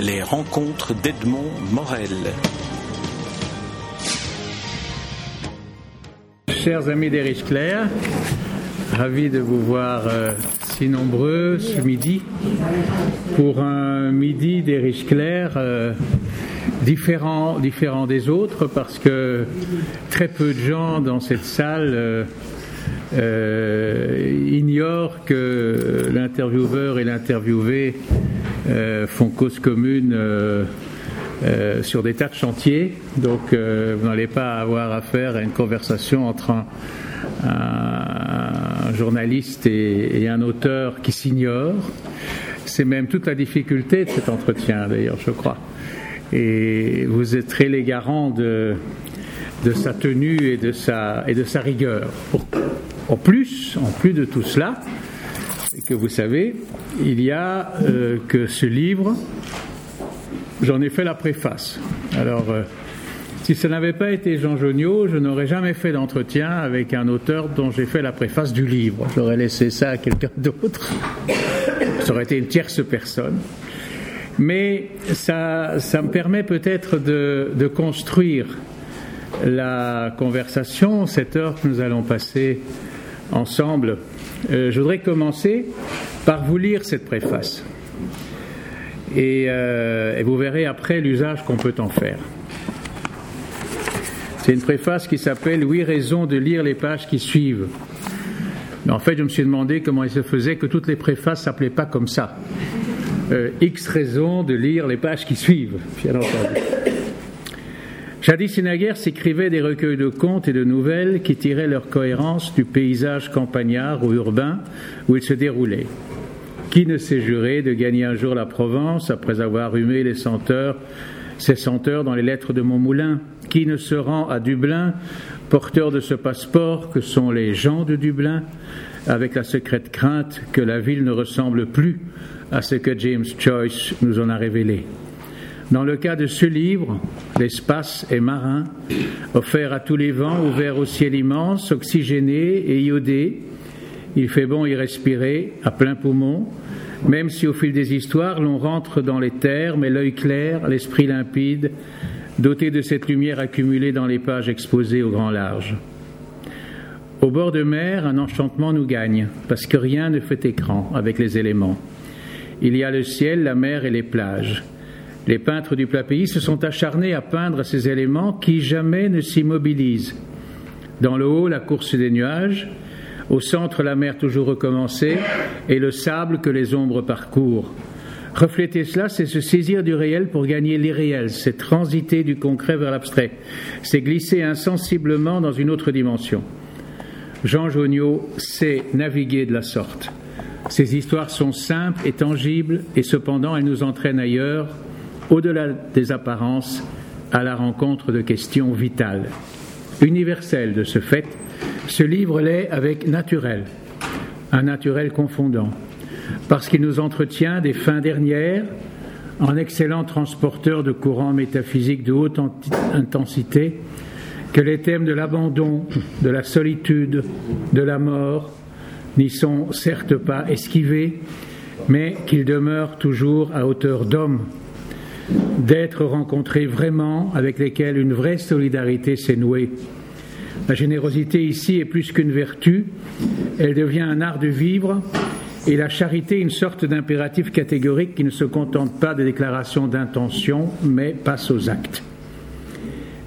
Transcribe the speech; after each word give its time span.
les 0.00 0.22
rencontres 0.22 0.94
d'Edmond 0.94 1.50
Morel. 1.72 2.08
Chers 6.48 6.88
amis 6.88 7.10
d'Erich 7.10 7.44
Clair, 7.44 7.88
ravi 8.92 9.28
de 9.28 9.40
vous 9.40 9.60
voir 9.60 10.04
euh, 10.06 10.32
si 10.62 10.88
nombreux 10.88 11.58
ce 11.58 11.80
midi 11.82 12.22
pour 13.36 13.60
un 13.60 14.10
midi 14.10 14.62
d'Erich 14.62 15.06
Clair 15.06 15.52
euh, 15.56 15.92
différent, 16.82 17.58
des 18.06 18.28
autres 18.30 18.66
parce 18.66 18.98
que 18.98 19.44
très 20.08 20.28
peu 20.28 20.54
de 20.54 20.60
gens 20.60 21.00
dans 21.00 21.20
cette 21.20 21.44
salle 21.44 22.26
euh, 23.12 24.48
ignorent 24.50 25.24
que 25.26 26.08
l'intervieweur 26.12 26.98
et 26.98 27.04
l'interviewé 27.04 27.96
font 29.06 29.28
cause 29.28 29.58
commune 29.58 30.12
euh, 30.12 30.64
euh, 31.42 31.82
sur 31.82 32.02
des 32.02 32.12
tas 32.12 32.28
de 32.28 32.34
chantiers. 32.34 32.92
Donc 33.16 33.54
euh, 33.54 33.96
vous 33.98 34.06
n'allez 34.06 34.26
pas 34.26 34.56
avoir 34.56 34.92
affaire 34.92 35.36
à 35.36 35.42
une 35.42 35.52
conversation 35.52 36.28
entre 36.28 36.50
un, 36.50 36.66
journaliste 38.92 39.66
et, 39.66 40.28
un 40.28 40.42
auteur 40.42 41.00
qui 41.00 41.12
s'ignorent. 41.12 41.90
C'est 42.66 42.84
même 42.84 43.06
toute 43.06 43.26
la 43.26 43.34
difficulté 43.34 44.04
de 44.04 44.10
cet 44.10 44.28
entretien, 44.28 44.86
d'ailleurs, 44.86 45.16
je 45.24 45.30
crois. 45.30 45.56
Et 46.32 47.06
vous 47.06 47.34
êtes 47.36 47.46
très 47.46 47.70
les 47.70 47.84
garants 47.84 48.30
de, 48.30 48.74
de 49.64 49.72
sa 49.72 49.94
tenue 49.94 50.42
et 50.42 50.58
de 50.58 50.72
sa, 50.72 51.24
et 51.26 51.34
de 51.34 51.44
sa 51.44 51.60
rigueur. 51.60 52.10
En 53.08 53.16
plus, 53.16 53.78
en 53.82 53.90
plus 53.90 54.12
de 54.12 54.26
tout 54.26 54.42
cela, 54.42 54.74
que 55.90 55.94
vous 55.96 56.08
savez, 56.08 56.54
il 57.04 57.20
y 57.20 57.32
a 57.32 57.72
euh, 57.82 58.18
que 58.28 58.46
ce 58.46 58.64
livre, 58.64 59.16
j'en 60.62 60.80
ai 60.82 60.88
fait 60.88 61.02
la 61.02 61.14
préface. 61.14 61.80
Alors, 62.16 62.48
euh, 62.48 62.62
si 63.42 63.56
ce 63.56 63.66
n'avait 63.66 63.92
pas 63.92 64.12
été 64.12 64.38
Jean 64.38 64.56
Joniot, 64.56 65.08
je 65.08 65.16
n'aurais 65.16 65.48
jamais 65.48 65.74
fait 65.74 65.90
d'entretien 65.90 66.48
avec 66.48 66.94
un 66.94 67.08
auteur 67.08 67.48
dont 67.48 67.72
j'ai 67.72 67.86
fait 67.86 68.02
la 68.02 68.12
préface 68.12 68.52
du 68.52 68.68
livre. 68.68 69.08
J'aurais 69.16 69.36
laissé 69.36 69.70
ça 69.70 69.90
à 69.90 69.96
quelqu'un 69.96 70.30
d'autre. 70.36 70.92
Ça 72.02 72.12
aurait 72.12 72.22
été 72.22 72.38
une 72.38 72.46
tierce 72.46 72.80
personne. 72.88 73.40
Mais 74.38 74.90
ça, 75.12 75.80
ça 75.80 76.02
me 76.02 76.10
permet 76.10 76.44
peut-être 76.44 76.98
de 76.98 77.66
construire 77.66 78.46
la 79.44 80.14
conversation, 80.16 81.06
cette 81.06 81.34
heure 81.34 81.60
que 81.60 81.66
nous 81.66 81.80
allons 81.80 82.02
passer 82.02 82.60
ensemble. 83.32 83.98
Euh, 84.50 84.70
je 84.70 84.80
voudrais 84.80 84.98
commencer 84.98 85.66
par 86.24 86.44
vous 86.44 86.56
lire 86.56 86.84
cette 86.84 87.04
préface. 87.04 87.64
Et, 89.14 89.46
euh, 89.48 90.18
et 90.18 90.22
vous 90.22 90.36
verrez 90.36 90.66
après 90.66 91.00
l'usage 91.00 91.44
qu'on 91.44 91.56
peut 91.56 91.74
en 91.78 91.88
faire. 91.88 92.18
C'est 94.38 94.54
une 94.54 94.62
préface 94.62 95.06
qui 95.06 95.18
s'appelle 95.18 95.68
Huit 95.68 95.84
raisons 95.84 96.26
de 96.26 96.36
lire 96.36 96.62
les 96.62 96.74
pages 96.74 97.06
qui 97.08 97.18
suivent. 97.18 97.66
En 98.88 98.98
fait, 98.98 99.16
je 99.16 99.22
me 99.22 99.28
suis 99.28 99.42
demandé 99.42 99.82
comment 99.82 100.04
il 100.04 100.10
se 100.10 100.22
faisait 100.22 100.56
que 100.56 100.66
toutes 100.66 100.86
les 100.86 100.96
préfaces 100.96 101.42
s'appelaient 101.42 101.70
pas 101.70 101.84
comme 101.84 102.08
ça. 102.08 102.36
Euh, 103.30 103.50
X 103.60 103.86
raisons 103.86 104.42
de 104.42 104.54
lire 104.54 104.86
les 104.86 104.96
pages 104.96 105.24
qui 105.24 105.36
suivent, 105.36 105.78
bien 106.02 106.16
entendu. 106.16 106.89
Jadis 108.22 108.58
et 108.58 108.62
naguère 108.62 108.98
s'écrivaient 108.98 109.48
des 109.48 109.62
recueils 109.62 109.96
de 109.96 110.08
contes 110.08 110.46
et 110.46 110.52
de 110.52 110.62
nouvelles 110.62 111.22
qui 111.22 111.36
tiraient 111.36 111.66
leur 111.66 111.88
cohérence 111.88 112.54
du 112.54 112.66
paysage 112.66 113.30
campagnard 113.30 114.04
ou 114.04 114.12
urbain 114.12 114.58
où 115.08 115.16
ils 115.16 115.22
se 115.22 115.32
déroulaient. 115.32 115.86
Qui 116.70 116.84
ne 116.84 116.98
s'est 116.98 117.22
juré 117.22 117.62
de 117.62 117.72
gagner 117.72 118.04
un 118.04 118.14
jour 118.14 118.34
la 118.34 118.44
Provence 118.44 119.10
après 119.10 119.40
avoir 119.40 119.74
humé 119.74 120.02
les 120.02 120.14
senteurs, 120.14 120.76
ces 121.38 121.56
senteurs 121.56 122.04
dans 122.04 122.14
les 122.14 122.22
lettres 122.22 122.52
de 122.52 122.60
Montmoulin? 122.60 123.20
Qui 123.48 123.64
ne 123.64 123.78
se 123.78 123.94
rend 123.94 124.28
à 124.28 124.38
Dublin, 124.38 124.92
porteur 125.48 125.90
de 125.90 126.00
ce 126.00 126.14
passeport 126.14 126.90
que 126.90 127.00
sont 127.00 127.30
les 127.30 127.54
gens 127.54 127.84
de 127.86 127.96
Dublin, 127.96 128.42
avec 129.06 129.34
la 129.34 129.44
secrète 129.44 129.90
crainte 129.90 130.42
que 130.52 130.60
la 130.60 130.78
ville 130.78 131.04
ne 131.04 131.10
ressemble 131.10 131.64
plus 131.64 131.98
à 132.52 132.60
ce 132.60 132.74
que 132.74 132.96
James 132.98 133.24
Joyce 133.38 133.94
nous 134.02 134.20
en 134.20 134.28
a 134.28 134.36
révélé? 134.36 134.84
Dans 135.70 135.84
le 135.84 135.96
cas 135.96 136.16
de 136.16 136.26
ce 136.26 136.46
livre, 136.46 137.00
l'espace 137.38 138.06
est 138.10 138.20
marin, 138.20 138.64
offert 139.34 139.72
à 139.72 139.80
tous 139.80 139.96
les 139.96 140.10
vents, 140.10 140.44
ouvert 140.44 140.78
au 140.78 140.84
ciel 140.84 141.14
immense, 141.14 141.70
oxygéné 141.70 142.34
et 142.34 142.80
iodé. 142.80 143.40
Il 144.16 144.28
fait 144.28 144.46
bon 144.46 144.66
y 144.66 144.74
respirer 144.74 145.52
à 145.62 145.70
plein 145.70 145.94
poumon, 145.94 146.48
même 147.08 147.30
si 147.30 147.46
au 147.46 147.52
fil 147.52 147.72
des 147.72 147.94
histoires 147.94 148.40
l'on 148.40 148.58
rentre 148.58 149.00
dans 149.00 149.20
les 149.20 149.30
terres, 149.30 149.76
mais 149.76 149.90
l'œil 149.90 150.12
clair, 150.12 150.68
l'esprit 150.68 151.06
limpide, 151.06 151.70
doté 152.40 152.70
de 152.70 152.80
cette 152.80 153.08
lumière 153.08 153.38
accumulée 153.38 153.92
dans 153.92 154.06
les 154.06 154.18
pages 154.18 154.48
exposées 154.48 155.02
au 155.02 155.10
grand 155.10 155.30
large. 155.30 155.76
Au 157.20 157.30
bord 157.30 157.52
de 157.52 157.62
mer, 157.62 158.06
un 158.06 158.18
enchantement 158.18 158.72
nous 158.72 158.86
gagne, 158.86 159.28
parce 159.46 159.66
que 159.66 159.76
rien 159.76 160.10
ne 160.10 160.20
fait 160.20 160.44
écran 160.46 160.90
avec 160.94 161.18
les 161.18 161.38
éléments. 161.38 161.78
Il 162.62 162.76
y 162.76 162.82
a 162.82 162.90
le 162.90 163.04
ciel, 163.04 163.44
la 163.44 163.54
mer 163.54 163.84
et 163.84 163.90
les 163.90 164.02
plages. 164.02 164.64
Les 165.30 165.38
peintres 165.38 165.76
du 165.76 165.86
plat 165.86 166.02
pays 166.02 166.26
se 166.26 166.40
sont 166.40 166.64
acharnés 166.64 167.14
à 167.14 167.20
peindre 167.20 167.62
ces 167.62 167.88
éléments 167.88 168.32
qui 168.32 168.60
jamais 168.60 169.08
ne 169.08 169.20
s'immobilisent. 169.20 170.16
Dans 171.00 171.16
le 171.16 171.24
haut, 171.24 171.46
la 171.46 171.60
course 171.60 171.94
des 171.94 172.10
nuages, 172.10 172.68
au 173.28 173.38
centre, 173.38 173.84
la 173.84 173.94
mer 173.94 174.18
toujours 174.18 174.48
recommencée 174.48 175.18
et 175.68 175.78
le 175.78 175.92
sable 175.92 176.40
que 176.40 176.50
les 176.50 176.74
ombres 176.74 177.02
parcourent. 177.02 177.72
Refléter 178.34 178.82
cela, 178.82 179.08
c'est 179.08 179.26
se 179.26 179.40
saisir 179.40 179.84
du 179.84 179.94
réel 179.94 180.30
pour 180.30 180.46
gagner 180.46 180.78
l'irréel, 180.78 181.30
c'est 181.30 181.56
transiter 181.56 182.24
du 182.24 182.34
concret 182.34 182.76
vers 182.76 182.90
l'abstrait, 182.90 183.30
c'est 183.84 184.00
glisser 184.00 184.42
insensiblement 184.42 185.40
dans 185.40 185.52
une 185.52 185.70
autre 185.70 185.92
dimension. 185.92 186.42
Jean 187.44 187.68
Joniot 187.68 188.28
sait 188.36 188.82
naviguer 188.94 189.46
de 189.46 189.52
la 189.52 189.62
sorte. 189.62 190.10
Ces 190.70 190.96
histoires 190.96 191.30
sont 191.30 191.52
simples 191.52 192.00
et 192.04 192.12
tangibles, 192.12 192.82
et 192.96 193.04
cependant 193.04 193.56
elles 193.56 193.62
nous 193.62 193.84
entraînent 193.84 194.18
ailleurs, 194.18 194.74
au-delà 195.30 195.68
des 195.68 196.12
apparences, 196.12 196.82
à 197.32 197.44
la 197.44 197.54
rencontre 197.54 198.12
de 198.12 198.20
questions 198.20 198.72
vitales. 198.72 199.26
Universelles 200.02 200.74
de 200.74 200.82
ce 200.82 200.98
fait, 200.98 201.24
ce 201.86 202.02
livre 202.02 202.40
l'est 202.40 202.68
avec 202.70 203.06
naturel, 203.06 203.64
un 204.52 204.62
naturel 204.62 205.12
confondant, 205.12 205.70
parce 206.48 206.68
qu'il 206.68 206.80
nous 206.80 206.98
entretient 206.98 207.60
des 207.60 207.72
fins 207.72 208.00
dernières, 208.00 208.64
en 209.38 209.56
excellent 209.56 210.04
transporteur 210.04 210.82
de 210.82 210.92
courants 210.92 211.32
métaphysiques 211.32 212.02
de 212.02 212.12
haute 212.12 212.40
intensité, 212.92 213.80
que 214.52 214.60
les 214.60 214.80
thèmes 214.80 215.04
de 215.04 215.12
l'abandon, 215.12 215.86
de 216.22 216.28
la 216.28 216.42
solitude, 216.42 217.22
de 217.72 217.82
la 217.82 217.98
mort 217.98 218.50
n'y 219.16 219.30
sont 219.30 219.70
certes 219.70 220.16
pas 220.16 220.50
esquivés, 220.50 221.20
mais 221.88 222.16
qu'ils 222.26 222.44
demeurent 222.44 222.98
toujours 222.98 223.52
à 223.54 223.66
hauteur 223.66 224.04
d'homme 224.04 224.40
d'être 225.58 226.04
rencontrés 226.04 226.66
vraiment, 226.66 227.32
avec 227.34 227.58
lesquels 227.58 227.98
une 227.98 228.12
vraie 228.12 228.38
solidarité 228.38 229.16
s'est 229.16 229.36
nouée. 229.36 229.70
La 230.68 230.74
générosité 230.74 231.44
ici 231.44 231.80
est 231.80 231.84
plus 231.84 232.12
qu'une 232.12 232.30
vertu, 232.30 232.86
elle 233.58 233.74
devient 233.74 234.00
un 234.00 234.20
art 234.20 234.38
de 234.38 234.48
vivre, 234.48 235.02
et 235.66 235.76
la 235.76 235.88
charité 235.88 236.38
une 236.38 236.50
sorte 236.50 236.84
d'impératif 236.84 237.50
catégorique 237.52 238.14
qui 238.14 238.24
ne 238.24 238.30
se 238.30 238.44
contente 238.44 238.98
pas 238.98 239.14
des 239.14 239.24
déclarations 239.24 239.86
d'intention, 239.86 240.70
mais 240.82 241.12
passe 241.12 241.50
aux 241.50 241.68
actes. 241.68 242.02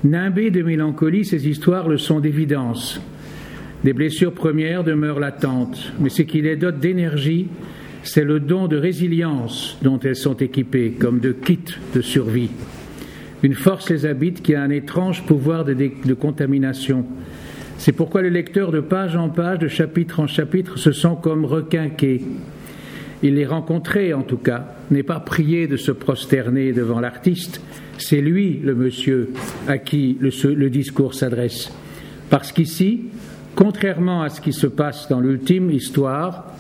Nimbées 0.04 0.52
de 0.52 0.64
mélancolie, 0.64 1.26
ces 1.26 1.48
histoires 1.48 1.88
le 1.88 1.98
sont 1.98 2.20
d'évidence. 2.20 3.00
Des 3.84 3.94
blessures 3.94 4.34
premières 4.34 4.84
demeurent 4.84 5.20
latentes, 5.20 5.94
mais 6.00 6.10
ce 6.10 6.24
qui 6.24 6.42
les 6.42 6.56
dote 6.56 6.80
d'énergie, 6.80 7.48
c'est 8.04 8.24
le 8.24 8.40
don 8.40 8.68
de 8.68 8.78
résilience 8.78 9.78
dont 9.82 10.00
elles 10.00 10.16
sont 10.16 10.36
équipées, 10.36 10.92
comme 10.92 11.20
de 11.20 11.32
kit 11.32 11.60
de 11.96 12.02
survie. 12.02 12.52
Une 13.44 13.56
force 13.56 13.90
les 13.90 14.06
habite 14.06 14.42
qui 14.42 14.56
a 14.56 14.62
un 14.62 14.70
étrange 14.70 15.24
pouvoir 15.24 15.66
de, 15.66 16.14
contamination. 16.14 17.06
C'est 17.78 17.92
pourquoi 17.92 18.22
le 18.22 18.30
lecteur, 18.30 18.72
de 18.72 18.80
page 18.80 19.16
en 19.16 19.30
page, 19.30 19.60
de 19.60 19.68
chapitre 19.68 20.20
en 20.20 20.28
chapitre, 20.28 20.78
se 20.78 20.92
sent 20.92 21.16
comme 21.22 21.46
requinqué. 21.46 22.22
Il 23.22 23.36
les 23.36 23.46
rencontré, 23.46 24.14
en 24.14 24.22
tout 24.22 24.38
cas, 24.38 24.76
n'est 24.92 25.04
pas 25.04 25.20
prié 25.20 25.68
de 25.68 25.78
se 25.78 25.92
prosterner 25.92 26.74
devant 26.74 27.00
l'artiste, 27.00 27.62
c'est 27.98 28.22
lui, 28.22 28.60
le 28.64 28.76
monsieur, 28.76 29.30
à 29.68 29.78
qui 29.78 30.18
le 30.20 30.70
discours 30.70 31.14
s'adresse. 31.14 31.72
Parce 32.30 32.52
qu'ici, 32.52 33.06
contrairement 33.56 34.24
à 34.24 34.30
ce 34.30 34.42
qui 34.42 34.52
se 34.52 34.68
passe 34.68 35.08
dans 35.08 35.20
l'ultime 35.20 35.70
histoire, 35.70 36.53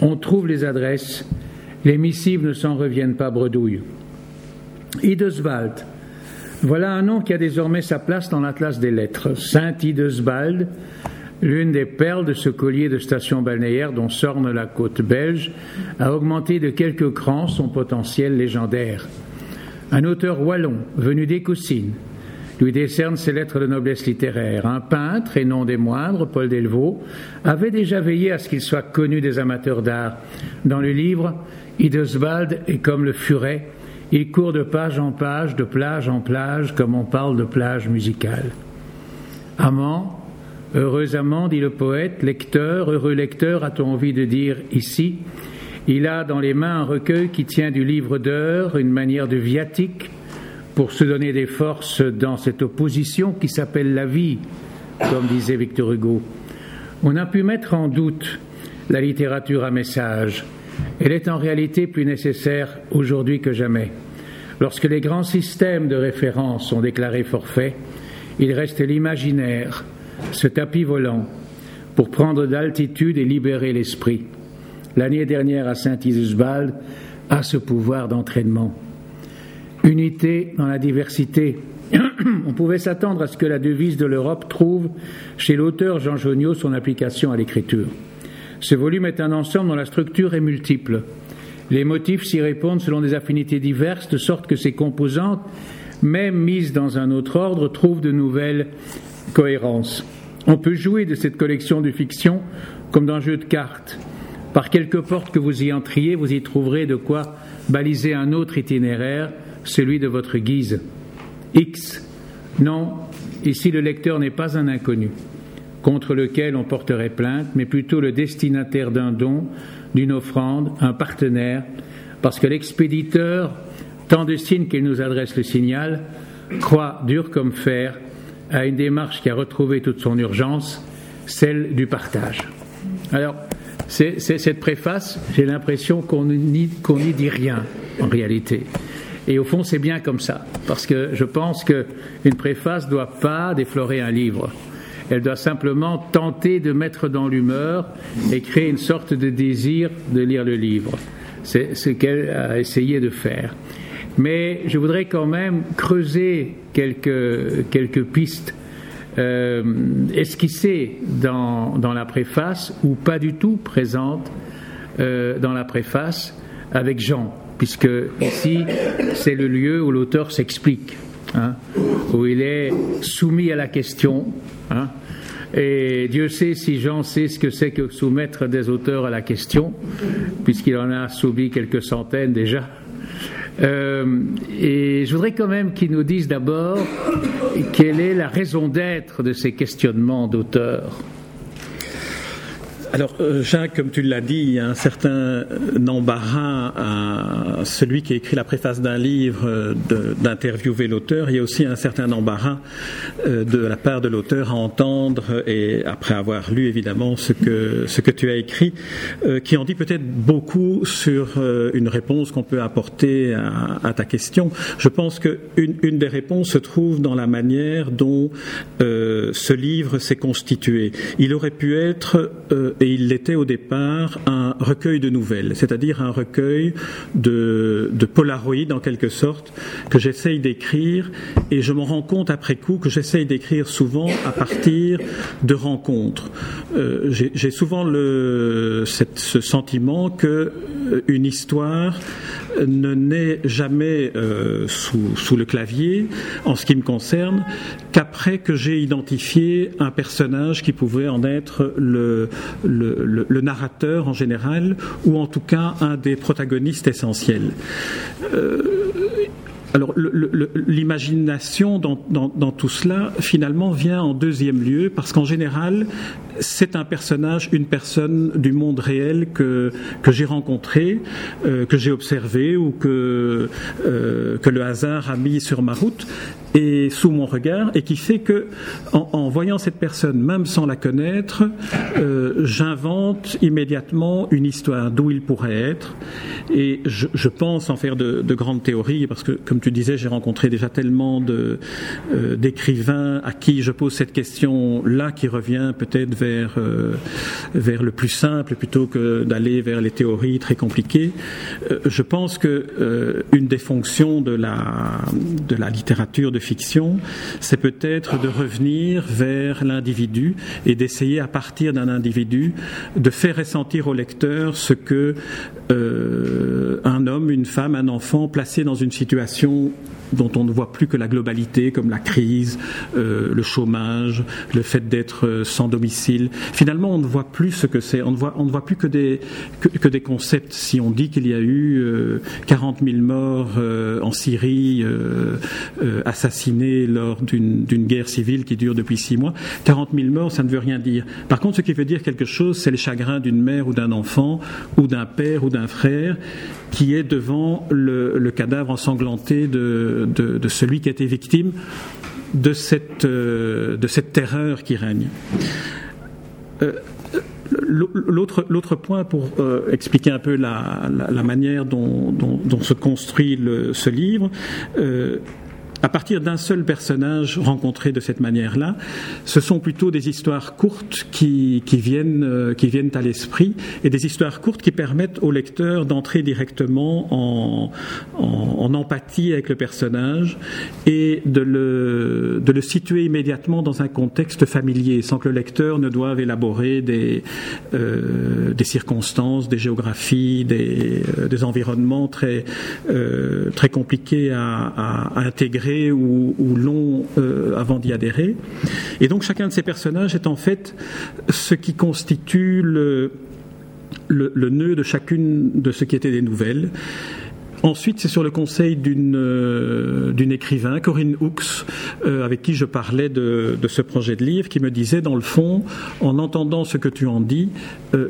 on 0.00 0.16
trouve 0.16 0.46
les 0.46 0.64
adresses, 0.64 1.28
les 1.84 1.98
missives 1.98 2.44
ne 2.44 2.52
s'en 2.52 2.76
reviennent 2.76 3.16
pas 3.16 3.30
bredouille. 3.30 3.82
Ideswald, 5.02 5.84
voilà 6.62 6.92
un 6.92 7.02
nom 7.02 7.20
qui 7.20 7.32
a 7.32 7.38
désormais 7.38 7.82
sa 7.82 7.98
place 7.98 8.28
dans 8.28 8.40
l'Atlas 8.40 8.80
des 8.80 8.90
lettres. 8.90 9.34
Saint 9.34 9.74
Ideswald, 9.82 10.68
l'une 11.42 11.72
des 11.72 11.86
perles 11.86 12.26
de 12.26 12.34
ce 12.34 12.50
collier 12.50 12.88
de 12.88 12.98
station 12.98 13.40
balnéaire 13.40 13.92
dont 13.92 14.08
s'orne 14.08 14.50
la 14.50 14.66
côte 14.66 15.00
belge, 15.00 15.52
a 15.98 16.12
augmenté 16.12 16.60
de 16.60 16.70
quelques 16.70 17.12
crans 17.12 17.46
son 17.46 17.68
potentiel 17.68 18.36
légendaire. 18.36 19.08
Un 19.92 20.04
auteur 20.04 20.42
wallon 20.42 20.76
venu 20.96 21.26
d'Écoussine 21.26 21.92
lui 22.60 22.72
décerne 22.72 23.16
ses 23.16 23.32
lettres 23.32 23.58
de 23.58 23.66
noblesse 23.66 24.06
littéraire. 24.06 24.66
Un 24.66 24.80
peintre, 24.80 25.36
et 25.36 25.44
non 25.44 25.64
des 25.64 25.76
moindres, 25.76 26.28
Paul 26.28 26.48
Delvaux, 26.48 27.02
avait 27.44 27.70
déjà 27.70 28.00
veillé 28.00 28.32
à 28.32 28.38
ce 28.38 28.48
qu'il 28.48 28.60
soit 28.60 28.82
connu 28.82 29.20
des 29.20 29.38
amateurs 29.38 29.82
d'art. 29.82 30.18
Dans 30.64 30.80
le 30.80 30.92
livre, 30.92 31.34
Ideswald 31.78 32.60
est 32.66 32.78
comme 32.78 33.04
le 33.04 33.12
furet, 33.12 33.68
il 34.12 34.30
court 34.30 34.52
de 34.52 34.62
page 34.62 34.98
en 34.98 35.12
page, 35.12 35.54
de 35.54 35.64
plage 35.64 36.08
en 36.08 36.20
plage, 36.20 36.74
comme 36.74 36.94
on 36.94 37.04
parle 37.04 37.36
de 37.36 37.44
plage 37.44 37.88
musicale. 37.88 38.50
Amant, 39.56 40.20
heureux 40.74 41.14
amant, 41.14 41.48
dit 41.48 41.60
le 41.60 41.70
poète, 41.70 42.22
lecteur, 42.22 42.90
heureux 42.90 43.12
lecteur, 43.12 43.62
a-t-on 43.62 43.86
envie 43.86 44.12
de 44.12 44.24
dire 44.24 44.56
ici, 44.72 45.18
il 45.86 46.06
a 46.06 46.24
dans 46.24 46.40
les 46.40 46.54
mains 46.54 46.80
un 46.80 46.84
recueil 46.84 47.28
qui 47.28 47.44
tient 47.44 47.70
du 47.70 47.84
livre 47.84 48.18
d'heures, 48.18 48.76
une 48.76 48.90
manière 48.90 49.28
de 49.28 49.36
viatique, 49.36 50.10
pour 50.74 50.92
se 50.92 51.04
donner 51.04 51.32
des 51.32 51.46
forces 51.46 52.02
dans 52.02 52.36
cette 52.36 52.62
opposition 52.62 53.32
qui 53.32 53.48
s'appelle 53.48 53.94
la 53.94 54.06
vie, 54.06 54.38
comme 54.98 55.26
disait 55.26 55.56
Victor 55.56 55.92
Hugo. 55.92 56.22
On 57.02 57.16
a 57.16 57.26
pu 57.26 57.42
mettre 57.42 57.74
en 57.74 57.88
doute 57.88 58.38
la 58.88 59.00
littérature 59.00 59.64
à 59.64 59.70
message. 59.70 60.44
Elle 61.00 61.12
est 61.12 61.28
en 61.28 61.38
réalité 61.38 61.86
plus 61.86 62.04
nécessaire 62.04 62.78
aujourd'hui 62.90 63.40
que 63.40 63.52
jamais. 63.52 63.90
Lorsque 64.60 64.84
les 64.84 65.00
grands 65.00 65.22
systèmes 65.22 65.88
de 65.88 65.96
référence 65.96 66.68
sont 66.68 66.80
déclarés 66.80 67.24
forfaits, 67.24 67.74
il 68.38 68.52
reste 68.52 68.80
l'imaginaire, 68.80 69.84
ce 70.32 70.48
tapis 70.48 70.84
volant, 70.84 71.26
pour 71.96 72.10
prendre 72.10 72.46
d'altitude 72.46 73.18
et 73.18 73.24
libérer 73.24 73.72
l'esprit. 73.72 74.24
L'année 74.96 75.24
dernière 75.24 75.68
à 75.68 75.74
Saint-Isusbald 75.74 76.74
a 77.30 77.42
ce 77.42 77.56
pouvoir 77.56 78.08
d'entraînement. 78.08 78.74
Unité 79.84 80.54
dans 80.58 80.66
la 80.66 80.78
diversité. 80.78 81.58
On 82.46 82.52
pouvait 82.52 82.78
s'attendre 82.78 83.22
à 83.22 83.26
ce 83.26 83.36
que 83.36 83.46
la 83.46 83.58
devise 83.58 83.96
de 83.96 84.06
l'Europe 84.06 84.48
trouve 84.48 84.90
chez 85.38 85.56
l'auteur 85.56 85.98
Jean 85.98 86.16
Joniot 86.16 86.54
son 86.54 86.72
application 86.72 87.32
à 87.32 87.36
l'écriture. 87.36 87.86
Ce 88.60 88.74
volume 88.74 89.06
est 89.06 89.20
un 89.20 89.32
ensemble 89.32 89.70
dont 89.70 89.74
la 89.74 89.86
structure 89.86 90.34
est 90.34 90.40
multiple. 90.40 91.02
Les 91.70 91.84
motifs 91.84 92.24
s'y 92.24 92.40
répondent 92.40 92.80
selon 92.80 93.00
des 93.00 93.14
affinités 93.14 93.58
diverses, 93.58 94.08
de 94.08 94.18
sorte 94.18 94.46
que 94.46 94.56
ces 94.56 94.72
composantes, 94.72 95.40
même 96.02 96.36
mises 96.36 96.72
dans 96.72 96.98
un 96.98 97.10
autre 97.10 97.36
ordre, 97.36 97.68
trouvent 97.68 98.02
de 98.02 98.12
nouvelles 98.12 98.66
cohérences. 99.32 100.04
On 100.46 100.58
peut 100.58 100.74
jouer 100.74 101.06
de 101.06 101.14
cette 101.14 101.36
collection 101.36 101.80
de 101.80 101.90
fiction 101.90 102.40
comme 102.90 103.06
d'un 103.06 103.20
jeu 103.20 103.38
de 103.38 103.44
cartes. 103.44 103.98
Par 104.52 104.68
quelque 104.68 104.98
porte 104.98 105.30
que 105.30 105.38
vous 105.38 105.62
y 105.62 105.72
entriez, 105.72 106.16
vous 106.16 106.32
y 106.32 106.42
trouverez 106.42 106.86
de 106.86 106.96
quoi 106.96 107.36
baliser 107.68 108.14
un 108.14 108.32
autre 108.32 108.58
itinéraire 108.58 109.30
celui 109.70 109.98
de 109.98 110.08
votre 110.08 110.38
guise. 110.38 110.80
X. 111.54 112.06
Non, 112.58 112.94
ici 113.44 113.70
le 113.70 113.80
lecteur 113.80 114.18
n'est 114.18 114.30
pas 114.30 114.58
un 114.58 114.68
inconnu 114.68 115.10
contre 115.82 116.14
lequel 116.14 116.56
on 116.56 116.64
porterait 116.64 117.08
plainte, 117.08 117.48
mais 117.54 117.64
plutôt 117.64 118.00
le 118.00 118.12
destinataire 118.12 118.90
d'un 118.90 119.12
don, 119.12 119.46
d'une 119.94 120.12
offrande, 120.12 120.72
un 120.80 120.92
partenaire, 120.92 121.64
parce 122.20 122.38
que 122.38 122.46
l'expéditeur, 122.46 123.54
tant 124.08 124.24
de 124.24 124.36
signes 124.36 124.68
qu'il 124.68 124.84
nous 124.84 125.00
adresse 125.00 125.36
le 125.36 125.42
signal, 125.42 126.02
croit 126.60 127.02
dur 127.06 127.30
comme 127.30 127.52
fer 127.52 127.98
à 128.50 128.66
une 128.66 128.76
démarche 128.76 129.22
qui 129.22 129.30
a 129.30 129.34
retrouvé 129.34 129.80
toute 129.80 130.00
son 130.00 130.18
urgence, 130.18 130.84
celle 131.26 131.74
du 131.74 131.86
partage. 131.86 132.42
Alors, 133.12 133.36
cette 133.88 134.60
préface, 134.60 135.18
j'ai 135.34 135.46
l'impression 135.46 136.02
qu'on 136.02 136.26
n'y 136.26 136.68
dit 136.68 137.28
rien 137.28 137.64
en 138.00 138.08
réalité. 138.08 138.64
Et 139.30 139.38
au 139.38 139.44
fond, 139.44 139.62
c'est 139.62 139.78
bien 139.78 140.00
comme 140.00 140.18
ça, 140.18 140.44
parce 140.66 140.88
que 140.88 141.10
je 141.12 141.22
pense 141.22 141.62
qu'une 141.62 142.34
préface 142.36 142.86
ne 142.86 142.90
doit 142.90 143.12
pas 143.20 143.54
déflorer 143.54 144.00
un 144.00 144.10
livre. 144.10 144.50
Elle 145.08 145.22
doit 145.22 145.36
simplement 145.36 145.98
tenter 145.98 146.58
de 146.58 146.72
mettre 146.72 147.06
dans 147.06 147.28
l'humeur 147.28 147.86
et 148.32 148.40
créer 148.40 148.68
une 148.68 148.76
sorte 148.76 149.14
de 149.14 149.30
désir 149.30 149.88
de 150.10 150.20
lire 150.20 150.42
le 150.42 150.56
livre. 150.56 150.98
C'est 151.44 151.76
ce 151.76 151.90
qu'elle 151.90 152.28
a 152.30 152.58
essayé 152.58 152.98
de 152.98 153.08
faire. 153.08 153.54
Mais 154.18 154.62
je 154.66 154.78
voudrais 154.78 155.04
quand 155.04 155.26
même 155.26 155.62
creuser 155.76 156.56
quelques, 156.72 158.02
pistes 158.12 158.52
euh, 159.16 159.62
esquissées 160.12 160.98
dans, 161.06 161.78
dans, 161.78 161.92
la 161.92 162.04
préface 162.04 162.76
ou 162.82 162.96
pas 162.96 163.20
du 163.20 163.34
tout 163.34 163.60
présentes 163.62 164.32
euh, 164.98 165.38
dans 165.38 165.52
la 165.52 165.62
préface 165.62 166.36
avec 166.72 166.98
Jean 166.98 167.32
puisque 167.60 167.90
ici, 168.22 168.64
c'est 169.12 169.34
le 169.34 169.46
lieu 169.46 169.82
où 169.82 169.90
l'auteur 169.92 170.32
s'explique, 170.32 170.96
hein, 171.34 171.56
où 172.14 172.24
il 172.24 172.40
est 172.40 172.72
soumis 173.02 173.52
à 173.52 173.56
la 173.56 173.68
question. 173.68 174.32
Hein, 174.70 174.88
et 175.52 176.08
Dieu 176.10 176.28
sait 176.28 176.54
si 176.54 176.80
Jean 176.80 177.02
sait 177.02 177.28
ce 177.28 177.38
que 177.38 177.50
c'est 177.50 177.72
que 177.72 177.90
soumettre 177.90 178.46
des 178.46 178.70
auteurs 178.70 179.04
à 179.04 179.10
la 179.10 179.20
question, 179.20 179.74
puisqu'il 180.42 180.74
en 180.78 180.90
a 180.90 181.08
soumis 181.08 181.50
quelques 181.50 181.82
centaines 181.82 182.32
déjà. 182.32 182.66
Euh, 183.60 184.06
et 184.58 185.04
je 185.04 185.12
voudrais 185.14 185.32
quand 185.32 185.48
même 185.48 185.74
qu'il 185.74 185.90
nous 185.90 186.02
dise 186.02 186.28
d'abord 186.28 186.78
quelle 187.74 188.00
est 188.00 188.14
la 188.14 188.28
raison 188.28 188.68
d'être 188.68 189.22
de 189.22 189.34
ces 189.34 189.52
questionnements 189.52 190.28
d'auteurs. 190.28 190.98
Alors, 192.92 193.14
euh, 193.20 193.42
Jacques, 193.42 193.76
comme 193.76 193.90
tu 193.90 194.02
l'as 194.02 194.20
dit, 194.20 194.38
il 194.38 194.50
y 194.50 194.58
a 194.58 194.66
un 194.66 194.74
certain 194.74 195.10
euh, 195.10 195.44
embarras 195.86 196.72
à 196.76 197.64
celui 197.64 198.02
qui 198.02 198.14
écrit 198.14 198.34
la 198.34 198.42
préface 198.42 198.80
d'un 198.80 198.98
livre 198.98 199.46
euh, 199.46 199.74
d'interviewer 200.20 200.88
l'auteur. 200.88 201.30
Il 201.30 201.36
y 201.36 201.38
a 201.38 201.42
aussi 201.42 201.64
un 201.64 201.76
certain 201.76 202.10
embarras 202.10 202.58
de 203.26 203.58
la 203.58 203.76
part 203.76 204.00
de 204.00 204.08
l'auteur 204.08 204.50
à 204.50 204.54
entendre, 204.54 205.42
et 205.46 205.84
après 205.84 206.14
avoir 206.14 206.52
lu 206.52 206.66
évidemment 206.66 207.16
ce 207.16 207.32
que, 207.32 207.84
ce 207.86 208.00
que 208.00 208.10
tu 208.10 208.30
as 208.30 208.36
écrit, 208.36 208.72
qui 209.44 209.56
en 209.56 209.64
dit 209.64 209.74
peut-être 209.74 210.04
beaucoup 210.04 210.84
sur 210.84 211.38
une 211.74 211.88
réponse 211.88 212.32
qu'on 212.32 212.42
peut 212.42 212.62
apporter 212.62 213.34
à, 213.34 213.92
ta 213.92 214.04
question. 214.04 214.50
Je 214.78 214.88
pense 214.88 215.18
qu'une 215.18 215.74
une 215.82 215.98
des 215.98 216.08
réponses 216.08 216.50
se 216.50 216.58
trouve 216.58 217.00
dans 217.00 217.14
la 217.14 217.26
manière 217.26 217.90
dont 217.90 218.30
ce 218.80 219.52
livre 219.52 219.98
s'est 219.98 220.16
constitué. 220.16 220.92
Il 221.18 221.34
aurait 221.34 221.50
pu 221.50 221.76
être 221.76 222.30
et 222.80 222.86
il 222.86 223.08
l'était 223.08 223.34
au 223.34 223.44
départ, 223.44 224.18
un 224.26 224.54
recueil 224.58 225.00
de 225.00 225.10
nouvelles, 225.10 225.54
c'est-à-dire 225.54 226.00
un 226.00 226.10
recueil 226.10 226.72
de, 227.14 227.90
de 227.92 228.06
polaroïdes 228.06 228.72
en 228.72 228.80
quelque 228.80 229.08
sorte, 229.08 229.52
que 229.90 229.98
j'essaye 229.98 230.40
d'écrire, 230.40 231.10
et 231.50 231.60
je 231.60 231.72
m'en 231.72 231.84
rends 231.84 232.02
compte 232.02 232.30
après 232.30 232.56
coup 232.56 232.78
que 232.78 232.88
j'essaye 232.88 233.26
d'écrire 233.26 233.68
souvent 233.68 234.08
à 234.26 234.32
partir 234.32 234.98
de 235.42 235.54
rencontres. 235.54 236.30
Euh, 236.76 237.10
J'ai 237.10 237.50
souvent 237.50 237.84
le, 237.84 238.84
ce 238.86 239.40
sentiment 239.40 240.08
que 240.08 240.52
une 241.08 241.26
histoire 241.26 241.98
ne 242.58 242.94
naît 242.94 243.40
jamais 243.44 244.12
euh, 244.16 244.66
sous, 244.68 245.36
le 245.36 245.44
clavier, 245.44 246.08
en 246.44 246.54
ce 246.54 246.66
qui 246.66 246.74
me 246.74 246.82
concerne, 246.82 247.44
qu'après 247.92 248.38
que 248.38 248.54
j'ai 248.54 248.80
identifié 248.80 249.70
un 249.78 249.90
personnage 249.90 250.62
qui 250.62 250.72
pouvait 250.72 251.08
en 251.08 251.22
être 251.24 251.74
le, 251.76 252.28
narrateur 253.42 254.08
en 254.08 254.12
général, 254.12 254.76
ou 255.04 255.18
en 255.18 255.26
tout 255.26 255.40
cas 255.40 255.74
un 255.80 255.96
des 255.96 256.16
protagonistes 256.16 256.86
essentiels. 256.86 257.52
Euh, 258.34 258.62
alors 259.72 259.94
l'imagination 260.66 261.78
dans, 261.78 261.98
dans, 262.08 262.50
tout 262.50 262.68
cela 262.68 263.12
finalement 263.20 263.70
vient 263.70 264.02
en 264.02 264.14
deuxième 264.14 264.62
lieu 264.62 264.90
parce 264.94 265.12
qu'en 265.12 265.24
général 265.24 265.86
c'est 266.40 266.74
un 266.74 266.84
personnage, 266.84 267.48
une 267.52 267.66
personne 267.66 268.32
du 268.34 268.52
monde 268.52 268.80
réel 268.80 269.28
que, 269.32 269.72
que 270.02 270.12
j'ai 270.12 270.24
rencontré, 270.24 271.00
euh, 271.44 271.66
que 271.66 271.76
j'ai 271.76 271.90
observé 271.90 272.56
ou 272.56 272.70
que, 272.72 273.48
euh, 273.84 274.38
que 274.38 274.50
le 274.50 274.62
hasard 274.62 275.10
a 275.10 275.16
mis 275.16 275.40
sur 275.40 275.62
ma 275.62 275.74
route 275.74 276.06
et 276.54 276.90
sous 276.90 277.10
mon 277.10 277.26
regard 277.26 277.70
et 277.74 277.82
qui 277.82 277.96
fait 277.96 278.18
que 278.18 278.46
en, 278.92 279.08
en 279.12 279.28
voyant 279.28 279.58
cette 279.58 279.76
personne, 279.76 280.20
même 280.20 280.46
sans 280.46 280.66
la 280.66 280.76
connaître, 280.76 281.44
euh, 281.96 282.44
j'invente 282.44 283.36
immédiatement 283.42 284.28
une 284.30 284.44
histoire 284.44 284.90
d'où 284.90 285.10
il 285.10 285.20
pourrait 285.20 285.54
être. 285.54 285.94
Et 286.52 286.80
je, 286.86 287.06
je 287.14 287.28
pense 287.28 287.70
en 287.70 287.76
faire 287.76 287.96
de, 287.96 288.22
de, 288.22 288.34
grandes 288.34 288.62
théories 288.62 289.06
parce 289.06 289.22
que 289.22 289.32
comme 289.32 289.59
tu 289.60 289.70
disais, 289.70 289.96
j'ai 289.96 290.08
rencontré 290.08 290.48
déjà 290.48 290.68
tellement 290.68 291.22
euh, 291.28 292.36
d'écrivains 292.36 293.20
à 293.24 293.32
qui 293.32 293.62
je 293.62 293.72
pose 293.72 293.92
cette 293.92 294.12
question 294.12 294.82
là 294.84 295.12
qui 295.12 295.28
revient 295.28 295.72
peut-être 295.76 296.14
vers 296.14 296.54
euh, 296.58 296.94
vers 297.54 297.82
le 297.82 297.90
plus 297.90 298.08
simple 298.08 298.54
plutôt 298.54 298.86
que 298.86 299.24
d'aller 299.24 299.60
vers 299.62 299.80
les 299.80 299.90
théories 299.90 300.38
très 300.38 300.54
compliquées. 300.54 301.12
Euh, 301.70 301.80
je 301.84 302.02
pense 302.02 302.38
que 302.38 302.66
une 303.32 303.48
des 303.48 303.58
fonctions 303.58 304.20
de 304.20 304.32
la, 304.32 305.00
de 305.48 305.56
la 305.56 305.70
littérature 305.70 306.32
de 306.32 306.38
fiction, 306.38 306.98
c'est 307.40 307.56
peut-être 307.56 308.20
de 308.20 308.28
revenir 308.28 309.04
vers 309.08 309.64
l'individu 309.64 310.34
et 310.66 310.74
d'essayer 310.74 311.20
à 311.20 311.26
partir 311.26 311.72
d'un 311.72 311.88
individu 311.88 312.54
de 312.96 313.10
faire 313.10 313.36
ressentir 313.36 313.88
au 313.88 313.94
lecteur 313.94 314.56
ce 314.56 314.74
que 314.74 315.14
un 315.70 317.06
homme, 317.06 317.30
une 317.30 317.44
femme, 317.44 317.74
un 317.74 317.88
enfant 317.88 318.28
placé 318.28 318.64
dans 318.64 318.74
une 318.74 318.90
situation 318.90 319.49
dont 320.12 320.30
on 320.36 320.44
ne 320.44 320.50
voit 320.50 320.72
plus 320.72 320.86
que 320.86 320.96
la 320.96 321.06
globalité, 321.06 321.70
comme 321.70 321.88
la 321.88 321.98
crise, 321.98 322.58
euh, 322.96 323.32
le 323.32 323.42
chômage, 323.42 324.24
le 324.54 324.62
fait 324.62 324.88
d'être 324.88 325.26
euh, 325.26 325.44
sans 325.44 325.68
domicile. 325.68 326.30
Finalement, 326.32 326.94
on 326.94 326.98
ne 326.98 327.06
voit 327.06 327.30
plus 327.30 327.52
ce 327.52 327.66
que 327.66 327.80
c'est. 327.80 328.02
On 328.02 328.10
ne 328.10 328.16
voit, 328.16 328.34
on 328.36 328.44
ne 328.44 328.50
voit 328.50 328.64
plus 328.64 328.76
que 328.76 328.86
des, 328.86 329.20
que, 329.60 329.88
des 329.88 330.00
concepts. 330.00 330.52
Si 330.52 330.80
on 330.80 330.90
dit 330.90 331.10
qu'il 331.10 331.26
y 331.26 331.34
a 331.34 331.40
eu 331.40 332.20
40 332.46 332.78
000 332.84 332.98
morts 332.98 333.58
en 334.02 334.12
Syrie, 334.12 334.84
assassinés 336.04 336.86
lors 336.86 337.22
d'une 337.22 337.64
guerre 337.86 338.08
civile 338.08 338.44
qui 338.44 338.56
dure 338.56 338.74
depuis 338.74 338.96
six 338.96 339.16
mois, 339.16 339.34
40 339.64 339.90
000 339.94 340.08
morts, 340.08 340.32
ça 340.32 340.42
ne 340.42 340.48
veut 340.48 340.58
rien 340.58 340.78
dire. 340.78 341.04
Par 341.28 341.40
contre, 341.40 341.56
ce 341.56 341.62
qui 341.62 341.72
veut 341.72 341.84
dire 341.84 342.02
quelque 342.02 342.24
chose, 342.24 342.58
c'est 342.58 342.70
le 342.70 342.76
chagrin 342.76 343.20
d'une 343.20 343.40
mère 343.40 343.68
ou 343.68 343.72
d'un 343.72 343.92
enfant, 343.92 344.40
ou 344.76 344.86
d'un 344.86 345.06
père 345.06 345.44
ou 345.44 345.50
d'un 345.50 345.66
frère, 345.66 346.16
qui 346.70 346.94
est 346.94 347.02
devant 347.02 347.66
le, 347.70 348.30
cadavre 348.30 348.70
ensanglanté 348.70 349.46
de, 349.46 350.40
celui 350.48 350.80
qui 350.80 350.88
a 350.88 350.92
été 350.92 351.06
victime 351.06 351.52
de 352.34 352.52
cette, 352.52 353.04
euh, 353.04 353.76
terreur 354.12 354.62
qui 354.62 354.76
règne. 354.76 355.08
Euh, 356.62 356.72
l'autre 357.50 358.76
point 358.76 359.02
pour 359.02 359.28
euh, 359.40 359.68
expliquer 359.72 360.12
un 360.12 360.20
peu 360.20 360.36
la, 360.36 360.88
manière 361.24 361.64
dont, 361.64 362.14
se 362.62 362.74
construit 362.74 363.38
ce 363.72 363.90
livre, 363.90 364.30
à 365.82 365.88
partir 365.88 366.20
d'un 366.20 366.36
seul 366.36 366.64
personnage 366.64 367.38
rencontré 367.38 367.92
de 367.92 368.00
cette 368.00 368.20
manière-là, 368.20 368.76
ce 369.24 369.40
sont 369.40 369.60
plutôt 369.60 369.90
des 369.90 370.08
histoires 370.08 370.56
courtes 370.56 371.06
qui, 371.10 371.62
viennent, 371.72 372.24
euh, 372.24 372.54
qui 372.54 372.66
viennent 372.66 372.90
à 372.94 373.00
l'esprit 373.00 373.54
et 373.82 373.90
des 373.90 374.04
histoires 374.04 374.40
courtes 374.40 374.62
qui 374.62 374.72
permettent 374.72 375.18
au 375.22 375.30
lecteur 375.30 375.86
d'entrer 375.86 376.22
directement 376.22 377.08
en, 377.10 377.70
empathie 378.72 379.32
avec 379.32 379.48
le 379.48 379.56
personnage 379.56 380.38
et 380.86 381.22
de 381.26 381.40
le, 381.40 382.40
de 382.44 382.52
le 382.52 382.60
situer 382.60 383.04
immédiatement 383.04 383.62
dans 383.62 383.82
un 383.82 383.88
contexte 383.88 384.46
familier 384.46 385.02
sans 385.02 385.18
que 385.18 385.28
le 385.28 385.34
lecteur 385.34 385.80
ne 385.80 385.88
doive 385.88 386.20
élaborer 386.20 386.80
des, 386.80 387.24
euh, 387.74 388.54
des 388.54 388.64
circonstances, 388.64 389.48
des 389.48 389.58
géographies, 389.58 390.44
des, 390.44 391.02
euh, 391.18 391.26
des 391.26 391.42
environnements 391.42 392.06
très, 392.06 392.44
très 393.56 393.68
compliqués 393.68 394.30
à 394.32 395.12
intégrer 395.16 395.69
ou, 395.92 396.34
long 396.56 397.04
euh, 397.18 397.56
avant 397.56 397.78
d'y 397.78 397.92
adhérer. 397.92 398.36
Et 399.00 399.08
donc 399.08 399.22
chacun 399.22 399.48
de 399.48 399.52
ces 399.52 399.62
personnages 399.62 400.14
est 400.14 400.26
en 400.26 400.36
fait 400.36 400.74
ce 401.28 401.54
qui 401.54 401.74
constitue 401.74 402.62
le, 402.62 403.12
le, 404.08 404.50
nœud 404.50 404.74
de 404.74 404.82
chacune 404.82 405.50
de 405.54 405.72
ce 405.72 405.84
qui 405.84 405.96
était 405.96 406.10
des 406.10 406.22
nouvelles. 406.22 406.70
Ensuite, 407.62 408.00
c'est 408.00 408.08
sur 408.08 408.22
le 408.22 408.30
conseil 408.30 408.74
d'une 408.74 409.14
euh, 409.16 410.14
écrivain, 410.30 410.80
Corinne 410.80 411.16
Hooks, 411.20 411.66
euh, 412.06 412.24
avec 412.24 412.40
qui 412.40 412.54
je 412.54 412.64
parlais 412.64 413.10
de, 413.10 413.58
ce 413.68 413.82
projet 413.82 414.16
de 414.16 414.24
livre, 414.24 414.48
qui 414.48 414.60
me 414.60 414.70
disait, 414.70 415.02
dans 415.02 415.14
le 415.14 415.20
fond, 415.20 415.62
en 416.00 416.18
entendant 416.18 416.64
ce 416.64 416.78
que 416.78 416.88
tu 416.88 417.06
en 417.06 417.20
dis, 417.20 417.50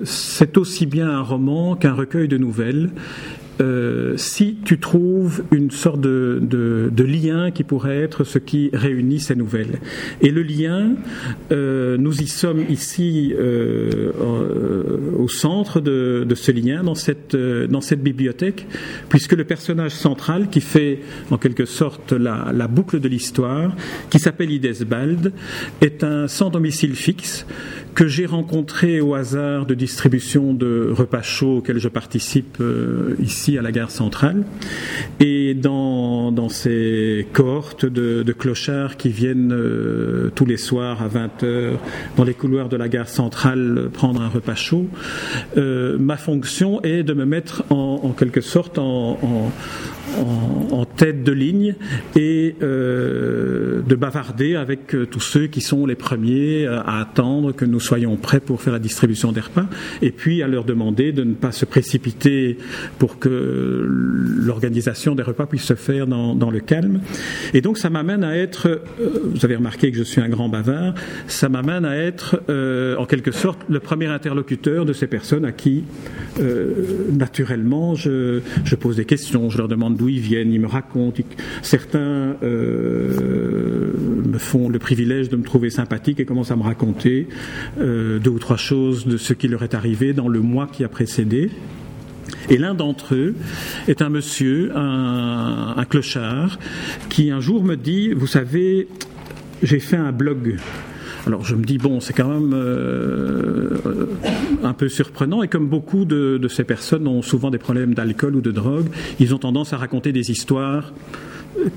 c'est 0.05 0.57
aussi 0.57 0.87
bien 0.87 1.11
un 1.11 1.23
roman 1.23 1.75
qu'un 1.75 1.95
recueil 1.95 2.29
de 2.29 2.39
nouvelles. 2.39 2.91
Euh, 3.61 4.17
si 4.17 4.57
tu 4.65 4.79
trouves 4.79 5.45
une 5.53 5.71
sorte 5.71 6.01
de, 6.01 6.91
lien 6.99 7.51
qui 7.51 7.65
pourrait 7.65 7.99
être 7.99 8.25
ce 8.25 8.39
qui 8.39 8.71
réunit 8.73 9.21
ces 9.21 9.35
nouvelles. 9.35 9.81
Et 10.23 10.31
le 10.31 10.43
lien, 10.43 10.95
euh, 11.51 11.97
nous 11.99 12.23
y 12.23 12.27
sommes 12.27 12.65
ici 12.69 13.35
euh, 13.39 14.13
au 15.19 15.29
centre 15.29 15.81
de, 15.81 16.27
ce 16.35 16.53
lien, 16.53 16.83
dans 16.83 16.95
cette, 16.95 18.03
bibliothèque, 18.03 18.67
puisque 19.09 19.33
le 19.33 19.45
personnage 19.45 19.93
central 19.93 20.49
qui 20.49 20.61
fait 20.61 21.01
en 21.31 21.37
quelque 21.37 21.67
sorte 21.67 22.13
la, 22.13 22.53
la 22.55 22.69
boucle 22.69 23.01
de 23.01 23.09
l'histoire, 23.09 23.75
qui 24.09 24.19
s'appelle 24.19 24.51
Idesbald, 24.51 25.33
est 25.81 26.05
un 26.05 26.29
sans 26.29 26.51
domicile 26.51 26.95
fixe 26.95 27.47
que 27.95 28.07
j'ai 28.07 28.27
rencontré 28.27 29.01
au 29.01 29.15
hasard 29.15 29.67
de 29.67 29.75
distribution 29.75 30.55
de 30.55 30.91
repas 30.91 31.23
chauds 31.23 31.59
auxquels 31.59 31.79
je 31.79 31.89
participe 31.89 32.59
euh, 32.61 33.17
ici 33.21 33.59
à 33.59 33.63
la 33.63 33.73
gare 33.73 33.91
centrale. 33.91 34.45
Et 35.19 35.55
dans, 35.55 36.33
dans 36.33 36.49
ces 36.49 37.27
cohortes 37.33 37.87
de, 37.87 38.33
clochards 38.33 38.97
qui 38.97 39.09
viennent 39.09 39.53
euh, 39.53 40.31
tous 40.35 40.47
les 40.47 40.57
soirs 40.57 41.03
à 41.03 41.09
20h 41.09 41.73
dans 42.17 42.25
les 42.25 42.35
couloirs 42.35 42.69
de 42.69 42.77
la 42.77 42.89
gare 42.89 43.09
centrale 43.09 43.91
prendre 43.93 44.21
un 44.23 44.29
repas 44.29 44.55
chaud, 44.55 44.87
euh, 45.57 45.99
ma 45.99 46.17
fonction 46.17 46.81
est 46.83 47.03
de 47.03 47.13
me 47.13 47.25
mettre 47.25 47.65
en, 47.71 48.15
quelque 48.17 48.41
sorte 48.41 48.79
en 48.79 49.19
en, 50.19 50.85
tête 50.85 51.23
de 51.23 51.33
ligne 51.33 51.75
et 52.17 52.57
euh, 52.63 53.81
de 53.81 53.95
bavarder 53.95 54.57
avec 54.57 54.95
euh, 54.95 55.07
tous 55.07 55.21
ceux 55.21 55.47
qui 55.47 55.61
sont 55.61 55.87
les 55.87 55.95
premiers 55.95 56.67
euh, 56.67 56.81
à 56.81 57.01
attendre 57.01 57.53
que 57.53 57.65
nous 57.65 57.81
soyons 57.81 58.17
prêts 58.17 58.41
pour 58.41 58.61
faire 58.61 58.73
la 58.73 58.79
distribution 58.79 59.33
des 59.33 59.41
repas 59.41 59.67
et 60.03 60.11
puis 60.11 60.43
à 60.43 60.49
leur 60.49 60.65
demander 60.65 61.13
de 61.13 61.23
ne 61.23 61.35
pas 61.35 61.53
se 61.53 61.65
précipiter 61.65 62.59
pour 62.99 63.19
que 63.19 63.87
l'organisation 63.87 65.15
des 65.15 65.23
repas 65.23 65.47
puisse 65.47 65.63
se 65.63 65.75
faire 65.75 66.07
dans, 66.07 66.51
le 66.51 66.61
calme. 66.61 67.01
Et 67.55 67.61
donc 67.61 67.79
ça 67.79 67.91
m'amène 67.91 68.25
à 68.25 68.37
être, 68.37 68.83
vous 68.99 69.45
avez 69.45 69.57
remarqué 69.57 69.91
que 69.91 69.97
je 69.97 70.03
suis 70.03 70.21
un 70.21 70.29
grand 70.29 70.49
bavard, 70.49 70.95
ça 71.29 71.49
m'amène 71.49 71.85
à 71.85 71.97
être 71.97 72.43
en 72.99 73.07
quelque 73.07 73.31
sorte 73.31 73.61
le 73.69 73.79
premier 73.81 74.07
interlocuteur 74.07 74.85
de 74.85 74.93
ces 74.93 75.07
personnes 75.07 75.45
à 75.45 75.53
qui 75.53 75.85
naturellement 77.13 77.95
je 77.95 78.41
pose 78.79 78.97
des 78.97 79.05
questions, 79.05 79.51
je 79.51 79.59
leur 79.59 79.69
demande 79.69 79.97
d'où 80.01 80.09
ils 80.09 80.21
viennent, 80.21 80.51
ils 80.51 80.61
me 80.61 80.67
racontent. 80.67 81.23
Certains 81.61 82.37
euh, 82.43 83.93
me 84.25 84.39
font 84.39 84.71
le 84.71 84.79
privilège 84.79 85.29
de 85.29 85.37
me 85.37 85.43
trouver 85.43 85.69
sympathique 85.69 86.21
et 86.21 86.25
commencent 86.25 86.51
à 86.51 86.57
me 86.57 86.63
raconter 86.63 87.29
euh, 87.79 88.19
deux 88.19 88.31
ou 88.31 88.39
trois 88.39 88.57
choses 88.57 89.07
de 89.07 89.19
ce 89.19 89.35
qui 89.35 89.47
leur 89.47 89.63
est 89.63 89.75
arrivé 89.75 90.15
dans 90.15 90.29
le 90.29 90.41
mois 90.41 90.67
qui 90.67 90.85
a 90.85 90.89
précédé. 90.89 91.51
Et 92.49 92.57
l'un 92.57 92.75
d'entre 92.75 93.15
eux 93.15 93.35
est 93.89 94.01
un 94.01 94.09
monsieur, 94.09 94.73
un, 94.75 95.75
un, 95.77 95.85
clochard, 95.85 96.59
qui 97.11 97.31
un 97.31 97.41
jour 97.41 97.63
me 97.63 97.77
dit, 97.77 98.15
vous 98.15 98.27
savez, 98.27 98.89
j'ai 99.63 99.81
fait 99.81 99.97
un 99.97 100.13
blog 100.13 100.57
alors 101.31 101.45
je 101.45 101.55
me 101.55 101.65
dis, 101.65 101.79
bon, 101.79 102.01
c'est 102.01 102.13
quand 102.13 102.29
même 102.29 102.53
euh, 102.55 103.79
un 104.65 104.73
peu 104.73 104.89
surprenant, 104.89 105.45
et 105.45 105.49
comme 105.49 105.69
beaucoup 105.69 106.05
de, 106.05 106.41
ces 106.49 106.65
personnes 106.65 107.07
ont 107.07 107.23
souvent 107.23 107.51
des 107.51 107.59
problèmes 107.59 107.95
d'alcool 107.95 108.35
ou 108.35 108.41
de 108.41 108.51
drogue, 108.51 108.89
ils 109.21 109.33
ont 109.33 109.39
tendance 109.39 109.73
à 109.73 109.77
raconter 109.77 110.11
des 110.13 110.33
histoires 110.33 110.93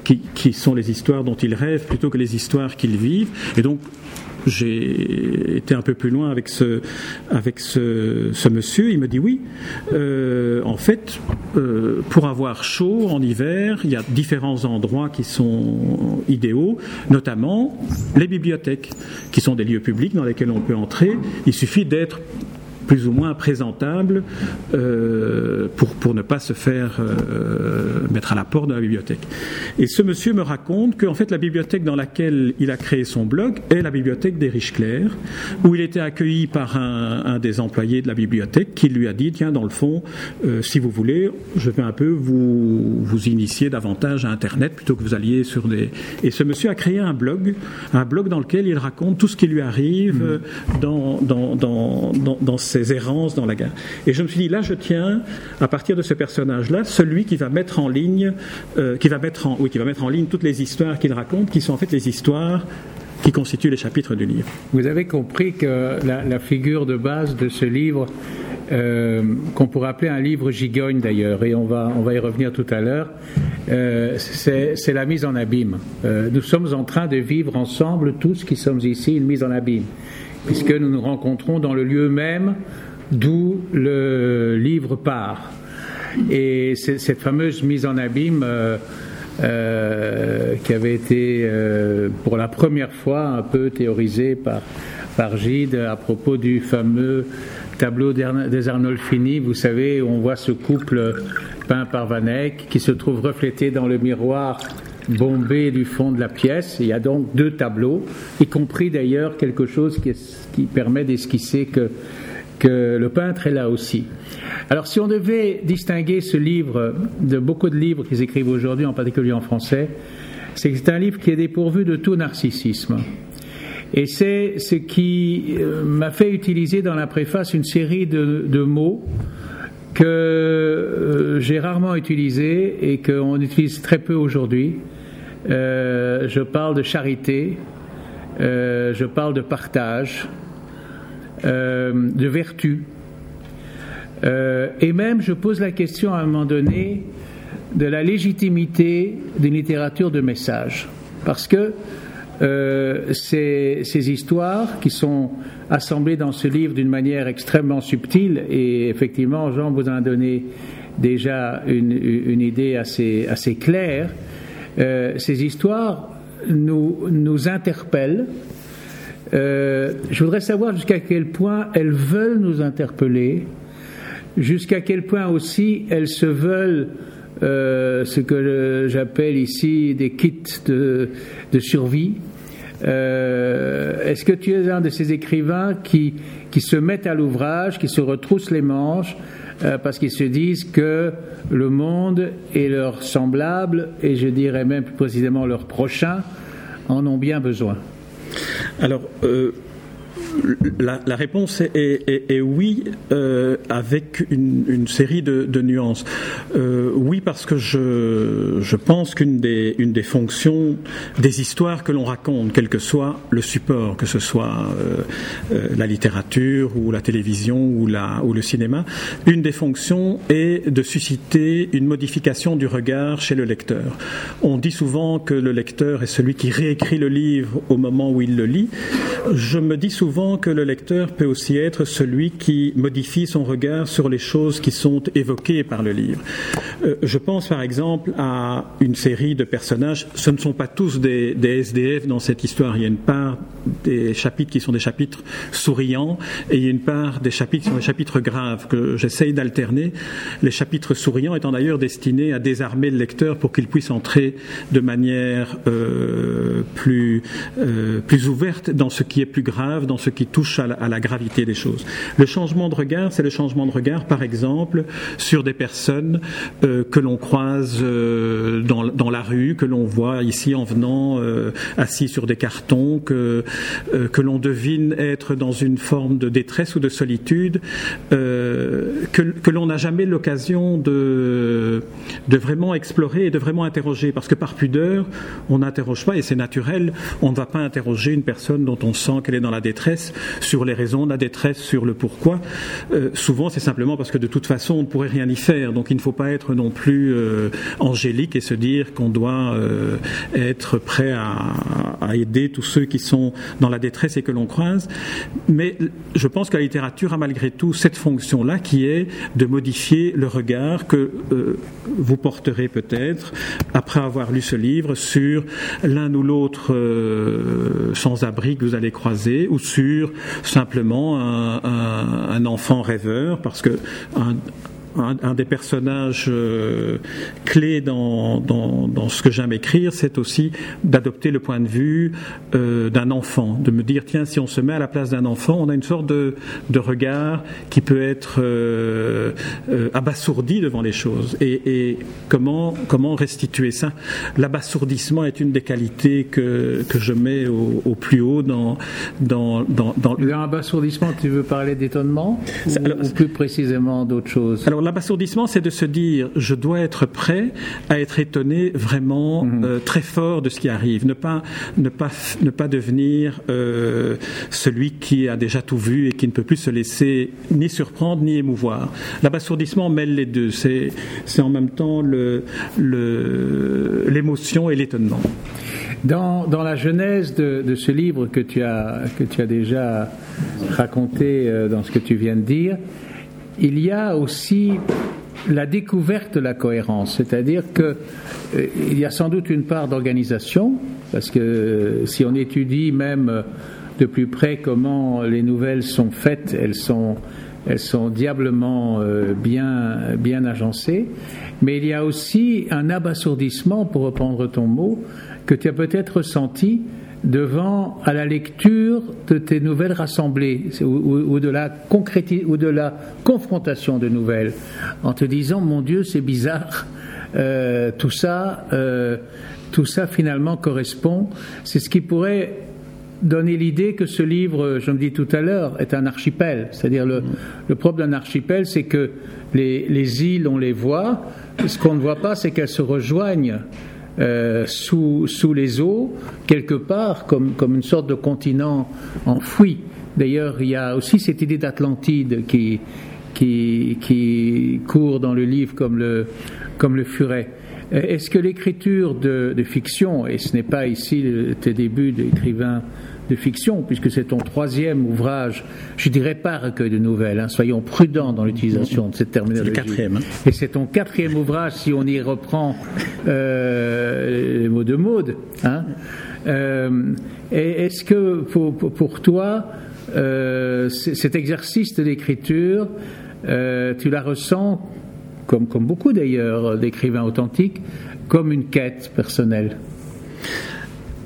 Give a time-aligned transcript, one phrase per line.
[0.03, 3.29] qui, qui, sont les histoires dont ils rêvent plutôt que les histoires qu'ils vivent.
[3.55, 3.79] Et donc,
[4.47, 6.81] j'ai été un peu plus loin avec ce,
[7.29, 8.91] avec ce, monsieur.
[8.91, 9.41] Il me dit oui.
[9.93, 11.19] Euh, en fait,
[11.55, 16.77] euh, pour avoir chaud en hiver, il y a différents endroits qui sont idéaux,
[17.09, 17.77] notamment
[18.15, 18.91] les bibliothèques,
[19.31, 21.17] qui sont des lieux publics dans lesquels on peut entrer.
[21.45, 22.19] Il suffit d'être
[22.87, 24.23] plus ou moins présentable
[24.73, 29.25] euh, pour, pour ne pas se faire euh, mettre à la porte de la bibliothèque.
[29.79, 33.25] Et ce monsieur me raconte qu'en fait la bibliothèque dans laquelle il a créé son
[33.25, 35.15] blog est la bibliothèque des Riches Clairs,
[35.63, 39.13] où il était accueilli par un, un, des employés de la bibliothèque qui lui a
[39.13, 40.03] dit tiens dans le fond
[40.45, 44.95] euh, si vous voulez je vais un peu vous vous initier davantage à Internet plutôt
[44.95, 45.89] que vous alliez sur des
[46.23, 47.55] et ce monsieur a créé un blog
[47.93, 50.79] un blog dans lequel il raconte tout ce qui lui arrive mmh.
[50.79, 53.72] dans, dans, dans, dans, dans ses errances dans la gare.
[54.08, 55.22] Et je me suis dit, là, je tiens,
[55.62, 58.34] à partir de ce personnage-là, celui qui va mettre en ligne,
[58.77, 61.50] euh, qui va mettre oui, qui va mettre en ligne toutes les histoires qu'il raconte,
[61.50, 62.65] qui sont en fait les histoires
[63.24, 64.50] qui constituent les chapitres du livre.
[64.74, 68.06] Vous avez compris que la, figure de base de ce livre,
[68.72, 69.24] euh,
[69.56, 72.65] qu'on pourrait appeler un livre gigogne d'ailleurs, et on va, on va y revenir tout
[72.70, 73.10] à l'heure,
[73.70, 75.77] euh, c'est la mise en abîme.
[76.03, 79.86] nous sommes en train de vivre ensemble, tous qui sommes ici, une mise en abîme
[80.45, 82.55] puisque nous nous rencontrons dans le lieu même
[83.12, 85.51] d'où le livre part.
[86.29, 88.45] Et cette fameuse mise en abîme
[89.39, 91.50] qui avait été
[92.23, 94.62] pour la première fois un peu théorisée par,
[95.17, 97.25] par Gide à propos du fameux
[97.77, 101.15] tableau des Arnolfini, vous savez, on voit ce couple
[101.67, 104.59] peint par Van Eyck qui se trouve reflété dans le miroir
[105.10, 106.77] bombé du fond de la pièce.
[106.79, 108.05] Il y a donc deux tableaux,
[108.39, 111.89] y compris d'ailleurs quelque chose qui, permet d'esquisser que,
[112.60, 114.05] que le peintre est là aussi.
[114.69, 118.93] Alors si on devait distinguer ce livre de beaucoup de livres qu'ils écrivent aujourd'hui, en
[118.93, 119.89] particulier en français,
[120.55, 122.98] c'est que c'est un livre qui est dépourvu de tout narcissisme.
[123.93, 129.03] Et c'est ce qui euh, m'a fait utiliser dans la préface une série de, mots
[129.93, 134.77] que euh, j'ai rarement utilisés et qu'on utilise très peu aujourd'hui.
[135.50, 137.57] Euh, je parle de charité,
[138.39, 140.27] je parle de partage,
[141.43, 142.83] de vertu.
[144.23, 147.03] et même, je pose la question à un moment donné
[147.75, 150.88] de la légitimité d'une littérature de message.
[151.25, 151.73] Parce que
[152.41, 155.31] euh, ces, histoires qui sont
[155.69, 160.43] assemblées dans ce livre d'une manière extrêmement subtile et effectivement Jean vous en a donné
[160.97, 164.09] déjà une, idée assez claire.
[164.80, 166.10] Euh, ces histoires
[166.48, 168.25] nous, nous interpellent.
[169.34, 173.48] Euh, je voudrais savoir jusqu'à quel point elles veulent nous interpeller,
[174.38, 176.89] jusqu'à quel point aussi elles se veulent
[177.42, 181.10] euh, ce que j'appelle ici des kits de,
[181.60, 182.13] survie.
[182.86, 186.13] Euh, est-ce que tu es un de ces écrivains qui,
[186.51, 189.15] qui se mettent à l'ouvrage, qui se retroussent les manches,
[189.63, 191.12] euh, parce qu'ils se disent que
[191.50, 196.22] le monde et leurs semblables, et je dirais même plus précisément leurs prochains,
[196.89, 197.77] en ont bien besoin.
[198.81, 199.01] Alors,
[200.79, 206.03] la, réponse est, oui, euh, avec une, série de, nuances.
[206.55, 210.75] Euh, oui, parce que je, je pense qu'une des, une des fonctions
[211.19, 214.67] des histoires que l'on raconte, quel que soit le support, que ce soit
[215.51, 218.85] euh, la littérature ou la télévision ou, la, ou le cinéma,
[219.25, 223.98] une des fonctions est de susciter une modification du regard chez le lecteur.
[224.41, 228.22] On dit souvent que le lecteur est celui qui réécrit le livre au moment où
[228.22, 228.69] il le lit.
[229.33, 233.88] Je me dis souvent que le lecteur peut aussi être celui qui modifie son regard
[233.88, 236.22] sur les choses qui sont évoquées par le livre.
[236.83, 241.00] Euh, je pense par exemple à une série de personnages, ce ne sont pas tous
[241.00, 243.38] des, SDF dans cette histoire, il y a une part
[243.83, 246.18] des chapitres qui sont des chapitres souriants
[246.50, 249.33] et il y a une part des chapitres qui sont des chapitres graves que j'essaye
[249.33, 249.94] d'alterner,
[250.42, 254.36] les chapitres souriants étant d'ailleurs destinés à désarmer le lecteur pour qu'il puisse entrer
[254.72, 257.24] de manière euh, plus,
[257.57, 260.99] euh, plus ouverte dans ce qui est plus grave, dans ce qui touche à la,
[260.99, 261.85] gravité des choses.
[262.17, 264.85] Le changement de regard, c'est le changement de regard, par exemple,
[265.17, 266.21] sur des personnes
[266.63, 271.51] euh, que l'on croise euh, dans, la rue, que l'on voit ici en venant euh,
[271.77, 273.43] assis sur des cartons, que,
[274.11, 277.59] que l'on devine être dans une forme de détresse ou de solitude,
[278.09, 281.83] que, que l'on n'a jamais l'occasion de,
[282.27, 284.11] de vraiment explorer et de vraiment interroger.
[284.11, 285.05] Parce que par pudeur,
[285.49, 288.93] on n'interroge pas, et c'est naturel, on ne va pas interroger une personne dont on
[288.93, 290.02] sent qu'elle est dans la détresse
[290.42, 292.42] sur les raisons de la détresse, sur le pourquoi.
[292.92, 295.74] Euh, souvent, c'est simplement parce que de toute façon, on ne pourrait rien y faire.
[295.74, 299.53] Donc, il ne faut pas être non plus euh, angélique et se dire qu'on doit
[299.53, 299.98] euh,
[300.33, 301.53] être prêt à,
[302.13, 304.87] aider tous ceux qui sont dans la détresse et que l'on croise.
[305.48, 305.77] Mais
[306.16, 310.27] je pense que la littérature a malgré tout cette fonction-là qui est de modifier le
[310.27, 311.11] regard que
[311.87, 313.33] vous porterez peut-être
[313.74, 315.44] après avoir lu ce livre sur
[315.83, 316.75] l'un ou l'autre
[317.94, 319.93] sans-abri que vous allez croiser ou sur
[320.44, 323.79] simplement un, enfant rêveur, parce que
[325.36, 326.98] des personnages euh,
[327.46, 330.51] clés dans, dans, ce que j'aime écrire, c'est aussi
[330.84, 332.12] d'adopter le point de vue
[332.56, 335.25] euh, d'un enfant, de me dire, tiens, si on se met à la place d'un
[335.25, 336.36] enfant, on a une sorte de,
[336.70, 339.32] de regard qui peut être euh,
[339.94, 341.38] abasourdi devant les choses.
[341.42, 341.98] Et,
[342.29, 343.92] comment, comment restituer ça?
[344.38, 348.77] L'abasourdissement est une des qualités que, que je mets au, plus haut dans...
[349.20, 350.16] dans, dans, dans...
[350.18, 352.40] L'abasourdissement, tu veux parler d'étonnement?
[352.68, 357.51] Ou, plus précisément d'autre chose l'abasourdissement, c'est de se dire, je dois être prêt
[357.89, 359.63] à être étonné vraiment mhm.
[359.63, 361.43] euh, très fort de ce qui arrive, ne pas
[361.77, 362.09] ne pas
[362.41, 364.15] ne pas devenir euh,
[364.50, 368.22] celui qui a déjà tout vu et qui ne peut plus se laisser ni surprendre
[368.24, 368.91] ni émouvoir.
[369.24, 370.51] L'abasourdissement mêle les deux.
[370.51, 370.89] C'est
[371.25, 372.43] c'est en même temps le
[374.07, 375.19] l'émotion et l'étonnement.
[376.03, 380.11] Dans, dans, la genèse de, de, ce livre que tu as, que tu as déjà
[380.69, 382.77] raconté euh, dans ce que tu viens de dire,
[383.59, 384.74] il y a aussi
[385.50, 387.98] la découverte de la cohérence, c'est-à-dire que
[388.55, 390.74] euh, il y a sans doute une part d'organisation,
[391.11, 393.44] parce que si on étudie même
[394.00, 397.18] de plus près comment les nouvelles sont faites, elles sont,
[398.09, 401.07] diablement euh, bien, bien agencées,
[401.61, 405.03] mais il y a aussi un abasourdissement, pour reprendre ton mot,
[405.46, 406.81] que tu as peut-être ressenti
[407.24, 411.70] devant à la lecture de tes nouvelles rassemblées ou, de la
[413.24, 414.53] confrontation de nouvelles
[415.03, 416.86] en te disant mon Dieu c'est bizarre
[417.36, 419.18] euh, tout ça euh,
[419.72, 421.29] tout ça finalement correspond
[421.64, 422.64] c'est ce qui pourrait
[423.22, 426.68] donner l'idée que ce livre, je me dis tout à l'heure, est un archipel.
[426.72, 427.24] C'est-à-dire le,
[427.70, 429.12] le problème d'un archipel, c'est que
[429.53, 431.22] les, les, îles, on les voit.
[431.66, 433.59] Ce qu'on ne voit pas, c'est qu'elles se rejoignent
[434.19, 436.13] euh, sous, sous, les eaux,
[436.45, 438.87] quelque part, comme, comme, une sorte de continent
[439.25, 439.79] enfoui.
[440.15, 442.79] D'ailleurs, il y a aussi cette idée d'Atlantide qui,
[443.33, 446.27] qui, qui, court dans le livre comme le,
[446.77, 447.49] comme le furet.
[447.91, 451.23] Est-ce que l'écriture de, de, fiction, et ce n'est pas ici
[451.61, 452.83] tes débuts d'écrivain de
[453.35, 455.63] fiction, puisque c'est ton troisième ouvrage,
[455.98, 459.69] je dirais pas recueil de nouvelles, hein, soyons prudents dans l'utilisation de cette terminologie.
[459.69, 460.17] le quatrième.
[460.17, 460.22] Hein.
[460.46, 462.75] Et c'est ton quatrième ouvrage, si on y reprend
[463.27, 465.35] euh, les mots de Maude.
[465.63, 465.85] Hein.
[466.48, 467.13] Euh,
[467.51, 469.65] Est-ce que pour, pour toi,
[470.15, 472.87] euh, cet exercice de l'écriture,
[473.46, 474.81] tu la ressens,
[475.48, 477.81] comme, comme beaucoup d'ailleurs d'écrivains authentiques,
[478.27, 479.77] comme une quête personnelle?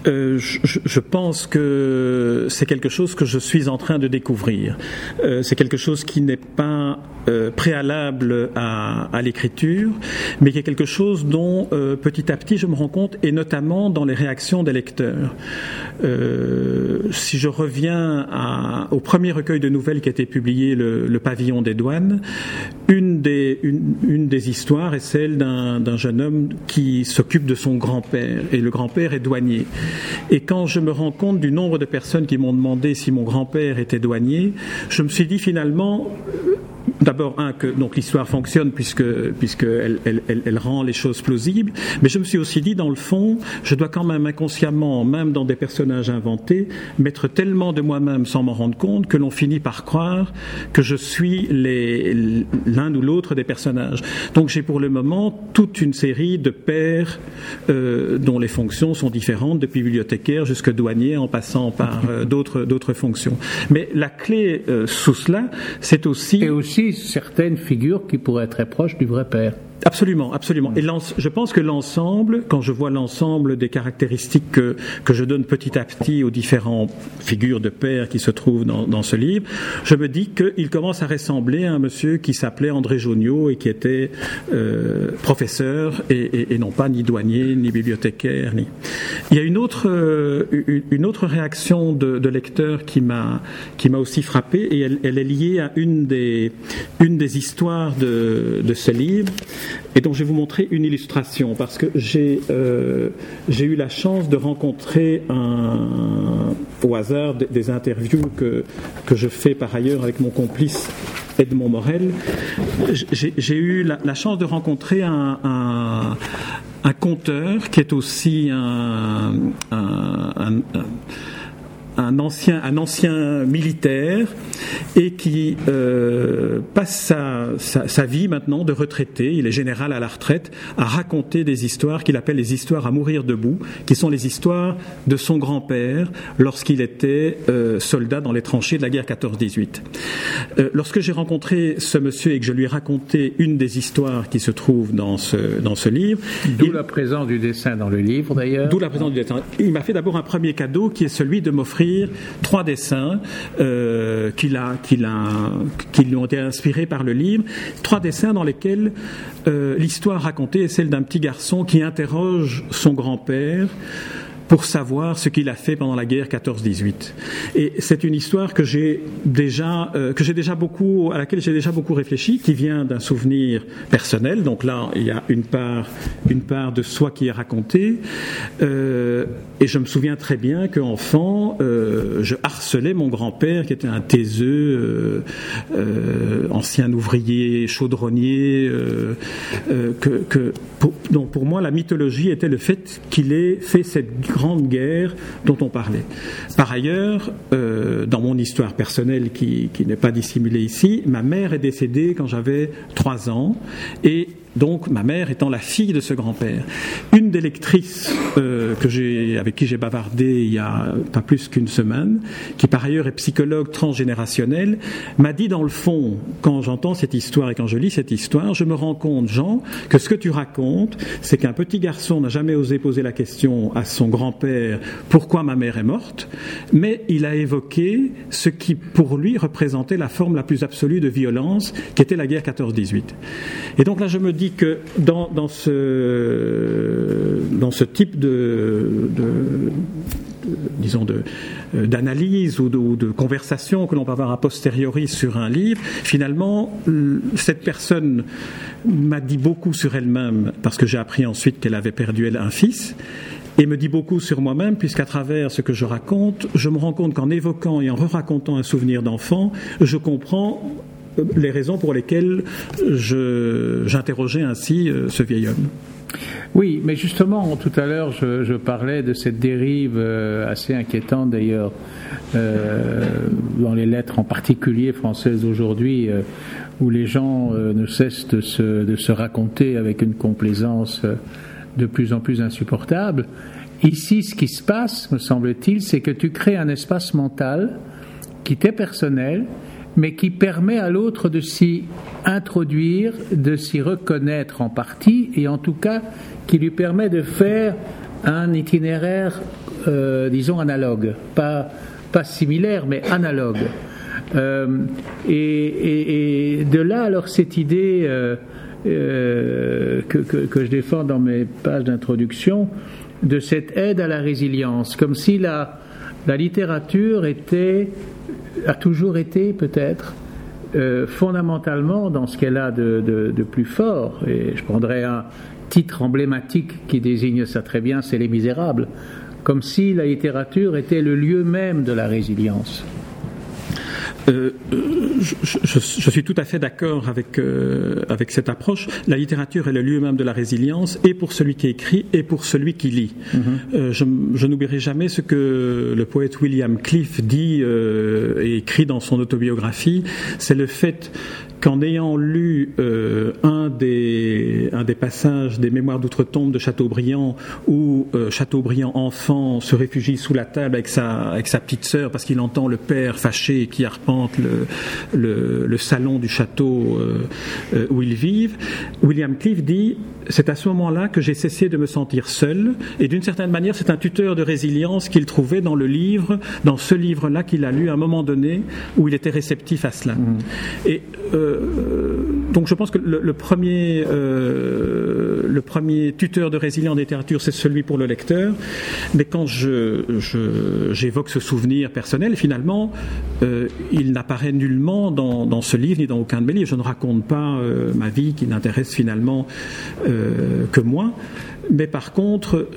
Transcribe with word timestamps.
Euh, 0.07 0.37
je, 0.39 0.99
pense 0.99 1.47
que 1.47 2.47
c'est 2.49 2.65
quelque 2.65 2.89
chose 2.89 3.15
que 3.15 3.25
je 3.25 3.39
suis 3.39 3.67
en 3.67 3.77
train 3.77 3.99
de 3.99 4.07
découvrir. 4.07 4.77
Euh, 5.23 5.41
c'est 5.41 5.55
quelque 5.55 5.77
chose 5.77 6.03
qui 6.03 6.21
n'est 6.21 6.37
pas 6.37 6.99
euh, 7.27 7.51
préalable 7.51 8.49
à, 8.55 9.09
l'écriture, 9.21 9.91
mais 10.39 10.51
qui 10.51 10.59
est 10.59 10.63
quelque 10.63 10.85
chose 10.85 11.25
dont 11.25 11.67
petit 12.01 12.31
à 12.31 12.37
petit 12.37 12.57
je 12.57 12.67
me 12.67 12.75
rends 12.75 12.87
compte, 12.87 13.17
et 13.23 13.31
notamment 13.31 13.89
dans 13.89 14.05
les 14.05 14.13
réactions 14.13 14.63
des 14.63 14.73
lecteurs. 14.73 15.35
Si 17.11 17.37
je 17.37 17.47
reviens 17.47 18.87
au 18.91 18.99
premier 18.99 19.31
recueil 19.31 19.59
de 19.59 19.69
nouvelles 19.69 20.01
qui 20.01 20.09
a 20.09 20.11
été 20.11 20.25
publié, 20.25 20.75
le, 20.75 21.19
Pavillon 21.19 21.61
des 21.61 21.73
douanes, 21.73 22.21
une 22.87 23.21
des 23.21 24.49
histoires 24.49 24.93
est 24.93 24.99
celle 24.99 25.37
d'un 25.37 25.97
jeune 25.97 26.21
homme 26.21 26.49
qui 26.67 27.03
s'occupe 27.03 27.45
de 27.45 27.55
son 27.55 27.75
grand-père, 27.75 28.43
et 28.51 28.57
le 28.57 28.69
grand-père 28.69 29.13
est 29.13 29.19
douanier. 29.19 29.65
Et 30.29 30.41
quand 30.41 30.65
je 30.65 30.79
me 30.79 30.91
rends 30.91 31.11
compte 31.11 31.39
du 31.39 31.51
nombre 31.51 31.77
de 31.77 31.85
personnes 31.85 32.25
qui 32.25 32.37
m'ont 32.37 32.53
demandé 32.53 32.95
si 32.95 33.11
mon 33.11 33.23
grand-père 33.23 33.79
était 33.79 33.99
douanier, 33.99 34.53
je 34.89 35.03
me 35.03 35.09
suis 35.09 35.25
dit 35.25 35.39
finalement, 35.39 36.09
d'abord 37.01 37.35
un 37.37 37.53
que 37.53 37.67
donc 37.67 37.95
l'histoire 37.95 38.27
fonctionne 38.27 38.71
puisque 38.71 39.03
puisque 39.39 39.63
elle, 39.63 39.99
elle, 40.05 40.41
elle, 40.45 40.57
rend 40.57 40.83
les 40.83 40.93
choses 40.93 41.21
plausibles, 41.21 41.71
mais 42.01 42.09
je 42.09 42.19
me 42.19 42.23
suis 42.23 42.37
aussi 42.37 42.61
dit 42.61 42.75
dans 42.75 42.89
le 42.89 42.95
fond, 42.95 43.37
je 43.63 43.75
dois 43.75 43.89
quand 43.89 44.03
même 44.03 44.25
inconsciemment, 44.25 45.05
même 45.05 45.31
dans 45.31 45.45
des 45.45 45.55
personnages 45.55 46.09
inventés, 46.09 46.67
mettre 46.99 47.27
tellement 47.27 47.73
de 47.73 47.81
moi-même 47.81 48.25
sans 48.25 48.43
m'en 48.43 48.53
rendre 48.53 48.77
compte 48.77 49.07
que 49.07 49.17
l'on 49.17 49.31
finit 49.31 49.59
par 49.59 49.85
croire 49.85 50.33
que 50.73 50.81
je 50.81 50.95
suis 50.95 51.47
l'un 51.51 52.95
ou 52.95 53.01
l'autre 53.01 53.35
des 53.35 53.43
personnages. 53.43 54.01
Donc 54.33 54.49
j'ai 54.49 54.61
pour 54.61 54.79
le 54.79 54.89
moment 54.89 55.31
toute 55.53 55.81
une 55.81 55.93
série 55.93 56.37
de 56.37 56.49
pères 56.49 57.19
euh, 57.69 58.17
dont 58.17 58.39
les 58.39 58.47
fonctions 58.47 58.93
sont 58.93 59.09
différentes, 59.09 59.59
depuis 59.59 59.83
bibliothécaire 59.83 60.45
jusque 60.45 60.71
douanier, 60.71 61.17
en 61.17 61.27
passant 61.27 61.71
par 61.71 62.01
euh, 62.09 62.25
d'autres 62.25 62.63
d'autres 62.63 62.93
fonctions. 62.93 63.37
Mais 63.69 63.89
la 63.93 64.09
clé 64.09 64.63
euh, 64.67 64.87
sous 64.87 65.13
cela, 65.13 65.49
c'est 65.81 66.05
aussi 66.05 66.43
certaines 66.91 67.57
figures 67.57 68.07
qui 68.07 68.17
pourraient 68.17 68.45
être 68.45 68.63
proches 68.65 68.97
du 68.97 69.05
vrai 69.05 69.25
père. 69.29 69.53
Absolument, 69.85 70.33
absolument. 70.33 70.73
Et 70.75 70.81
je 70.81 71.29
pense 71.29 71.53
que 71.53 71.61
l'ensemble, 71.61 72.43
quand 72.47 72.61
je 72.61 72.71
vois 72.71 72.89
l'ensemble 72.89 73.57
des 73.57 73.69
caractéristiques 73.69 74.51
que, 74.51 74.75
que, 75.05 75.13
je 75.13 75.23
donne 75.23 75.43
petit 75.43 75.77
à 75.77 75.85
petit 75.85 76.23
aux 76.23 76.29
différentes 76.29 76.91
figures 77.19 77.59
de 77.59 77.69
père 77.69 78.09
qui 78.09 78.19
se 78.19 78.31
trouvent 78.31 78.65
dans, 78.65 79.03
ce 79.03 79.15
livre, 79.15 79.45
je 79.83 79.95
me 79.95 80.09
dis 80.09 80.29
qu'il 80.29 80.69
commence 80.69 81.03
à 81.03 81.07
ressembler 81.07 81.65
à 81.65 81.73
un 81.73 81.79
monsieur 81.79 82.17
qui 82.17 82.33
s'appelait 82.33 82.71
André 82.71 82.99
Joniot 82.99 83.49
et 83.49 83.55
qui 83.55 83.69
était 83.69 84.11
euh, 84.51 85.11
professeur 85.21 86.03
et, 86.09 86.57
non 86.57 86.71
pas 86.71 86.89
ni 86.89 87.03
douanier, 87.03 87.55
ni 87.55 87.71
bibliothécaire. 87.71 88.53
Il 89.31 89.37
y 89.37 89.39
a 89.39 89.43
une 89.43 89.57
autre, 89.57 89.87
euh, 89.87 90.45
une 90.91 91.05
autre 91.05 91.27
réaction 91.27 91.93
de, 91.93 92.19
de 92.19 92.29
lecteur 92.29 92.83
qui 92.85 93.01
m'a 93.01 93.41
aussi 93.93 94.21
frappé 94.21 94.59
et 94.59 94.81
elle, 94.81 94.99
elle, 95.03 95.17
est 95.17 95.23
liée 95.23 95.59
à 95.59 95.71
une 95.75 96.07
des, 96.07 96.51
une 96.99 97.17
des 97.17 97.37
histoires 97.37 97.95
de, 97.95 98.61
de 98.63 98.73
ce 98.73 98.91
livre 98.91 99.31
et 99.95 100.01
donc 100.01 100.13
je 100.13 100.19
vais 100.19 100.25
vous 100.25 100.33
montrer 100.33 100.67
une 100.71 100.85
illustration 100.85 101.55
parce 101.55 101.77
que 101.77 101.87
j'ai 101.95 102.41
euh, 102.49 103.09
eu 103.49 103.75
la 103.75 103.89
chance 103.89 104.29
de 104.29 104.37
rencontrer 104.37 105.23
au 106.83 106.95
hasard 106.95 107.35
des, 107.35 107.69
interviews 107.69 108.21
que, 108.35 108.63
que 109.05 109.15
je 109.15 109.27
fais 109.27 109.55
par 109.55 109.75
ailleurs 109.75 110.03
avec 110.03 110.19
mon 110.19 110.29
complice 110.29 110.89
Edmond 111.39 111.69
Morel. 111.69 112.11
J'ai 113.11 113.55
eu 113.55 113.83
la, 113.83 114.13
chance 114.15 114.37
de 114.37 114.45
rencontrer 114.45 115.03
un, 115.03 116.17
conteur 116.99 117.69
qui 117.69 117.79
est 117.81 117.93
aussi 117.93 118.49
un 118.51 119.31
un 121.97 122.19
ancien, 122.19 122.61
un 122.63 122.77
ancien 122.77 123.43
militaire 123.45 124.27
et 124.95 125.11
qui 125.11 125.57
euh, 125.67 126.59
passe 126.73 126.99
sa, 126.99 127.49
sa, 127.57 127.87
sa, 127.87 128.05
vie 128.05 128.27
maintenant 128.27 128.63
de 128.63 128.71
retraité, 128.71 129.33
il 129.33 129.47
est 129.47 129.51
général 129.51 129.91
à 129.91 129.99
la 129.99 130.07
retraite, 130.07 130.51
à 130.77 130.85
raconter 130.85 131.43
des 131.43 131.65
histoires 131.65 132.03
qu'il 132.03 132.15
appelle 132.15 132.37
les 132.37 132.53
histoires 132.53 132.85
à 132.87 132.91
mourir 132.91 133.23
debout, 133.23 133.59
qui 133.85 133.95
sont 133.95 134.09
les 134.09 134.27
histoires 134.27 134.77
de 135.07 135.17
son 135.17 135.37
grand-père 135.37 136.11
lorsqu'il 136.37 136.81
était 136.81 137.37
euh, 137.49 137.79
soldat 137.79 138.21
dans 138.21 138.31
les 138.31 138.41
tranchées 138.41 138.77
de 138.77 138.83
la 138.83 138.89
guerre 138.89 139.05
14-18. 139.05 139.81
Euh, 140.59 140.69
lorsque 140.73 140.99
j'ai 140.99 141.11
rencontré 141.11 141.75
ce 141.79 141.97
monsieur 141.97 142.33
et 142.33 142.39
que 142.39 142.45
je 142.45 142.53
lui 142.53 142.65
ai 142.65 142.67
raconté 142.67 143.33
une 143.39 143.57
des 143.57 143.77
histoires 143.77 144.29
qui 144.29 144.39
se 144.39 144.51
trouvent 144.51 144.93
dans 144.93 145.17
ce, 145.17 145.59
dans 145.61 145.75
ce 145.75 145.89
livre... 145.89 146.21
D'où 146.57 146.71
la 146.71 146.83
présence 146.83 147.27
du 147.27 147.39
dessin 147.39 147.75
dans 147.75 147.89
le 147.89 147.99
livre 147.99 148.35
d'ailleurs. 148.35 148.69
D'où 148.69 148.79
la 148.79 148.89
présence 148.89 149.11
du 149.11 149.21
dessin. 149.21 149.41
Il 149.59 149.71
m'a 149.71 149.81
fait 149.81 149.93
d'abord 149.93 150.17
un 150.17 150.21
premier 150.21 150.53
cadeau 150.53 150.89
qui 150.89 151.05
est 151.05 151.09
celui 151.09 151.41
de 151.41 151.51
m'offrir 151.51 151.86
trois 152.41 152.63
dessins 152.63 153.19
euh, 153.59 154.31
qui 154.31 154.47
lui 154.47 156.15
ont 156.15 156.25
été 156.25 156.39
inspirés 156.39 156.85
par 156.85 157.03
le 157.03 157.13
livre, 157.13 157.43
trois 157.83 157.99
dessins 157.99 158.33
dans 158.33 158.43
lesquels 158.43 158.91
euh, 159.47 159.77
l'histoire 159.77 160.21
racontée 160.21 160.63
est 160.63 160.67
celle 160.67 160.89
d'un 160.89 161.03
petit 161.03 161.19
garçon 161.19 161.63
qui 161.63 161.81
interroge 161.81 162.63
son 162.71 162.93
grand-père 162.93 163.67
pour 164.47 164.65
savoir 164.65 165.17
ce 165.17 165.29
qu'il 165.29 165.49
a 165.49 165.55
fait 165.55 165.75
pendant 165.75 165.95
la 165.95 166.05
guerre 166.05 166.27
14-18. 166.27 167.13
Et 167.55 167.73
c'est 167.79 168.03
une 168.03 168.13
histoire 168.13 168.53
que 168.53 168.63
j'ai 168.63 169.01
déjà, 169.25 169.91
euh, 169.95 170.13
que 170.13 170.23
j'ai 170.23 170.33
déjà 170.33 170.55
beaucoup, 170.55 171.11
à 171.13 171.17
laquelle 171.17 171.41
j'ai 171.41 171.53
déjà 171.53 171.71
beaucoup 171.71 171.93
réfléchi, 171.93 172.39
qui 172.39 172.53
vient 172.53 172.85
d'un 172.85 172.99
souvenir 172.99 173.65
personnel. 173.89 174.43
Donc 174.43 174.63
là, 174.63 174.89
il 174.95 175.03
y 175.03 175.11
a 175.11 175.23
une 175.29 175.43
part, 175.43 175.87
une 176.29 176.41
part 176.41 176.71
de 176.71 176.81
soi 176.81 177.11
qui 177.11 177.27
est 177.27 177.31
racontée. 177.31 177.97
Euh, 178.61 179.25
et 179.59 179.67
je 179.67 179.79
me 179.79 179.85
souviens 179.85 180.15
très 180.15 180.37
bien 180.37 180.67
qu'enfant, 180.67 181.57
euh, 181.59 182.23
je 182.23 182.35
harcelais 182.43 182.93
mon 182.93 183.07
grand-père, 183.07 183.65
qui 183.65 183.73
était 183.73 183.87
un 183.87 184.01
taiseux, 184.01 185.23
ancien 186.51 186.91
ouvrier 186.93 187.67
chaudronnier, 187.67 188.71
que, 189.99 190.53
donc 191.11 191.31
pour 191.31 191.45
moi, 191.45 191.61
la 191.61 191.71
mythologie 191.71 192.29
était 192.29 192.47
le 192.47 192.57
fait 192.57 193.01
qu'il 193.09 193.33
ait 193.33 193.57
fait 193.59 193.83
cette 193.83 194.27
grande 194.37 194.69
guerre 194.69 195.15
dont 195.45 195.57
on 195.61 195.69
parlait. 195.69 196.05
Par 196.55 196.71
ailleurs, 196.71 197.31
euh, 197.53 198.05
dans 198.05 198.21
mon 198.21 198.37
histoire 198.37 198.73
personnelle 198.73 199.31
qui, 199.31 199.69
qui 199.73 199.85
n'est 199.85 199.95
pas 199.95 200.11
dissimulée 200.11 200.61
ici, 200.61 201.01
ma 201.05 201.23
mère 201.23 201.53
est 201.53 201.59
décédée 201.59 202.13
quand 202.15 202.27
j'avais 202.27 202.69
trois 202.95 203.29
ans 203.29 203.55
et 204.03 204.29
donc 204.57 204.89
ma 204.89 205.03
mère 205.03 205.31
étant 205.31 205.49
la 205.49 205.59
fille 205.59 205.93
de 205.93 205.99
ce 205.99 206.13
grand-père. 206.13 206.63
Une 207.15 207.31
des 207.31 207.41
lectrices 207.41 208.13
euh, 208.37 208.75
que 208.75 208.87
avec 209.37 209.55
qui 209.55 209.67
j'ai 209.67 209.77
bavardé 209.77 210.43
il 210.43 210.53
y 210.53 210.57
a 210.59 210.95
pas 211.11 211.21
plus 211.21 211.47
qu'une 211.47 211.67
semaine, 211.67 212.21
qui 212.57 212.67
par 212.67 212.85
ailleurs 212.85 213.07
est 213.07 213.11
psychologue 213.11 213.71
transgénérationnel, 213.71 214.79
m'a 215.17 215.33
dit 215.33 215.47
dans 215.47 215.63
le 215.63 215.69
fond, 215.69 216.17
quand 216.41 216.61
j'entends 216.61 216.93
cette 216.93 217.13
histoire 217.13 217.49
et 217.49 217.55
quand 217.55 217.67
je 217.67 217.77
lis 217.77 217.91
cette 217.91 218.11
histoire, 218.11 218.53
je 218.53 218.63
me 218.63 218.73
rends 218.73 218.95
compte, 218.95 219.27
Jean, 219.27 219.61
que 219.89 219.97
ce 219.97 220.09
que 220.09 220.15
tu 220.15 220.29
racontes, 220.29 220.97
c'est 221.21 221.37
qu'un 221.37 221.53
petit 221.53 221.79
garçon 221.79 222.21
n'a 222.21 222.29
jamais 222.29 222.55
osé 222.55 222.79
poser 222.79 223.01
la 223.01 223.11
question 223.11 223.75
à 223.75 223.85
son 223.85 224.07
grand-père 224.07 224.79
pourquoi 225.09 225.43
ma 225.43 225.55
mère 225.55 225.77
est 225.77 225.83
morte, 225.83 226.27
mais 226.73 227.03
il 227.07 227.25
a 227.25 227.35
évoqué 227.35 228.11
ce 228.29 228.49
qui 228.49 228.75
pour 228.75 229.17
lui 229.17 229.37
représentait 229.37 229.97
la 229.97 230.09
forme 230.09 230.35
la 230.35 230.43
plus 230.43 230.63
absolue 230.63 230.99
de 230.99 231.07
violence, 231.07 231.73
qui 231.95 232.01
était 232.01 232.15
la 232.15 232.27
guerre 232.27 232.41
14-18. 232.41 233.03
Et 233.77 233.83
donc 233.83 233.99
là, 233.99 234.07
je 234.07 234.17
me 234.17 234.33
dis 234.33 234.46
que 234.51 234.79
dans, 234.97 235.47
ce, 235.47 237.41
dans 237.51 237.71
ce 237.71 237.83
type 237.83 238.19
de, 238.19 239.09
disons 240.79 241.05
de 241.05 241.23
d'analyse 241.73 242.59
ou 242.59 242.69
de, 242.69 242.95
de, 242.95 243.11
conversation 243.11 243.87
que 243.87 243.95
l'on 243.95 244.05
peut 244.05 244.13
avoir 244.13 244.31
a 244.31 244.39
posteriori 244.39 245.07
sur 245.07 245.37
un 245.37 245.49
livre, 245.49 245.81
finalement, 245.81 246.79
cette 247.35 247.63
personne 247.63 248.23
m'a 248.85 249.19
dit 249.19 249.37
beaucoup 249.37 249.73
sur 249.73 249.95
elle-même 249.95 250.53
parce 250.61 250.77
que 250.77 250.85
j'ai 250.85 250.97
appris 250.97 251.25
ensuite 251.25 251.59
qu'elle 251.59 251.75
avait 251.75 251.91
perdu 251.91 252.27
elle 252.27 252.37
un 252.37 252.49
fils 252.49 252.95
et 253.57 253.65
me 253.65 253.75
dit 253.75 253.87
beaucoup 253.87 254.19
sur 254.19 254.39
moi-même, 254.39 254.75
puisqu'à 254.75 255.05
travers 255.05 255.51
ce 255.51 255.61
que 255.61 255.73
je 255.73 255.85
raconte, 255.85 256.47
je 256.53 256.69
me 256.69 256.77
rends 256.77 256.93
compte 256.93 257.13
qu'en 257.13 257.29
évoquant 257.29 257.81
et 257.81 257.89
en 257.89 257.95
re-racontant 257.95 258.57
un 258.57 258.63
souvenir 258.63 259.01
d'enfant, 259.01 259.51
je 259.81 259.97
comprends 259.97 260.61
les 261.35 261.51
raisons 261.51 261.77
pour 261.77 261.93
lesquelles 261.93 262.43
j'interrogeais 262.91 264.41
ainsi 264.41 264.89
euh, 264.89 265.09
ce 265.09 265.23
vieil 265.23 265.47
homme. 265.47 265.67
Oui, 266.55 266.81
mais 266.83 266.95
justement, 266.95 267.55
tout 267.57 267.71
à 267.75 267.85
l'heure, 267.85 268.11
je, 268.11 268.55
parlais 268.55 269.03
de 269.03 269.13
cette 269.13 269.39
dérive 269.39 269.97
euh, 269.97 270.49
assez 270.49 270.73
inquiétante 270.73 271.29
d'ailleurs, 271.29 271.71
euh, 272.35 273.03
dans 273.59 273.73
les 273.73 273.85
lettres 273.85 274.17
en 274.17 274.23
particulier 274.23 274.93
françaises 274.93 275.45
aujourd'hui, 275.45 276.09
où 276.79 276.89
les 276.89 277.05
gens 277.05 277.51
ne 277.51 277.85
cessent 277.85 278.27
de 278.27 278.41
se, 278.41 278.83
de 278.83 278.95
se, 278.95 279.11
raconter 279.11 279.77
avec 279.77 280.01
une 280.01 280.13
complaisance 280.13 281.01
de 281.77 281.85
plus 281.85 282.13
en 282.13 282.19
plus 282.19 282.41
insupportable. 282.41 283.27
Ici, 283.83 284.23
ce 284.23 284.33
qui 284.33 284.47
se 284.47 284.63
passe, 284.63 285.11
me 285.11 285.19
semble-t-il, 285.19 285.81
c'est 285.81 286.01
que 286.01 286.11
tu 286.11 286.31
crées 286.31 286.57
un 286.57 286.69
espace 286.69 287.13
mental 287.13 287.77
qui 288.43 288.57
t'est 288.57 288.71
personnel, 288.71 289.45
mais 289.97 290.13
qui 290.13 290.29
permet 290.29 290.77
à 290.77 290.89
l'autre 290.89 291.27
de 291.27 291.41
s'y 291.41 291.83
introduire, 292.23 293.13
de 293.31 293.55
s'y 293.55 293.81
reconnaître 293.81 294.61
en 294.61 294.69
partie, 294.69 295.31
et 295.35 295.47
en 295.47 295.57
tout 295.57 295.73
cas 295.73 296.01
qui 296.45 296.59
lui 296.59 296.69
permet 296.69 297.09
de 297.09 297.23
faire 297.23 297.75
un 298.23 298.53
itinéraire, 298.53 299.41
euh, 299.87 300.29
disons, 300.29 300.59
analogue, 300.59 301.15
pas, 301.35 301.69
pas 302.11 302.23
similaire, 302.23 302.85
mais 302.85 303.01
analogue. 303.09 303.57
Euh, 304.35 304.67
et, 305.27 306.65
de 306.71 306.79
là, 306.79 307.03
alors, 307.03 307.27
cette 307.27 307.57
idée 307.57 308.05
euh, 308.05 308.35
que, 310.07 310.19
que, 310.19 310.65
je 310.65 310.69
défends 310.69 311.03
dans 311.03 311.19
mes 311.19 311.45
pages 311.45 311.85
d'introduction, 311.85 312.69
de 313.23 313.39
cette 313.39 313.75
aide 313.75 313.99
à 313.99 314.07
la 314.07 314.19
résilience, 314.19 314.95
comme 314.95 315.15
si 315.15 315.39
la, 315.39 315.79
la 316.27 316.35
littérature 316.35 317.23
a 318.65 318.73
toujours 318.73 319.17
été 319.17 319.53
peut-être 319.53 320.13
euh, 320.75 321.07
fondamentalement 321.07 322.09
dans 322.09 322.27
ce 322.27 322.37
qu'elle 322.37 322.57
a 322.57 322.71
de, 322.71 323.45
plus 323.49 323.65
fort. 323.65 324.19
Et 324.27 324.55
je 324.55 324.63
prendrais 324.63 325.03
un 325.03 325.25
titre 325.69 326.01
emblématique 326.01 326.87
qui 326.87 326.99
désigne 326.99 327.45
ça 327.45 327.61
très 327.61 327.79
bien, 327.79 328.01
c'est 328.01 328.17
Les 328.17 328.27
Misérables, 328.27 328.89
comme 329.43 329.61
si 329.61 329.93
la 329.93 330.05
littérature 330.05 330.75
était 330.75 331.01
le 331.01 331.15
lieu 331.15 331.43
même 331.43 331.83
de 331.83 331.93
la 331.93 332.07
résilience. 332.07 332.83
Euh, 334.29 334.51
je, 335.21 336.09
suis 336.09 336.23
tout 336.23 336.33
à 336.37 336.43
fait 336.43 336.59
d'accord 336.59 337.07
avec, 337.07 337.39
euh, 337.39 338.03
avec 338.09 338.31
cette 338.31 338.49
approche. 338.49 338.87
La 339.07 339.17
littérature 339.17 339.67
est 339.67 339.73
le 339.73 339.81
lieu 339.81 339.99
même 339.99 340.17
de 340.17 340.23
la 340.23 340.33
résilience, 340.33 340.99
et 341.03 341.13
pour 341.13 341.33
celui 341.33 341.55
qui 341.55 341.67
écrit, 341.67 342.05
et 342.13 342.23
pour 342.23 342.45
celui 342.45 342.73
qui 342.73 342.89
lit. 342.89 343.15
Mm-hmm. 343.33 343.39
Euh, 343.73 343.91
je, 343.93 344.05
je 344.33 344.47
n'oublierai 344.47 344.79
jamais 344.79 345.07
ce 345.07 345.21
que 345.21 345.93
le 345.95 346.05
poète 346.05 346.41
William 346.41 346.77
Cliff 346.77 347.23
dit 347.23 347.61
et 347.61 348.57
écrit 348.57 348.85
dans 348.85 348.99
son 348.99 349.19
autobiographie, 349.19 350.03
c'est 350.39 350.55
le 350.55 350.67
fait 350.67 351.11
qu'en 351.61 351.81
ayant 351.81 352.17
lu 352.17 352.73
euh, 352.79 353.33
un, 353.43 353.69
des, 353.69 354.69
un 354.73 354.83
des 354.83 354.95
passages 354.95 355.59
des 355.59 355.69
Mémoires 355.69 355.99
d'outre-tombe 355.99 356.51
de 356.51 356.59
Chateaubriand, 356.59 357.35
où 357.67 358.07
euh, 358.13 358.29
Chateaubriand 358.29 358.91
enfant 358.95 359.59
se 359.59 359.75
réfugie 359.75 360.17
sous 360.17 360.33
la 360.33 360.45
table 360.45 360.75
avec 360.75 360.87
sa, 360.87 361.29
avec 361.31 361.47
sa 361.47 361.59
petite 361.59 361.85
sœur 361.85 362.11
parce 362.11 362.25
qu'il 362.25 362.39
entend 362.39 362.67
le 362.67 362.77
père 362.77 363.17
fâché 363.17 363.67
qui 363.67 363.85
arpente 363.85 364.37
le, 364.37 364.67
le, 365.13 365.65
le 365.65 365.77
salon 365.77 366.19
du 366.19 366.27
château 366.27 366.99
euh, 366.99 367.87
où 367.89 368.01
ils 368.01 368.13
vivent, 368.13 368.57
William 369.01 369.35
Cliff 369.35 369.63
dit 369.63 369.97
c'est 370.29 370.49
à 370.49 370.55
ce 370.55 370.67
moment-là 370.69 371.07
que 371.07 371.21
j'ai 371.21 371.33
cessé 371.33 371.69
de 371.69 371.77
me 371.77 371.85
sentir 371.85 372.27
seul, 372.27 372.73
et 372.99 373.07
d'une 373.07 373.21
certaine 373.21 373.51
manière, 373.51 373.75
c'est 373.75 373.89
un 373.89 373.97
tuteur 373.97 374.35
de 374.35 374.43
résilience 374.43 375.09
qu'il 375.09 375.25
trouvait 375.25 375.61
dans 375.61 375.75
le 375.75 375.87
livre, 375.87 376.39
dans 376.63 376.77
ce 376.77 376.95
livre-là 376.95 377.43
qu'il 377.43 377.65
a 377.65 377.71
lu 377.71 377.89
à 377.89 377.93
un 377.93 377.97
moment 377.97 378.23
donné, 378.23 378.61
où 378.97 379.07
il 379.07 379.13
était 379.13 379.29
réceptif 379.29 379.85
à 379.85 379.91
cela. 379.91 380.15
Mmh. 380.15 380.37
Et 380.85 381.01
euh, 381.33 381.59
donc 382.53 382.67
je 382.67 382.73
pense 382.73 382.91
que 382.91 382.97
le, 382.97 383.33
premier, 383.33 384.03
euh, 384.07 385.43
le 385.47 385.61
premier 385.61 386.13
tuteur 386.17 386.49
de 386.49 386.57
résilience 386.57 386.93
en 386.93 386.97
littérature, 386.97 387.41
c'est 387.41 387.51
celui 387.51 387.83
pour 387.83 387.97
le 387.97 388.05
lecteur. 388.05 388.53
Mais 389.13 389.25
quand 389.25 389.45
je, 389.45 390.03
j'évoque 390.91 391.29
ce 391.29 391.39
souvenir 391.39 391.91
personnel, 391.91 392.35
finalement, 392.35 392.91
euh, 393.43 393.67
il 393.91 394.11
n'apparaît 394.11 394.51
nullement 394.51 395.11
dans, 395.11 395.45
dans, 395.45 395.61
ce 395.61 395.77
livre 395.77 395.99
ni 395.99 396.07
dans 396.07 396.19
aucun 396.19 396.41
de 396.41 396.45
mes 396.45 396.53
livres. 396.53 396.69
Je 396.69 396.75
ne 396.75 396.81
raconte 396.81 397.25
pas 397.25 397.59
ma 397.95 398.09
vie 398.09 398.33
qui 398.33 398.47
n'intéresse 398.47 398.93
finalement 398.93 399.47
que 400.71 400.81
moi. 400.81 401.13
Mais 401.71 401.87
par 401.87 402.13
contre, 402.13 402.67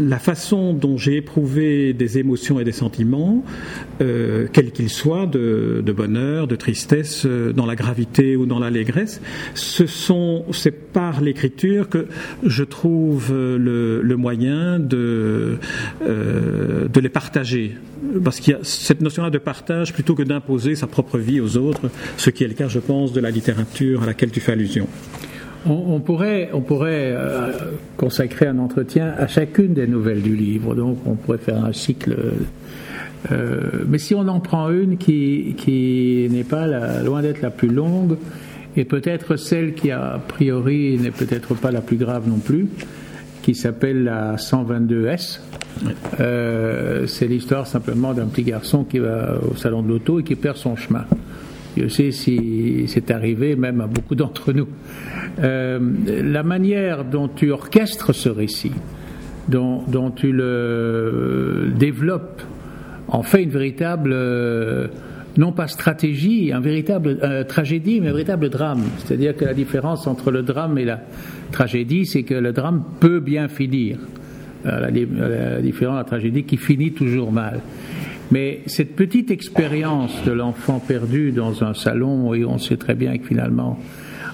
la 0.00 0.18
façon 0.18 0.72
dont 0.72 0.96
j'ai 0.96 1.16
éprouvé 1.16 1.92
des 1.92 2.18
émotions 2.18 2.58
et 2.58 2.64
des 2.64 2.72
sentiments, 2.72 3.44
euh, 4.00 4.46
quels 4.52 4.72
qu'ils 4.72 4.90
soient, 4.90 5.26
de, 5.26 5.82
bonheur, 5.94 6.46
de 6.46 6.56
tristesse, 6.56 7.24
euh, 7.26 7.52
dans 7.52 7.66
la 7.66 7.76
gravité 7.76 8.36
ou 8.36 8.46
dans 8.46 8.58
l'allégresse, 8.58 9.20
ce 9.54 9.86
sont, 9.86 10.44
c'est 10.52 10.92
par 10.92 11.20
l'écriture 11.20 11.88
que 11.88 12.06
je 12.44 12.64
trouve 12.64 13.32
le, 13.32 14.16
moyen 14.16 14.78
de, 14.78 15.58
euh, 16.02 16.88
de 16.88 17.00
les 17.00 17.08
partager. 17.08 17.76
Parce 18.24 18.40
qu'il 18.40 18.54
y 18.54 18.56
a 18.56 18.60
cette 18.62 19.00
notion-là 19.00 19.30
de 19.30 19.38
partage 19.38 19.92
plutôt 19.92 20.14
que 20.14 20.22
d'imposer 20.22 20.74
sa 20.74 20.86
propre 20.86 21.18
vie 21.18 21.40
aux 21.40 21.56
autres, 21.56 21.90
ce 22.16 22.30
qui 22.30 22.44
est 22.44 22.48
le 22.48 22.54
cas, 22.54 22.68
je 22.68 22.78
pense, 22.78 23.12
de 23.12 23.20
la 23.20 23.30
littérature 23.30 24.02
à 24.02 24.06
laquelle 24.06 24.30
tu 24.30 24.40
fais 24.40 24.52
allusion. 24.52 24.88
On, 25.66 26.00
pourrait, 26.00 26.50
on 26.52 26.60
pourrait 26.60 27.12
euh, 27.12 27.52
consacrer 27.96 28.46
un 28.46 28.58
entretien 28.58 29.12
à 29.18 29.26
chacune 29.26 29.74
des 29.74 29.86
nouvelles 29.86 30.22
du 30.22 30.34
livre, 30.34 30.74
donc 30.74 30.98
on 31.04 31.14
pourrait 31.14 31.38
faire 31.38 31.64
un 31.64 31.72
cycle. 31.72 32.16
Euh, 33.32 33.60
mais 33.88 33.98
si 33.98 34.14
on 34.14 34.28
en 34.28 34.40
prend 34.40 34.70
une 34.70 34.98
qui, 34.98 35.54
qui 35.58 36.28
n'est 36.30 36.44
pas 36.44 36.66
loin 37.02 37.22
d'être 37.22 37.42
la 37.42 37.50
plus 37.50 37.68
longue, 37.68 38.16
et 38.76 38.84
peut-être 38.84 39.36
celle 39.36 39.74
qui 39.74 39.90
a 39.90 40.20
priori 40.28 40.96
n'est 40.98 41.10
peut-être 41.10 41.54
pas 41.54 41.72
la 41.72 41.80
plus 41.80 41.96
grave 41.96 42.28
non 42.28 42.38
plus, 42.38 42.68
qui 43.42 43.54
s'appelle 43.54 44.04
la 44.04 44.36
122S. 44.36 45.40
Euh, 46.20 47.06
c'est 47.06 47.26
l'histoire 47.26 47.66
simplement 47.66 48.14
d'un 48.14 48.26
petit 48.26 48.42
garçon 48.42 48.84
qui 48.84 48.98
va 48.98 49.38
au 49.50 49.56
salon 49.56 49.82
de 49.82 49.88
l'auto 49.88 50.20
et 50.20 50.22
qui 50.22 50.34
perd 50.34 50.56
son 50.56 50.76
chemin. 50.76 51.04
Je 51.80 51.88
sais 51.88 52.10
si 52.10 52.84
c'est 52.88 53.10
arrivé 53.10 53.54
même 53.54 53.80
à 53.80 53.86
beaucoup 53.86 54.14
d'entre 54.14 54.52
nous. 54.52 54.68
Euh, 55.40 55.78
la 56.06 56.42
manière 56.42 57.04
dont 57.04 57.28
tu 57.28 57.52
orchestres 57.52 58.14
ce 58.14 58.28
récit, 58.28 58.72
dont, 59.48 60.10
tu 60.14 60.32
le 60.32 61.72
développes, 61.76 62.42
en 63.06 63.22
fait 63.22 63.44
une 63.44 63.50
véritable, 63.50 64.10
euh, 64.12 64.88
non 65.36 65.52
pas 65.52 65.68
stratégie, 65.68 66.52
un 66.52 66.60
véritable 66.60 67.18
euh, 67.22 67.44
tragédie, 67.44 68.00
mais 68.00 68.08
un 68.08 68.12
véritable 68.12 68.50
drame. 68.50 68.82
C'est-à-dire 68.98 69.36
que 69.36 69.44
la 69.44 69.54
différence 69.54 70.06
entre 70.06 70.30
le 70.30 70.42
drame 70.42 70.78
et 70.78 70.84
la 70.84 71.00
tragédie, 71.52 72.06
c'est 72.06 72.24
que 72.24 72.34
le 72.34 72.52
drame 72.52 72.82
peut 73.00 73.20
bien 73.20 73.48
finir. 73.48 73.98
La, 74.64 74.90
la 74.90 75.62
différence, 75.62 75.96
la 75.98 76.04
tragédie 76.04 76.42
qui 76.42 76.56
finit 76.56 76.90
toujours 76.90 77.30
mal. 77.30 77.60
Mais 78.30 78.60
cette 78.66 78.94
petite 78.94 79.30
expérience 79.30 80.12
de 80.24 80.32
l'enfant 80.32 80.80
perdu 80.80 81.32
dans 81.32 81.64
un 81.64 81.74
salon, 81.74 82.34
et 82.34 82.44
on 82.44 82.58
sait 82.58 82.76
très 82.76 82.94
bien 82.94 83.16
que 83.18 83.26
finalement 83.26 83.78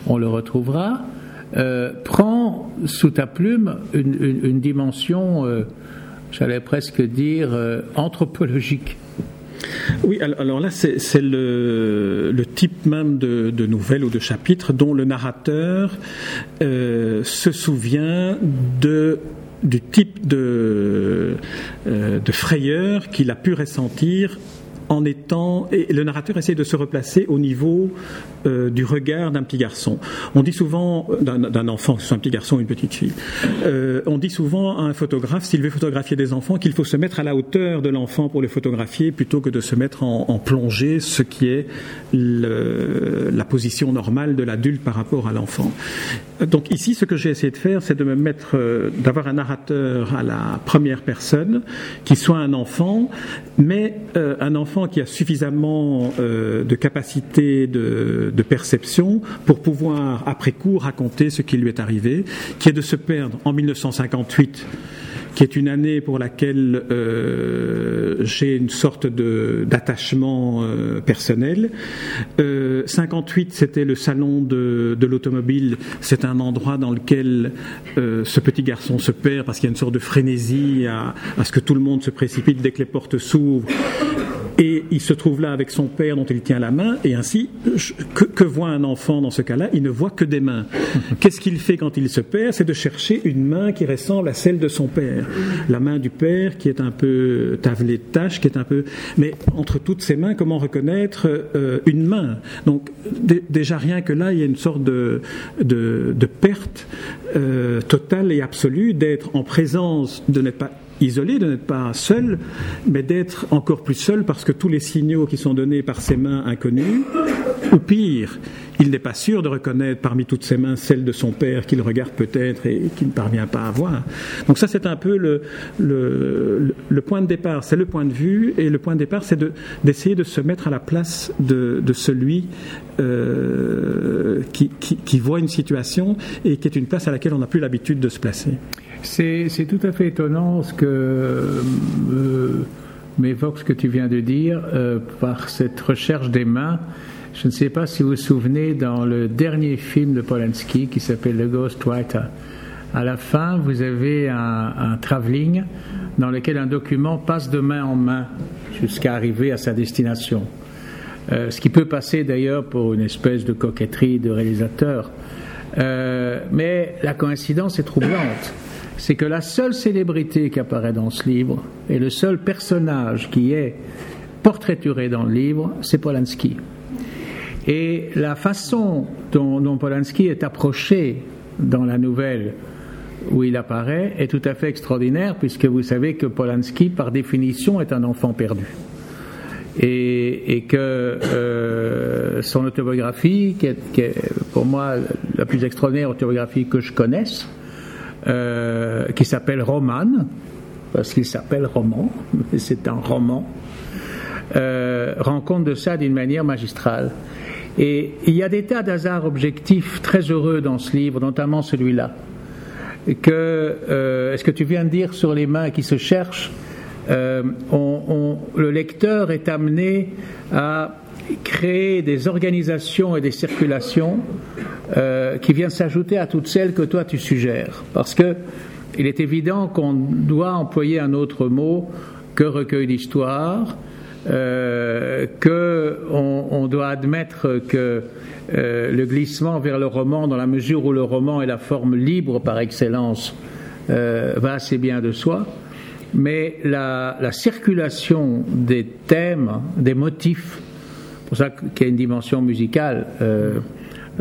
on 0.07 0.18
le 0.18 0.26
retrouvera, 0.26 1.02
prend 2.04 2.72
sous 2.87 3.11
ta 3.11 3.26
plume 3.26 3.76
une, 3.92 4.61
dimension, 4.61 5.44
j'allais 6.33 6.61
presque 6.61 7.00
dire, 7.00 7.57
anthropologique. 7.94 8.96
Oui, 10.02 10.20
alors 10.20 10.61
là, 10.61 10.70
c'est 10.70 11.22
le, 11.22 12.44
type 12.54 12.87
même 12.87 13.18
de, 13.18 13.50
de, 13.50 13.66
nouvelle 13.66 14.04
ou 14.04 14.11
de 14.11 14.18
chapitre 14.18 14.72
dont 14.72 14.92
le 14.92 15.04
narrateur 15.04 15.96
se 16.61 17.52
souvient 17.52 18.37
de 18.80 19.20
du 19.64 19.81
type 19.81 20.27
de, 20.27 21.37
euh, 21.87 22.20
de 22.20 22.33
frayeur 22.33 23.09
qu'il 23.09 23.31
a 23.31 23.35
pu 23.35 23.55
ressentir 23.55 24.38
en 24.88 25.05
étant 25.05 25.68
et 25.73 25.92
le 25.92 26.05
narrateur 26.05 26.37
essaie 26.37 26.55
de 26.55 26.64
se 26.64 26.77
replacer 26.77 27.27
au 27.29 27.38
niveau 27.38 27.90
euh, 28.47 28.70
du 28.70 28.85
regard 28.85 29.31
d'un 29.31 29.42
petit 29.42 29.57
garçon. 29.57 29.99
On 30.35 30.42
dit 30.42 30.53
souvent 30.53 31.09
euh, 31.11 31.23
d'un 31.23 31.68
enfant, 31.68 31.94
que 31.97 32.03
ce 32.03 32.09
soit 32.09 32.16
un 32.16 32.20
petit 32.20 32.31
garçon 32.31 32.57
ou 32.57 32.61
une 32.61 32.66
petite 32.66 32.94
fille. 32.94 33.12
Euh, 33.64 34.03
on 34.07 34.18
dit 34.18 34.31
souvent 34.31 34.77
à 34.79 34.83
un 34.83 34.92
photographe, 34.92 35.44
s'il 35.44 35.62
veut 35.62 35.70
photographier 35.70 36.16
des 36.16 36.33
enfants, 36.33 36.59
qu'il 36.59 36.73
faut 36.73 36.85
se 36.85 36.97
mettre 36.97 37.20
à 37.20 37.23
la 37.23 37.35
hauteur 37.35 37.81
de 37.81 37.88
l'enfant 37.88 38.29
pour 38.29 38.42
le 38.42 38.49
photographier, 38.49 39.12
plutôt 39.12 39.40
que 39.40 39.51
de 39.51 39.61
se 39.61 39.75
mettre 39.77 40.03
en, 40.03 40.27
en 40.29 40.38
plongée, 40.38 41.01
ce 41.01 41.23
qui 41.23 41.49
est 41.49 41.66
la 42.12 43.44
position 43.44 43.92
normale 43.92 44.37
de 44.37 44.42
l'adulte 44.42 44.83
par 44.83 44.94
rapport 44.94 45.29
à 45.29 45.33
l'enfant. 45.33 45.73
Donc 46.40 46.70
ici, 46.70 46.94
ce 46.94 47.05
que 47.05 47.16
j'ai 47.16 47.31
essayé 47.31 47.51
de 47.51 47.57
faire, 47.57 47.83
c'est 47.83 47.94
de 47.94 48.05
me 48.05 48.16
mettre, 48.16 48.57
d'avoir 48.99 49.29
un 49.29 49.35
narrateur 49.35 50.14
à 50.14 50.23
la 50.23 50.61
première 50.64 51.03
personne, 51.03 51.62
qui 52.05 52.16
soit 52.16 52.38
un 52.38 52.53
enfant, 52.53 53.11
mais 53.59 54.01
un 54.16 54.55
enfant 54.55 54.74
qui 54.91 55.01
a 55.01 55.07
suffisamment 55.07 56.13
euh, 56.19 56.65
de 56.65 56.75
capacité 56.75 57.67
de, 57.67 58.33
perception 58.49 59.23
pour 59.47 59.61
pouvoir, 59.61 60.23
après 60.27 60.53
coup, 60.53 60.77
raconter 60.79 61.31
ce 61.31 61.43
qui 61.43 61.57
lui 61.57 61.69
est 61.69 61.81
arrivé, 61.81 62.25
qui 62.59 62.69
est 62.69 62.73
de 62.73 62.83
se 62.83 62.97
perdre 62.97 63.39
en 63.45 63.53
1958 63.53 64.67
qui 65.35 65.43
est 65.43 65.57
une 65.57 65.67
année 65.67 66.01
pour 66.01 66.21
laquelle 66.21 66.85
euh, 66.93 68.19
j'ai 68.21 68.55
une 68.55 68.69
sorte 68.69 69.09
d'attachement 69.09 70.63
euh, 70.63 71.01
personnel. 71.01 71.71
58, 72.39 73.53
c'était 73.53 73.85
le 73.85 73.97
salon 73.97 74.43
de, 74.43 74.97
l'automobile. 75.01 75.77
C'est 76.01 76.25
un 76.25 76.39
endroit 76.39 76.79
dans 76.79 76.93
lequel 76.93 77.51
ce 77.97 78.39
petit 78.39 78.63
garçon 78.63 79.01
se 79.01 79.11
perd 79.11 79.45
parce 79.45 79.59
qu'il 79.59 79.67
y 79.67 79.71
a 79.71 79.73
une 79.73 79.77
sorte 79.77 79.95
de 79.95 79.99
frénésie 79.99 80.87
à, 80.87 81.17
à 81.37 81.43
ce 81.43 81.51
que 81.51 81.59
tout 81.59 81.75
le 81.75 81.81
monde 81.81 82.05
se 82.05 82.11
précipite 82.11 82.63
dès 82.63 82.71
que 82.71 82.79
les 82.79 82.85
portes 82.85 83.19
s'ouvrent. 83.19 83.67
Et 84.59 84.85
il 84.90 85.01
se 85.01 85.12
trouve 85.12 85.40
là 85.40 85.53
avec 85.53 85.71
son 85.71 85.87
père 85.87 86.17
dont 86.17 86.25
il 86.25 86.40
tient 86.43 86.59
la 86.59 86.71
main, 86.71 86.97
et 87.05 87.14
ainsi, 87.14 87.51
que, 88.14 88.45
voit 88.45 88.69
un 88.69 88.85
enfant 88.85 89.21
dans 89.21 89.31
ce 89.31 89.43
cas-là? 89.43 89.69
Il 89.73 89.83
ne 89.83 89.90
voit 89.90 90.11
que 90.11 90.25
des 90.25 90.40
mains. 90.40 90.67
Qu'est-ce 91.21 91.40
qu'il 91.40 91.59
fait 91.59 91.77
quand 91.77 91.97
il 91.97 92.09
se 92.09 92.21
perd? 92.21 92.53
C'est 92.53 92.64
de 92.64 92.73
chercher 92.73 93.21
une 93.25 93.45
main 93.45 93.73
qui 93.73 93.85
ressemble 93.85 94.29
à 94.29 94.35
celle 94.35 94.59
de 94.59 94.69
son 94.69 94.87
père. 94.87 95.27
La 95.69 95.81
main 95.81 95.99
du 95.99 96.11
père 96.11 96.57
qui 96.59 96.69
est 96.69 96.81
un 96.81 96.90
peu 96.90 97.59
tavelée 97.62 97.99
de 97.99 98.03
taches, 98.03 98.40
qui 98.40 98.47
est 98.47 98.57
un 98.57 98.64
peu... 98.64 98.85
Mais 99.19 99.33
entre 99.57 99.79
toutes 99.79 100.03
ces 100.03 100.17
mains, 100.17 100.35
comment 100.35 100.59
reconnaître 100.59 101.27
euh, 101.55 101.81
une 101.87 102.05
main? 102.07 102.38
Donc 102.67 102.90
déjà 103.51 103.79
rien 103.79 104.03
que 104.03 104.12
là, 104.12 104.33
il 104.33 104.38
y 104.38 104.43
a 104.43 104.47
une 104.47 104.57
sorte 104.57 104.85
de, 104.85 105.23
de, 105.61 106.27
perte 106.27 106.87
euh, 107.37 107.81
totale 107.81 108.33
et 108.33 108.40
absolue 108.40 108.95
d'être 108.95 109.35
en 109.35 109.43
présence, 109.43 110.23
de 110.29 110.40
n'être 110.40 110.59
pas 110.59 110.71
isolé, 111.00 111.38
de 111.38 111.46
n'être 111.50 111.66
pas 111.66 111.92
seul, 111.92 112.38
mais 112.87 113.02
d'être 113.02 113.46
encore 113.50 113.83
plus 113.83 113.94
seul 113.94 114.24
parce 114.24 114.44
que 114.44 114.52
tous 114.52 114.68
les 114.68 114.80
signaux 114.80 115.26
qui 115.26 115.37
sont 115.37 115.54
donnés 115.54 115.83
par 115.83 116.00
ses 116.00 116.16
mains 116.16 116.44
inconnues, 116.46 117.04
ou 117.72 117.78
pire, 117.78 118.38
il 118.80 118.90
n'est 118.90 118.98
pas 118.98 119.14
sûr 119.14 119.42
de 119.42 119.48
reconnaître 119.48 120.00
parmi 120.00 120.26
toutes 120.26 120.44
ses 120.44 120.57
mains 120.57 120.76
celle 120.76 121.04
de 121.04 121.12
son 121.12 121.33
père 121.33 121.66
qu'il 121.66 121.80
regarde 121.80 122.11
peut-être 122.11 122.66
et 122.66 122.90
qu'il 122.96 123.09
ne 123.09 123.12
parvient 123.12 123.46
pas 123.46 123.66
à 123.66 123.70
voir. 123.70 124.02
Donc 124.46 124.59
ça, 124.59 124.66
c'est 124.66 124.87
un 124.87 124.96
peu 124.96 125.16
le, 125.16 125.42
le, 125.78 127.00
point 127.00 127.22
de 127.22 127.26
départ, 127.26 127.64
c'est 127.64 127.76
le 127.76 127.87
point 127.87 128.04
de 128.04 128.12
vue, 128.12 128.54
et 128.59 128.68
le 128.68 128.78
point 128.78 128.94
de 128.94 128.98
départ, 128.98 129.22
c'est 129.22 129.38
d'essayer 129.85 130.14
de, 130.14 130.24
se 130.24 130.40
mettre 130.40 130.68
à 130.68 130.70
la 130.70 130.80
place 130.80 131.33
de, 131.38 131.83
celui 131.92 132.46
euh, 133.00 134.42
qui, 134.52 134.70
qui 134.80 135.18
voit 135.18 135.38
une 135.38 135.48
situation 135.48 136.16
et 136.44 136.57
qui 136.57 136.68
est 136.68 136.76
une 136.76 136.87
place 136.87 137.07
à 137.09 137.12
laquelle 137.12 137.35
on 137.35 137.38
n'a 137.38 137.46
plus 137.46 137.61
l'habitude 137.61 138.00
de 138.00 138.09
se 138.09 138.18
placer. 138.18 138.52
C'est 139.05 139.67
tout 139.69 139.87
à 139.87 139.93
fait 139.93 140.09
étonnant 140.09 140.62
ce 140.62 140.73
que 140.73 140.87
euh, 140.87 142.67
m'évoque 143.19 143.59
ce 143.59 143.64
que 143.64 143.73
tu 143.73 143.88
viens 143.88 144.09
de 144.09 144.21
dire 144.21 144.62
euh, 144.73 144.99
par 145.21 145.49
cette 145.51 145.81
recherche 145.81 146.31
des 146.31 146.45
mains. 146.45 146.81
Je 147.35 147.49
ne 147.49 147.53
sais 147.53 147.69
pas 147.69 147.87
si 147.87 148.03
vous 148.03 148.11
vous 148.11 148.17
souvenez 148.17 148.75
dans 148.75 149.05
le 149.05 149.29
dernier 149.29 149.77
film 149.77 150.14
de 150.14 150.21
Polanski 150.21 150.88
qui 150.88 151.01
s'appelle 151.01 151.37
The 151.37 151.51
Ghostwriter. 151.51 152.23
À 152.95 153.05
la 153.05 153.17
fin, 153.17 153.59
vous 153.59 153.83
avez 153.83 154.29
un, 154.29 154.73
un 154.77 154.97
travelling 154.97 155.64
dans 156.19 156.31
lequel 156.31 156.59
un 156.59 156.67
document 156.67 157.19
passe 157.19 157.51
de 157.51 157.61
main 157.61 157.85
en 157.85 157.97
main 157.97 158.27
jusqu'à 158.81 159.14
arriver 159.14 159.53
à 159.53 159.57
sa 159.57 159.73
destination. 159.73 160.47
Euh, 161.33 161.51
ce 161.51 161.61
qui 161.61 161.71
peut 161.71 161.87
passer 161.87 162.25
d'ailleurs 162.25 162.64
pour 162.64 162.95
une 162.95 163.01
espèce 163.01 163.45
de 163.45 163.53
coquetterie 163.53 164.19
de 164.19 164.31
réalisateur. 164.31 165.11
Euh, 165.79 166.40
mais 166.53 166.97
la 167.03 167.14
coïncidence 167.14 167.79
est 167.79 167.85
troublante 167.85 168.55
c'est 168.96 169.14
que 169.14 169.24
la 169.24 169.40
seule 169.40 169.74
célébrité 169.74 170.50
qui 170.50 170.61
apparaît 170.61 170.92
dans 170.92 171.11
ce 171.11 171.28
livre 171.28 171.62
et 171.88 171.98
le 171.98 172.11
seul 172.11 172.38
personnage 172.38 173.30
qui 173.30 173.52
est 173.52 173.74
portraituré 174.42 175.09
dans 175.09 175.24
le 175.24 175.33
livre, 175.33 175.72
c'est 175.80 175.98
Polanski. 175.98 176.57
Et 177.66 178.11
la 178.14 178.35
façon 178.35 179.07
dont, 179.33 179.76
Polanski 179.78 180.28
est 180.28 180.44
approché 180.44 181.22
dans 181.59 181.85
la 181.85 181.98
nouvelle 181.98 182.54
où 183.30 183.42
il 183.42 183.57
apparaît 183.57 184.14
est 184.18 184.30
tout 184.30 184.42
à 184.44 184.54
fait 184.54 184.68
extraordinaire 184.68 185.37
puisque 185.37 185.64
vous 185.64 185.83
savez 185.83 186.14
que 186.14 186.26
Polanski, 186.26 186.90
par 186.90 187.11
définition, 187.11 187.80
est 187.80 187.92
un 187.92 188.04
enfant 188.04 188.35
perdu. 188.35 188.66
Et, 189.80 190.66
que 190.68 190.76
euh, 190.76 192.42
son 192.42 192.64
autobiographie, 192.64 193.57
qui 193.59 193.66
est, 193.66 194.14
pour 194.52 194.66
moi 194.66 194.96
la 195.37 195.46
plus 195.46 195.64
extraordinaire 195.64 196.11
autobiographie 196.11 196.66
que 196.66 196.80
je 196.80 196.92
connaisse, 196.92 197.48
euh, 198.27 199.07
qui 199.13 199.25
s'appelle 199.25 199.63
Roman, 199.63 200.07
parce 200.95 201.13
qu'il 201.13 201.27
s'appelle 201.27 201.67
roman, 201.67 202.11
mais 202.53 202.59
c'est 202.59 202.87
un 202.89 202.95
roman, 202.95 203.47
euh, 204.57 205.15
rend 205.19 205.41
compte 205.41 205.65
de 205.65 205.75
ça 205.75 205.97
d'une 205.97 206.13
manière 206.13 206.45
magistrale. 206.45 207.11
Et 207.77 208.15
il 208.27 208.35
y 208.35 208.43
a 208.43 208.49
des 208.49 208.63
tas 208.63 208.83
d'hasards 208.83 209.25
objectifs 209.25 210.01
très 210.03 210.21
heureux 210.21 210.61
dans 210.61 210.79
ce 210.79 210.97
livre, 210.97 211.19
notamment 211.21 211.63
celui-là. 211.63 212.13
Que, 213.21 213.33
euh, 213.33 214.37
ce 214.37 214.45
que 214.45 214.53
tu 214.53 214.65
viens 214.65 214.85
de 214.85 214.89
dire 214.89 215.13
sur 215.13 215.35
les 215.35 215.47
mains 215.47 215.71
qui 215.71 215.83
se 215.83 215.99
cherchent, 215.99 216.53
euh, 217.11 217.43
le 218.57 218.71
lecteur 218.71 219.31
est 219.31 219.49
amené 219.49 220.11
à 220.53 220.95
créer 221.42 222.03
des 222.03 222.29
organisations 222.29 223.16
et 223.16 223.20
des 223.20 223.31
circulations 223.31 224.18
euh, 224.96 225.38
qui 225.38 225.53
viennent 225.53 225.70
s'ajouter 225.70 226.18
à 226.18 226.27
toutes 226.27 226.48
celles 226.48 226.74
que 226.74 226.83
toi 226.83 227.05
tu 227.05 227.18
suggères. 227.18 227.83
Parce 227.92 228.14
que 228.14 228.37
il 228.98 229.07
est 229.07 229.20
évident 229.20 229.66
qu'on 229.66 229.92
doit 229.92 230.53
employer 230.53 231.00
un 231.00 231.14
autre 231.14 231.48
mot 231.48 231.90
que 232.35 232.44
recueil 232.44 232.87
d'histoire, 232.87 233.77
euh, 234.29 235.27
qu'on 235.42 236.46
on 236.50 236.66
doit 236.66 236.88
admettre 236.88 237.61
que 237.68 238.05
euh, 238.55 238.92
le 238.92 239.07
glissement 239.07 239.59
vers 239.59 239.79
le 239.79 239.87
roman, 239.87 240.29
dans 240.29 240.37
la 240.37 240.46
mesure 240.46 240.85
où 240.85 240.92
le 240.92 241.03
roman 241.03 241.42
est 241.42 241.46
la 241.46 241.59
forme 241.59 241.96
libre 241.96 242.40
par 242.40 242.59
excellence, 242.59 243.35
euh, 243.90 244.35
va 244.37 244.55
assez 244.55 244.79
bien 244.79 245.00
de 245.00 245.12
soi, 245.12 245.46
mais 246.14 246.59
la 246.64 247.33
circulation 247.33 248.44
des 248.46 248.85
thèmes, 248.85 249.61
des 249.77 249.94
motifs, 249.94 250.61
pour 251.35 251.44
ça 251.44 251.51
qu'il 251.51 251.87
y 251.87 251.88
a 251.88 251.90
une 251.90 251.97
dimension 251.97 252.40
musicale 252.40 253.07
euh, 253.20 253.59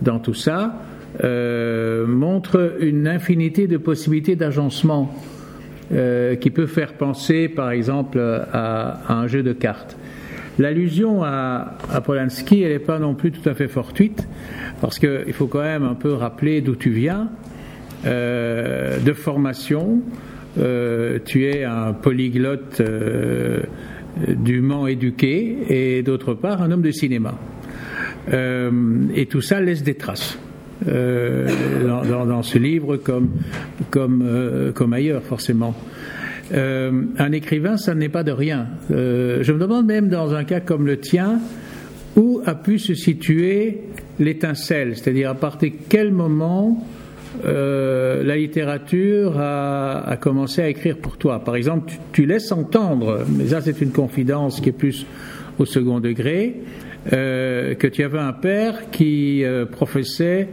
dans 0.01 0.17
tout 0.17 0.33
ça, 0.33 0.81
euh, 1.23 2.07
montre 2.07 2.77
une 2.79 3.07
infinité 3.07 3.67
de 3.67 3.77
possibilités 3.77 4.35
d'agencement 4.35 5.13
euh, 5.93 6.35
qui 6.35 6.49
peut 6.49 6.65
faire 6.65 6.93
penser, 6.93 7.49
par 7.49 7.69
exemple, 7.69 8.19
à, 8.51 9.13
un 9.13 9.27
jeu 9.27 9.43
de 9.43 9.53
cartes. 9.53 9.95
L'allusion 10.57 11.23
à, 11.23 11.75
Polanski, 12.03 12.63
elle 12.63 12.71
n'est 12.71 12.79
pas 12.79 12.97
non 12.97 13.13
plus 13.13 13.31
tout 13.31 13.47
à 13.47 13.53
fait 13.53 13.67
fortuite, 13.67 14.27
parce 14.81 14.97
qu'il 14.97 15.33
faut 15.33 15.47
quand 15.47 15.61
même 15.61 15.83
un 15.83 15.95
peu 15.95 16.13
rappeler 16.13 16.61
d'où 16.61 16.75
tu 16.75 16.89
viens, 16.89 17.29
de 18.05 19.13
formation. 19.13 20.01
tu 20.55 21.45
es 21.45 21.63
un 21.63 21.93
polyglotte 21.93 22.81
dûment 24.27 24.87
éduqué 24.87 25.57
et 25.69 26.03
d'autre 26.03 26.33
part 26.33 26.61
un 26.61 26.71
homme 26.71 26.81
de 26.81 26.91
cinéma. 26.91 27.35
Euh, 28.31 28.71
et 29.15 29.25
tout 29.25 29.41
ça 29.41 29.59
laisse 29.59 29.83
des 29.83 29.95
traces. 29.95 30.37
Euh, 30.87 31.47
dans, 32.25 32.43
ce 32.43 32.57
livre 32.57 32.97
comme, 32.97 33.29
comme, 33.89 34.21
euh, 34.25 34.73
comme 34.73 34.91
ailleurs 34.91 35.23
forcément. 35.23 35.75
un 36.51 37.31
écrivain, 37.31 37.77
ça 37.77 37.95
n'est 37.95 38.09
pas 38.09 38.23
de 38.23 38.31
rien. 38.31 38.67
je 38.89 39.51
me 39.51 39.59
demande 39.59 39.85
même 39.85 40.09
dans 40.09 40.33
un 40.33 40.43
cas 40.43 40.59
comme 40.59 40.85
le 40.85 40.97
tien, 40.97 41.39
où 42.15 42.41
a 42.45 42.53
pu 42.53 42.79
se 42.79 42.93
situer 42.93 43.81
l'étincelle, 44.19 44.95
c'est-à-dire 44.95 45.31
à 45.31 45.35
partir 45.35 45.71
de 45.71 45.75
quel 45.89 46.11
moment 46.11 46.85
euh, 47.45 48.23
la 48.23 48.37
littérature 48.37 49.39
a, 49.39 50.17
commencé 50.19 50.61
à 50.61 50.69
écrire 50.69 50.97
pour 50.97 51.17
toi. 51.17 51.43
Par 51.43 51.55
exemple, 51.55 51.93
tu, 52.11 52.25
laisses 52.25 52.51
entendre, 52.51 53.25
mais 53.29 53.47
ça 53.47 53.61
c'est 53.61 53.81
une 53.81 53.91
confidence 53.91 54.61
qui 54.61 54.69
est 54.69 54.73
plus 54.73 55.05
au 55.59 55.65
second 55.65 55.99
degré, 55.99 56.61
euh, 57.11 57.75
que 57.75 57.87
tu 57.87 58.03
avais 58.03 58.19
un 58.19 58.33
père 58.33 58.89
qui 58.91 59.43
euh, 59.43 59.65
professait 59.65 60.47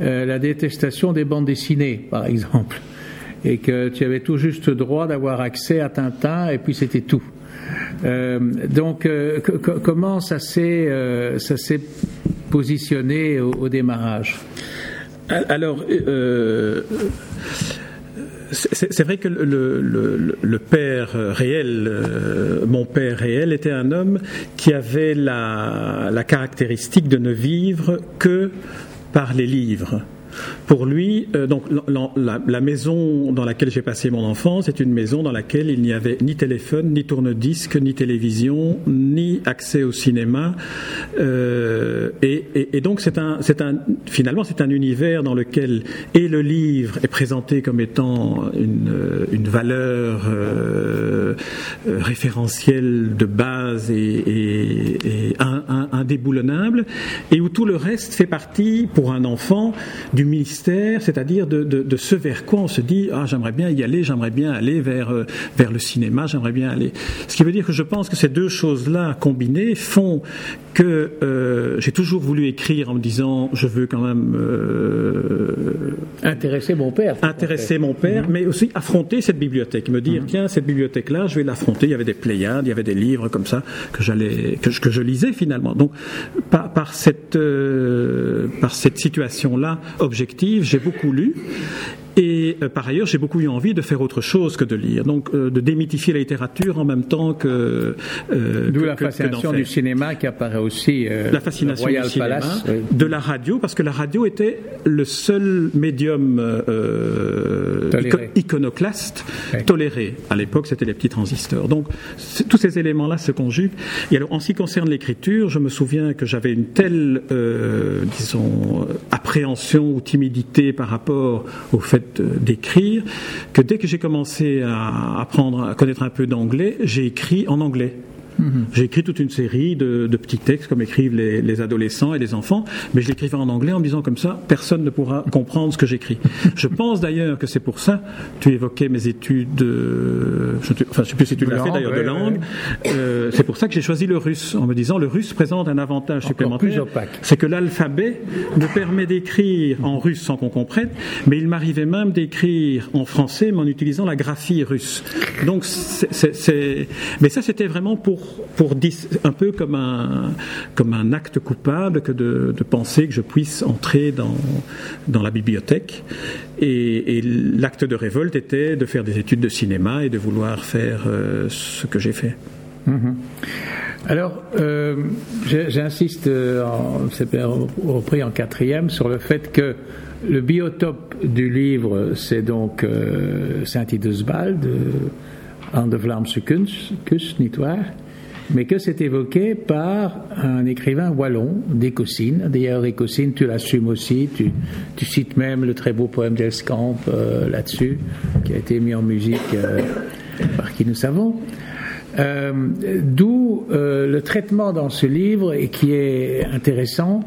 la 0.00 0.40
détestation 0.40 1.12
des 1.12 1.24
bandes 1.24 1.44
dessinées, 1.44 2.08
par 2.10 2.26
exemple, 2.26 2.80
et 3.44 3.58
que 3.58 3.88
tu 3.90 4.04
avais 4.04 4.18
tout 4.18 4.38
juste 4.38 4.68
droit 4.68 5.06
d'avoir 5.06 5.40
accès 5.40 5.78
à 5.78 5.88
Tintin, 5.88 6.48
et 6.48 6.58
puis 6.58 6.74
c'était 6.74 7.02
tout. 7.02 7.22
donc, 8.02 9.08
comment 9.84 10.18
ça 10.18 10.40
s'est 10.40 10.90
positionné 12.50 13.38
au 13.38 13.68
démarrage? 13.68 14.36
Alors, 15.28 15.78
euh, 15.88 16.82
c'est 18.52 19.02
vrai 19.04 19.16
que 19.16 19.28
le, 19.28 20.58
père 20.58 21.10
réel, 21.12 21.88
euh, 21.88 22.66
mon 22.66 22.84
père 22.84 23.18
réel, 23.18 23.52
était 23.52 23.70
un 23.70 23.92
homme 23.92 24.18
qui 24.56 24.72
avait 24.72 25.14
la 25.14 26.24
caractéristique 26.26 27.08
de 27.08 27.16
ne 27.16 27.30
vivre 27.30 28.00
que 28.18 28.50
par 29.12 29.34
les 29.34 29.46
livres. 29.46 30.02
Pour 30.66 30.86
lui, 30.86 31.28
euh, 31.34 31.46
donc 31.46 31.64
la, 32.16 32.60
maison 32.60 33.32
dans 33.32 33.44
laquelle 33.44 33.70
j'ai 33.70 33.82
passé 33.82 34.10
mon 34.10 34.24
enfance 34.24 34.68
est 34.68 34.80
une 34.80 34.92
maison 34.92 35.22
dans 35.22 35.32
laquelle 35.32 35.70
il 35.70 35.80
n'y 35.82 35.92
avait 35.92 36.16
ni 36.22 36.36
téléphone, 36.36 36.92
ni 36.92 37.04
tourne-disque, 37.04 37.76
ni 37.76 37.94
télévision, 37.94 38.78
ni 38.86 39.40
accès 39.44 39.82
au 39.82 39.92
cinéma. 39.92 40.54
Euh, 41.18 42.10
et, 42.22 42.80
donc 42.80 43.00
c'est 43.00 43.18
un, 43.18 43.38
c'est 43.40 43.60
un, 43.60 43.78
finalement 44.06 44.44
c'est 44.44 44.60
un 44.60 44.70
univers 44.70 45.22
dans 45.22 45.34
lequel 45.34 45.84
et 46.14 46.28
le 46.28 46.42
livre 46.42 46.98
est 47.02 47.08
présenté 47.08 47.62
comme 47.62 47.80
étant 47.80 48.50
une, 48.54 49.26
une 49.32 49.48
valeur 49.48 50.22
euh, 50.26 51.34
référentielle 51.86 53.16
de 53.16 53.26
base 53.26 53.90
et, 53.90 55.34
indéboulonnable, 56.04 56.84
et 57.30 57.40
où 57.40 57.48
tout 57.48 57.64
le 57.64 57.76
reste 57.76 58.14
fait 58.14 58.26
partie 58.26 58.86
pour 58.92 59.12
un 59.12 59.24
enfant 59.24 59.72
du 60.12 60.24
ministère, 60.24 61.02
c'est-à-dire 61.02 61.46
de, 61.46 61.96
ce 61.96 62.14
vers 62.14 62.44
quoi 62.44 62.60
on 62.60 62.68
se 62.68 62.80
dit 62.80 63.08
ah 63.12 63.24
j'aimerais 63.26 63.52
bien 63.52 63.70
y 63.70 63.82
aller, 63.82 64.02
j'aimerais 64.02 64.30
bien 64.30 64.52
aller 64.52 64.80
vers 64.80 65.10
euh, 65.10 65.26
vers 65.56 65.72
le 65.72 65.78
cinéma, 65.78 66.26
j'aimerais 66.26 66.52
bien 66.52 66.68
aller. 66.70 66.92
Ce 67.28 67.36
qui 67.36 67.44
veut 67.44 67.52
dire 67.52 67.64
que 67.64 67.72
je 67.72 67.82
pense 67.82 68.08
que 68.08 68.16
ces 68.16 68.28
deux 68.28 68.48
choses-là 68.48 69.16
combinées 69.18 69.74
font 69.74 70.22
que 70.74 71.12
euh, 71.22 71.80
j'ai 71.80 71.92
toujours 71.92 72.20
voulu 72.20 72.48
écrire 72.48 72.90
en 72.90 72.94
me 72.94 73.00
disant 73.00 73.48
je 73.52 73.66
veux 73.66 73.86
quand 73.86 74.00
même 74.00 74.34
euh, 74.36 75.94
intéresser 76.22 76.74
mon 76.74 76.90
père, 76.90 77.16
intéresser 77.22 77.78
mon 77.78 77.94
père, 77.94 78.24
mhm. 78.24 78.32
mais 78.32 78.46
aussi 78.46 78.70
affronter 78.74 79.20
cette 79.20 79.38
bibliothèque, 79.38 79.88
me 79.88 80.00
dire 80.00 80.22
mhm. 80.22 80.28
tiens 80.28 80.48
cette 80.48 80.66
bibliothèque-là, 80.66 81.26
je 81.28 81.36
vais 81.36 81.44
l'affronter. 81.44 81.86
Il 81.86 81.90
y 81.90 81.94
avait 81.94 82.04
des 82.04 82.14
Pléiades, 82.14 82.66
il 82.66 82.68
y 82.68 82.72
avait 82.72 82.82
des 82.82 82.94
livres 82.94 83.28
comme 83.28 83.46
ça 83.46 83.62
que 83.92 84.02
j'allais 84.02 84.58
que, 84.60 84.70
que, 84.78 84.90
je 84.90 85.02
lisais 85.02 85.32
finalement. 85.32 85.74
Donc 85.74 85.92
cette 86.94 87.38
par 88.60 88.74
cette 88.74 88.98
situation-là 88.98 89.80
objective, 89.98 90.64
j'ai 90.64 90.78
beaucoup 90.78 91.12
lu 91.12 91.34
et 92.16 92.56
euh, 92.62 92.68
par 92.68 92.86
ailleurs, 92.88 93.06
j'ai 93.06 93.18
beaucoup 93.18 93.40
eu 93.40 93.48
envie 93.48 93.74
de 93.74 93.82
faire 93.82 94.00
autre 94.00 94.20
chose 94.20 94.56
que 94.56 94.64
de 94.64 94.76
lire, 94.76 95.04
donc 95.04 95.30
euh, 95.34 95.50
de 95.50 95.60
démythifier 95.60 96.12
la 96.12 96.20
littérature 96.20 96.78
en 96.78 96.84
même 96.84 97.04
temps 97.04 97.34
que. 97.34 97.96
Euh, 98.32 98.70
D'où 98.70 98.84
la 98.84 98.96
fascination 98.96 99.52
du 99.52 99.64
cinéma 99.64 100.14
qui 100.14 100.26
apparaît 100.26 100.58
aussi. 100.58 101.06
la 101.06 101.40
fascination 101.40 101.88
du 101.88 102.08
cinéma, 102.08 102.40
de 102.90 103.06
la 103.06 103.18
radio, 103.18 103.58
parce 103.58 103.74
que 103.74 103.82
la 103.82 103.90
radio 103.90 104.26
était 104.26 104.60
le 104.84 105.04
seul 105.04 105.70
médium 105.74 106.40
iconoclaste 108.36 109.24
toléré. 109.66 110.14
À 110.30 110.36
l'époque, 110.36 110.66
c'était 110.66 110.84
les 110.84 110.94
petits 110.94 111.08
transistors. 111.08 111.68
Donc, 111.68 111.86
tous 112.48 112.56
ces 112.56 112.78
éléments-là 112.78 113.18
se 113.18 113.32
conjuguent. 113.32 113.72
Et 114.12 114.16
alors, 114.16 114.32
en 114.32 114.40
ce 114.40 114.46
qui 114.46 114.54
concerne 114.54 114.88
l'écriture, 114.88 115.48
je 115.48 115.58
me 115.58 115.68
souviens 115.68 116.14
que 116.14 116.26
j'avais 116.26 116.52
une 116.52 116.66
telle, 116.66 117.22
disons, 118.16 118.86
appréhension 119.10 119.92
ou 119.94 120.00
timidité 120.00 120.72
par 120.72 120.88
rapport 120.88 121.44
au 121.72 121.80
fait 121.80 122.03
d'écrire, 122.20 123.02
que 123.52 123.62
dès 123.62 123.78
que 123.78 123.86
j'ai 123.86 123.98
commencé 123.98 124.62
à 124.62 125.20
apprendre 125.20 125.64
à 125.64 125.74
connaître 125.74 126.02
un 126.02 126.10
peu 126.10 126.26
d'anglais, 126.26 126.76
j'ai 126.82 127.06
écrit 127.06 127.46
en 127.48 127.60
anglais. 127.60 127.94
J'ai 128.72 128.84
écrit 128.84 129.02
toute 129.02 129.18
une 129.18 129.30
série 129.30 129.76
de, 129.76 130.08
petits 130.16 130.38
textes 130.38 130.68
comme 130.68 130.82
écrivent 130.82 131.14
les, 131.14 131.60
adolescents 131.60 132.14
et 132.14 132.18
les 132.18 132.34
enfants, 132.34 132.64
mais 132.94 133.00
je 133.00 133.08
l'écrivais 133.08 133.36
en 133.36 133.48
anglais 133.48 133.72
en 133.72 133.78
me 133.78 133.84
disant 133.84 134.02
comme 134.02 134.16
ça, 134.16 134.40
personne 134.48 134.82
ne 134.82 134.90
pourra 134.90 135.24
comprendre 135.30 135.72
ce 135.72 135.78
que 135.78 135.86
j'écris. 135.86 136.18
je 136.56 136.66
pense 136.66 137.00
d'ailleurs 137.00 137.38
que 137.38 137.46
c'est 137.46 137.60
pour 137.60 137.78
ça, 137.78 138.02
tu 138.40 138.50
évoquais 138.50 138.88
mes 138.88 139.06
études, 139.06 139.62
euh, 139.62 140.54
je 140.62 140.72
ne 140.72 141.04
sais 141.04 141.14
plus 141.14 141.26
si 141.26 141.36
tu 141.36 141.46
l'as 141.46 141.62
fait 141.62 141.70
d'ailleurs, 141.70 141.94
de 141.94 142.00
langue, 142.00 142.40
euh, 142.86 143.30
c'est 143.32 143.44
pour 143.44 143.56
ça 143.56 143.68
que 143.68 143.74
j'ai 143.74 143.82
choisi 143.82 144.06
le 144.06 144.16
russe, 144.16 144.54
en 144.54 144.66
me 144.66 144.74
disant 144.74 144.98
le 144.98 145.06
russe 145.06 145.32
présente 145.32 145.68
un 145.68 145.78
avantage 145.78 146.26
supplémentaire, 146.26 146.86
c'est 147.22 147.36
que 147.36 147.46
l'alphabet 147.46 148.20
me 148.56 148.72
permet 148.74 149.06
d'écrire 149.06 149.84
en 149.84 149.98
russe 149.98 150.22
sans 150.22 150.36
qu'on 150.36 150.48
comprenne, 150.48 150.90
mais 151.26 151.38
il 151.38 151.46
m'arrivait 151.46 151.86
même 151.86 152.10
d'écrire 152.10 152.90
en 152.94 153.04
français 153.04 153.52
mais 153.52 153.58
en 153.58 153.66
utilisant 153.66 154.04
la 154.04 154.16
graphie 154.16 154.64
russe. 154.64 155.04
Donc, 155.46 155.64
c'est, 155.64 156.88
mais 157.20 157.28
ça 157.28 157.42
c'était 157.42 157.66
vraiment 157.66 157.96
pour 157.96 158.33
pour, 158.56 158.74
un 159.24 159.32
peu 159.32 159.52
comme 159.52 159.74
un, 159.74 160.32
comme 160.74 160.92
un 160.92 161.12
acte 161.12 161.38
coupable 161.38 162.00
que 162.00 162.12
de, 162.12 162.54
penser 162.68 163.06
que 163.06 163.12
je 163.12 163.20
puisse 163.20 163.62
entrer 163.62 164.12
dans, 164.12 164.36
dans 165.08 165.22
la 165.22 165.30
bibliothèque. 165.30 166.04
Et, 166.60 167.20
l'acte 167.22 167.84
de 167.84 167.96
révolte 167.96 168.36
était 168.36 168.76
de 168.76 168.86
faire 168.86 169.04
des 169.04 169.18
études 169.18 169.40
de 169.40 169.48
cinéma 169.48 170.04
et 170.04 170.08
de 170.08 170.18
vouloir 170.18 170.64
faire 170.64 171.04
euh, 171.06 171.48
ce 171.48 171.86
que 171.86 171.98
j'ai 171.98 172.12
fait. 172.12 172.36
Mm-hmm. 172.88 173.14
Alors, 174.06 174.42
euh, 174.58 174.96
j'insiste, 175.46 176.26
euh, 176.26 176.64
c'est 177.10 177.28
repris 177.42 178.22
en 178.22 178.30
quatrième, 178.30 178.90
sur 178.90 179.08
le 179.08 179.18
fait 179.18 179.50
que 179.52 179.74
le 180.28 180.40
biotope 180.40 181.14
du 181.24 181.50
livre, 181.50 182.12
c'est 182.14 182.42
donc 182.42 182.86
Saint-Idesbald, 183.64 184.66
An 185.74 185.86
de 185.86 185.96
Vlaamse 185.96 186.38
Kunst, 186.44 187.38
niet 187.38 187.58
mais 188.52 188.64
que 188.66 188.78
c'est 188.78 189.00
évoqué 189.00 189.54
par 189.54 190.26
un 190.36 190.66
écrivain 190.66 191.10
wallon 191.10 191.62
d'Écosine. 191.66 192.48
D'ailleurs, 192.48 192.84
Écosine, 192.84 193.32
tu 193.32 193.46
l'assumes 193.46 193.88
aussi, 193.88 194.28
tu, 194.34 195.04
cites 195.04 195.36
même 195.36 195.64
le 195.64 195.74
très 195.74 195.92
beau 195.92 196.06
poème 196.06 196.34
d'Elskamp 196.34 196.96
euh, 197.08 197.48
là-dessus, 197.48 197.98
qui 198.44 198.52
a 198.54 198.56
été 198.56 198.80
mis 198.80 198.94
en 198.94 199.02
musique 199.02 199.40
euh, 199.54 199.80
par 200.56 200.72
qui 200.72 200.84
nous 200.84 200.94
savons. 200.94 201.36
Euh, 202.18 202.52
D'où 203.02 203.66
le 203.70 204.20
traitement 204.20 204.72
dans 204.72 204.88
ce 204.88 205.06
livre, 205.06 205.54
et 205.54 205.68
qui 205.68 205.92
est 205.92 206.44
intéressant, 206.44 207.20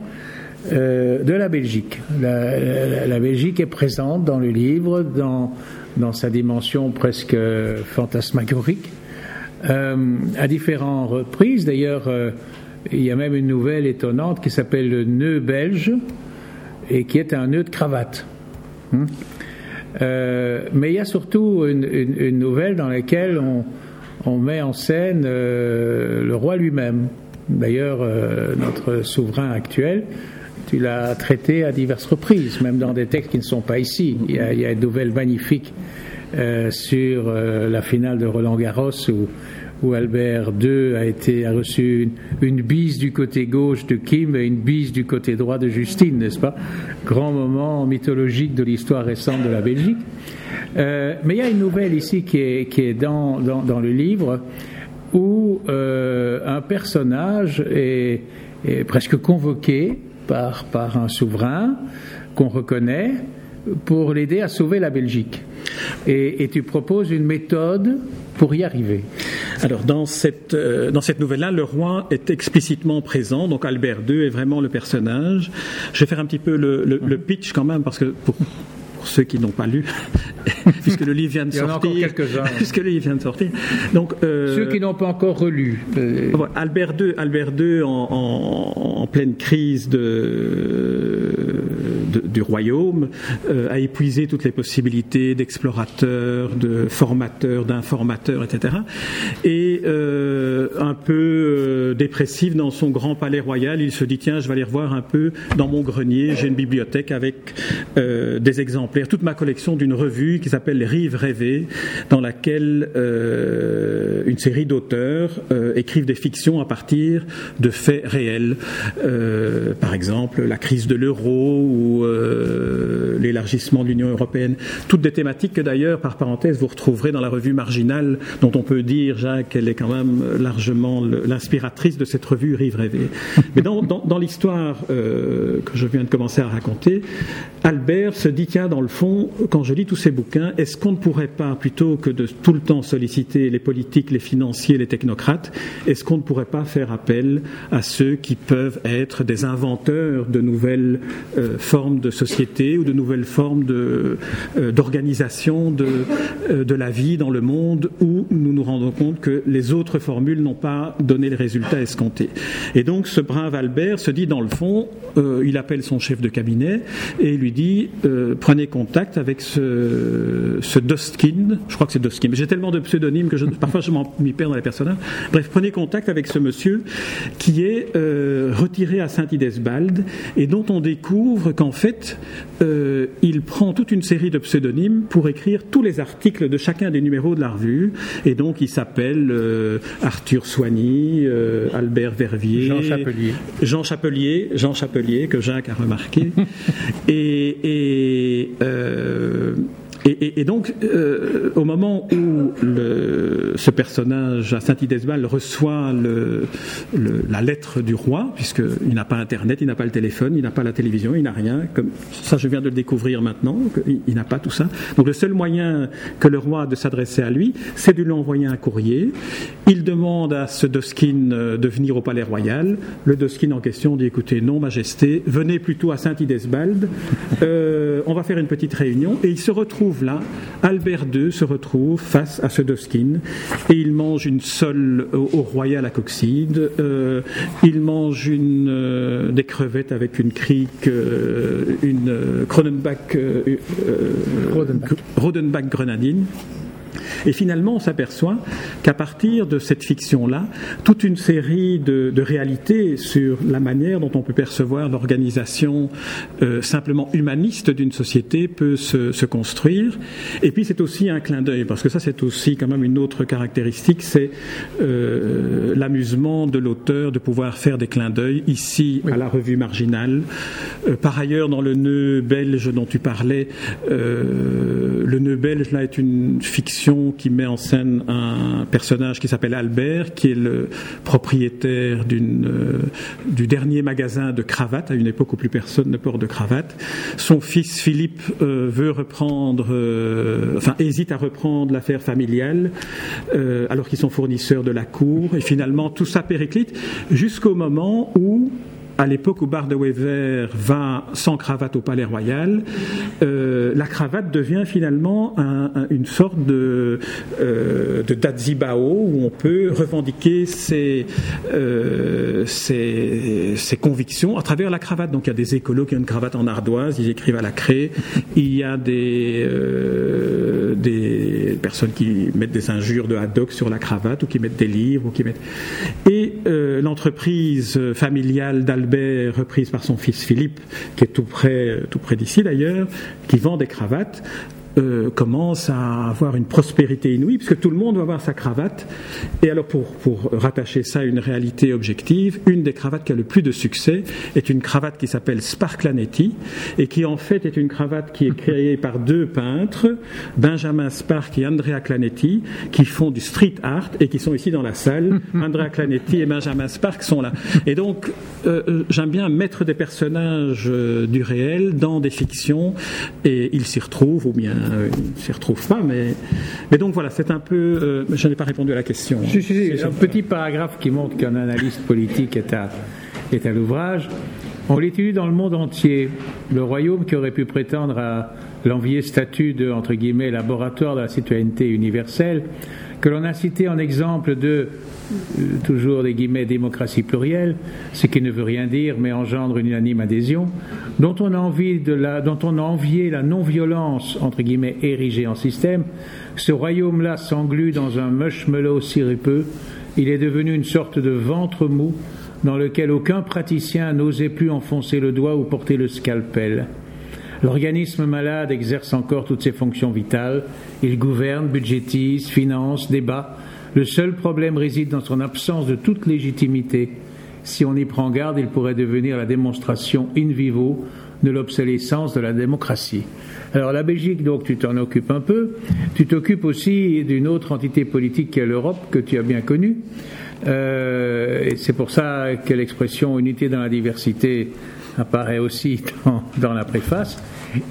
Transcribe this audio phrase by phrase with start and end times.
[0.69, 2.01] de la Belgique.
[2.19, 5.53] La, la, la, Belgique est présente dans le livre, dans,
[5.95, 7.37] dans sa dimension presque
[7.85, 8.89] fantasmagorique.
[9.65, 11.65] Euh, à différentes reprises.
[11.65, 12.31] D'ailleurs, euh,
[12.91, 15.91] il y a même une nouvelle étonnante qui s'appelle le nœud belge
[16.91, 18.25] et qui est un nœud de cravate.
[18.91, 19.05] Hmm.
[20.01, 23.41] Euh, mais il y a surtout une, nouvelle dans laquelle
[24.25, 27.07] on, met en scène le roi lui-même.
[27.49, 28.05] D'ailleurs,
[28.57, 30.03] notre souverain actuel,
[30.67, 34.17] tu l'as traité à diverses reprises, même dans des textes qui ne sont pas ici.
[34.27, 35.73] Il y a, il y a une nouvelle magnifique
[36.35, 38.91] euh, sur euh, la finale de Roland Garros
[39.81, 42.09] où, Albert II a, été, reçu
[42.41, 46.17] une, bise du côté gauche de Kim et une bise du côté droit de Justine,
[46.17, 46.55] n'est-ce pas?
[47.05, 49.97] Grand moment mythologique de l'histoire récente de la Belgique.
[50.75, 54.41] Euh, mais il y a une nouvelle ici qui est, dans, le livre
[55.13, 58.21] où un personnage est,
[58.87, 59.97] presque convoqué
[60.27, 60.65] par
[60.97, 61.77] un souverain
[62.35, 63.11] qu'on reconnaît
[63.85, 65.41] pour l'aider à sauver la Belgique.
[66.07, 67.99] Et, tu proposes une méthode
[68.37, 69.03] pour y arriver.
[69.61, 74.25] Alors dans cette, euh, dans cette nouvelle-là, le roi est explicitement présent, donc Albert II
[74.25, 75.51] est vraiment le personnage.
[75.93, 78.35] Je vais faire un petit peu le, le, pitch quand même, parce que pour
[78.97, 79.85] pour ceux qui n'ont pas lu,
[80.81, 82.09] puisque le livre vient de sortir.
[82.57, 83.49] puisque le livre vient de sortir.
[83.93, 85.83] Donc, euh, ceux qui n'ont pas encore relu.
[85.97, 91.31] Euh, Albert II, Albert II en, pleine crise de,
[92.07, 93.09] du royaume,
[93.49, 98.77] euh, a épuisé toutes les possibilités d'explorateurs, de formateurs, d'informateurs, etc.
[99.43, 104.53] Et un peu dépressif dans son grand palais royal, il se dit tiens, je vais
[104.53, 107.53] aller revoir un peu dans mon grenier, j'ai une bibliothèque avec
[107.95, 111.67] des exemplaires, toute ma collection d'une revue qui s'appelle Rives rêvées,
[112.09, 117.25] dans laquelle euh, une série d'auteurs euh, écrivent des fictions à partir
[117.59, 118.57] de faits réels.
[119.03, 124.55] Euh, par exemple, la crise de l'euro ou l'élargissement de l'Union européenne.
[124.87, 128.63] Toutes des thématiques que d'ailleurs, par parenthèse, vous retrouverez dans la revue marginale, dont on
[128.63, 133.09] peut dire, Jacques, qu'elle est quand même largement l'inspiratrice de cette revue Rives rêvées.
[133.55, 137.01] Mais dans, dans l'histoire que je viens de commencer à raconter,
[137.63, 140.91] Albert se dit, tiens, dans le fond, quand je lis tous ces bouquins, est-ce qu'on
[140.91, 144.87] ne pourrait pas, plutôt que de tout le temps solliciter les politiques, les financiers, les
[144.87, 145.51] technocrates,
[145.87, 147.41] est-ce qu'on ne pourrait pas faire appel
[147.71, 150.99] à ceux qui peuvent être des inventeurs de nouvelles
[151.37, 154.17] euh, formes de société ou de nouvelles formes euh,
[154.71, 155.87] d'organisation de,
[156.49, 159.99] euh, de la vie dans le monde où nous nous rendons compte que les autres
[159.99, 162.29] formules n'ont pas donné les résultats escomptés.
[162.75, 164.87] Et donc ce brave Albert se dit, dans le fond,
[165.43, 166.81] il appelle son chef de cabinet
[167.19, 167.89] et lui dit,
[168.39, 173.29] prenez contact avec ce, ce Dostkin, je crois que c'est Dostkin, j'ai tellement de pseudonymes
[173.29, 174.97] que parfois je m'y perds dans les personnages.
[175.31, 176.83] Bref, prenez contact avec ce monsieur
[177.39, 180.03] qui est euh, retiré à Saint-Idesbald
[180.35, 182.17] et dont on découvre qu'en fait,
[182.61, 186.91] euh, il prend toute une série de pseudonymes pour écrire tous les articles de chacun
[186.91, 187.93] des numéros de la revue.
[188.25, 191.25] Et donc, il s'appelle euh, Arthur Soigny,
[191.73, 193.33] Albert Vervier, Jean Chapelier.
[193.61, 196.31] Jean Chapelier, Jean Chapelier, que Jacques a remarqué.
[197.07, 198.51] et, et
[200.07, 205.93] et, donc, euh, au moment où ce personnage à Saint-Idesbal reçoit
[206.93, 210.51] la lettre du roi, puisqu'il n'a pas Internet, il n'a pas le téléphone, il n'a
[210.51, 213.57] pas la télévision, il n'a rien, comme ça je viens de le découvrir maintenant,
[214.07, 214.69] il, n'a pas tout ça.
[214.95, 215.89] Donc le seul moyen
[216.19, 219.11] que le roi a de s'adresser à lui, c'est de lui envoyer un courrier.
[219.67, 222.77] Il demande à ce Doskin euh, de venir au palais royal.
[223.05, 226.87] Le Doskin en question dit écoutez, non, Majesté, venez plutôt à Saint-Idesbald,
[227.41, 230.19] euh, on va faire une petite réunion, et il se retrouve là,
[230.63, 233.19] Albert II se retrouve face à ce Doskin
[233.69, 237.21] et il mange une sole au, royal à Coxide, euh,
[237.63, 243.17] il mange une, euh, des crevettes avec une crique, euh, une Cronenbach,
[245.17, 246.25] Rodenbach grenadine.
[247.25, 248.37] Et finalement, on s'aperçoit
[248.83, 250.45] qu'à partir de cette fiction-là,
[250.83, 255.89] toute une série de, réalités sur la manière dont on peut percevoir l'organisation
[256.41, 259.97] euh, simplement humaniste d'une société peut se, construire.
[260.41, 262.97] Et puis c'est aussi un clin d'œil, parce que ça c'est aussi quand même une
[262.97, 264.31] autre caractéristique, c'est
[264.81, 270.21] euh, l'amusement de l'auteur de pouvoir faire des clins d'œil ici à la revue marginale.
[270.87, 273.47] Euh, par ailleurs, dans le nœud belge dont tu parlais,
[273.89, 276.86] le nœud belge là est une fiction
[277.17, 280.69] qui met en scène un personnage qui s'appelle Albert, qui est le
[281.03, 282.79] propriétaire euh,
[283.25, 286.81] du dernier magasin de cravates, à une époque où plus personne ne porte de cravate.
[287.17, 292.71] Son fils Philippe euh, veut reprendre, euh, enfin hésite à reprendre l'affaire familiale,
[293.69, 295.35] alors qu'ils sont fournisseurs de la cour.
[295.35, 296.77] Et finalement, tout ça périclite
[297.11, 298.51] jusqu'au moment où
[298.97, 302.63] à l'époque où Bar de Wever va sans cravate au Palais Royal,
[303.21, 305.35] euh, la cravate devient finalement
[305.89, 306.99] une sorte de,
[307.39, 310.45] euh, dazibao où on peut revendiquer
[311.53, 315.11] euh, ses, convictions à travers la cravate.
[315.11, 317.41] Donc il y a des écolos qui ont une cravate en ardoise, ils écrivent à
[317.41, 317.91] la craie.
[318.35, 319.47] Il y a des,
[320.75, 324.67] des personnes qui mettent des injures de Haddock sur la cravate ou qui mettent des
[324.67, 325.41] livres ou qui mettent.
[326.09, 326.33] Et
[326.81, 330.59] l'entreprise familiale d'Albert reprise par son fils Philippe,
[330.95, 332.87] qui est tout près, tout près d'ici d'ailleurs,
[333.27, 334.23] qui vend des cravates,
[334.77, 338.87] euh, commence à avoir une prospérité inouïe, puisque tout le monde va avoir sa cravate.
[339.41, 343.15] Et alors, pour, pour rattacher ça à une réalité objective, une des cravates qui a
[343.15, 344.03] le plus de succès
[344.35, 346.35] est une cravate qui s'appelle Sparklanetti,
[346.77, 349.97] et qui en fait est une cravate qui est créée par deux peintres,
[350.37, 354.61] Benjamin Spark et Andrea Clanetti, qui font du street art et qui sont ici dans
[354.61, 355.21] la salle.
[355.35, 357.33] Andrea Clanetti et Benjamin Spark sont là.
[357.65, 358.11] Et donc,
[358.45, 362.73] euh, euh, j'aime bien mettre des personnages du réel dans des fictions,
[363.25, 365.79] et ils s'y retrouvent, ou bien euh, ne s'y retrouve pas.
[365.83, 366.13] Mais,
[366.71, 367.55] mais donc voilà, c'est un peu.
[367.55, 369.19] Euh, je n'ai pas répondu à la question.
[369.21, 372.69] un petit paragraphe qui montre qu'un analyste politique est à,
[373.31, 374.09] est à l'ouvrage.
[374.69, 376.09] On l'étudie dans le monde entier.
[376.53, 378.33] Le royaume qui aurait pu prétendre à
[378.65, 382.43] l'envié statut de, entre guillemets, laboratoire de la citoyenneté universelle,
[383.01, 384.69] que l'on a cité en exemple de,
[385.39, 387.55] euh, toujours des guillemets, démocratie plurielle,
[387.93, 390.47] ce qui ne veut rien dire mais engendre une unanime adhésion,
[390.99, 395.83] dont on a, envie la, envié la non-violence, entre guillemets, érigée en système,
[396.35, 399.45] ce royaume-là s'englue dans un mushmallow sirupeux,
[399.97, 401.95] il est devenu une sorte de ventre mou
[402.43, 406.67] dans lequel aucun praticien n'osait plus enfoncer le doigt ou porter le scalpel.
[407.43, 410.43] L'organisme malade exerce encore toutes ses fonctions vitales.
[410.81, 413.37] Il gouverne, budgétise, finance, débat.
[413.75, 416.89] Le seul problème réside dans son absence de toute légitimité.
[417.43, 420.85] Si on y prend garde, il pourrait devenir la démonstration in vivo
[421.23, 423.03] de l'obsolescence de la démocratie.
[423.53, 425.51] Alors la Belgique, donc tu t'en occupes un peu.
[425.95, 429.77] Tu t'occupes aussi d'une autre entité politique qui est l'Europe, que tu as bien connue.
[430.45, 434.49] Euh, c'est pour ça que l'expression unité dans la diversité
[434.97, 435.83] apparaît aussi
[436.37, 437.21] dans, la préface.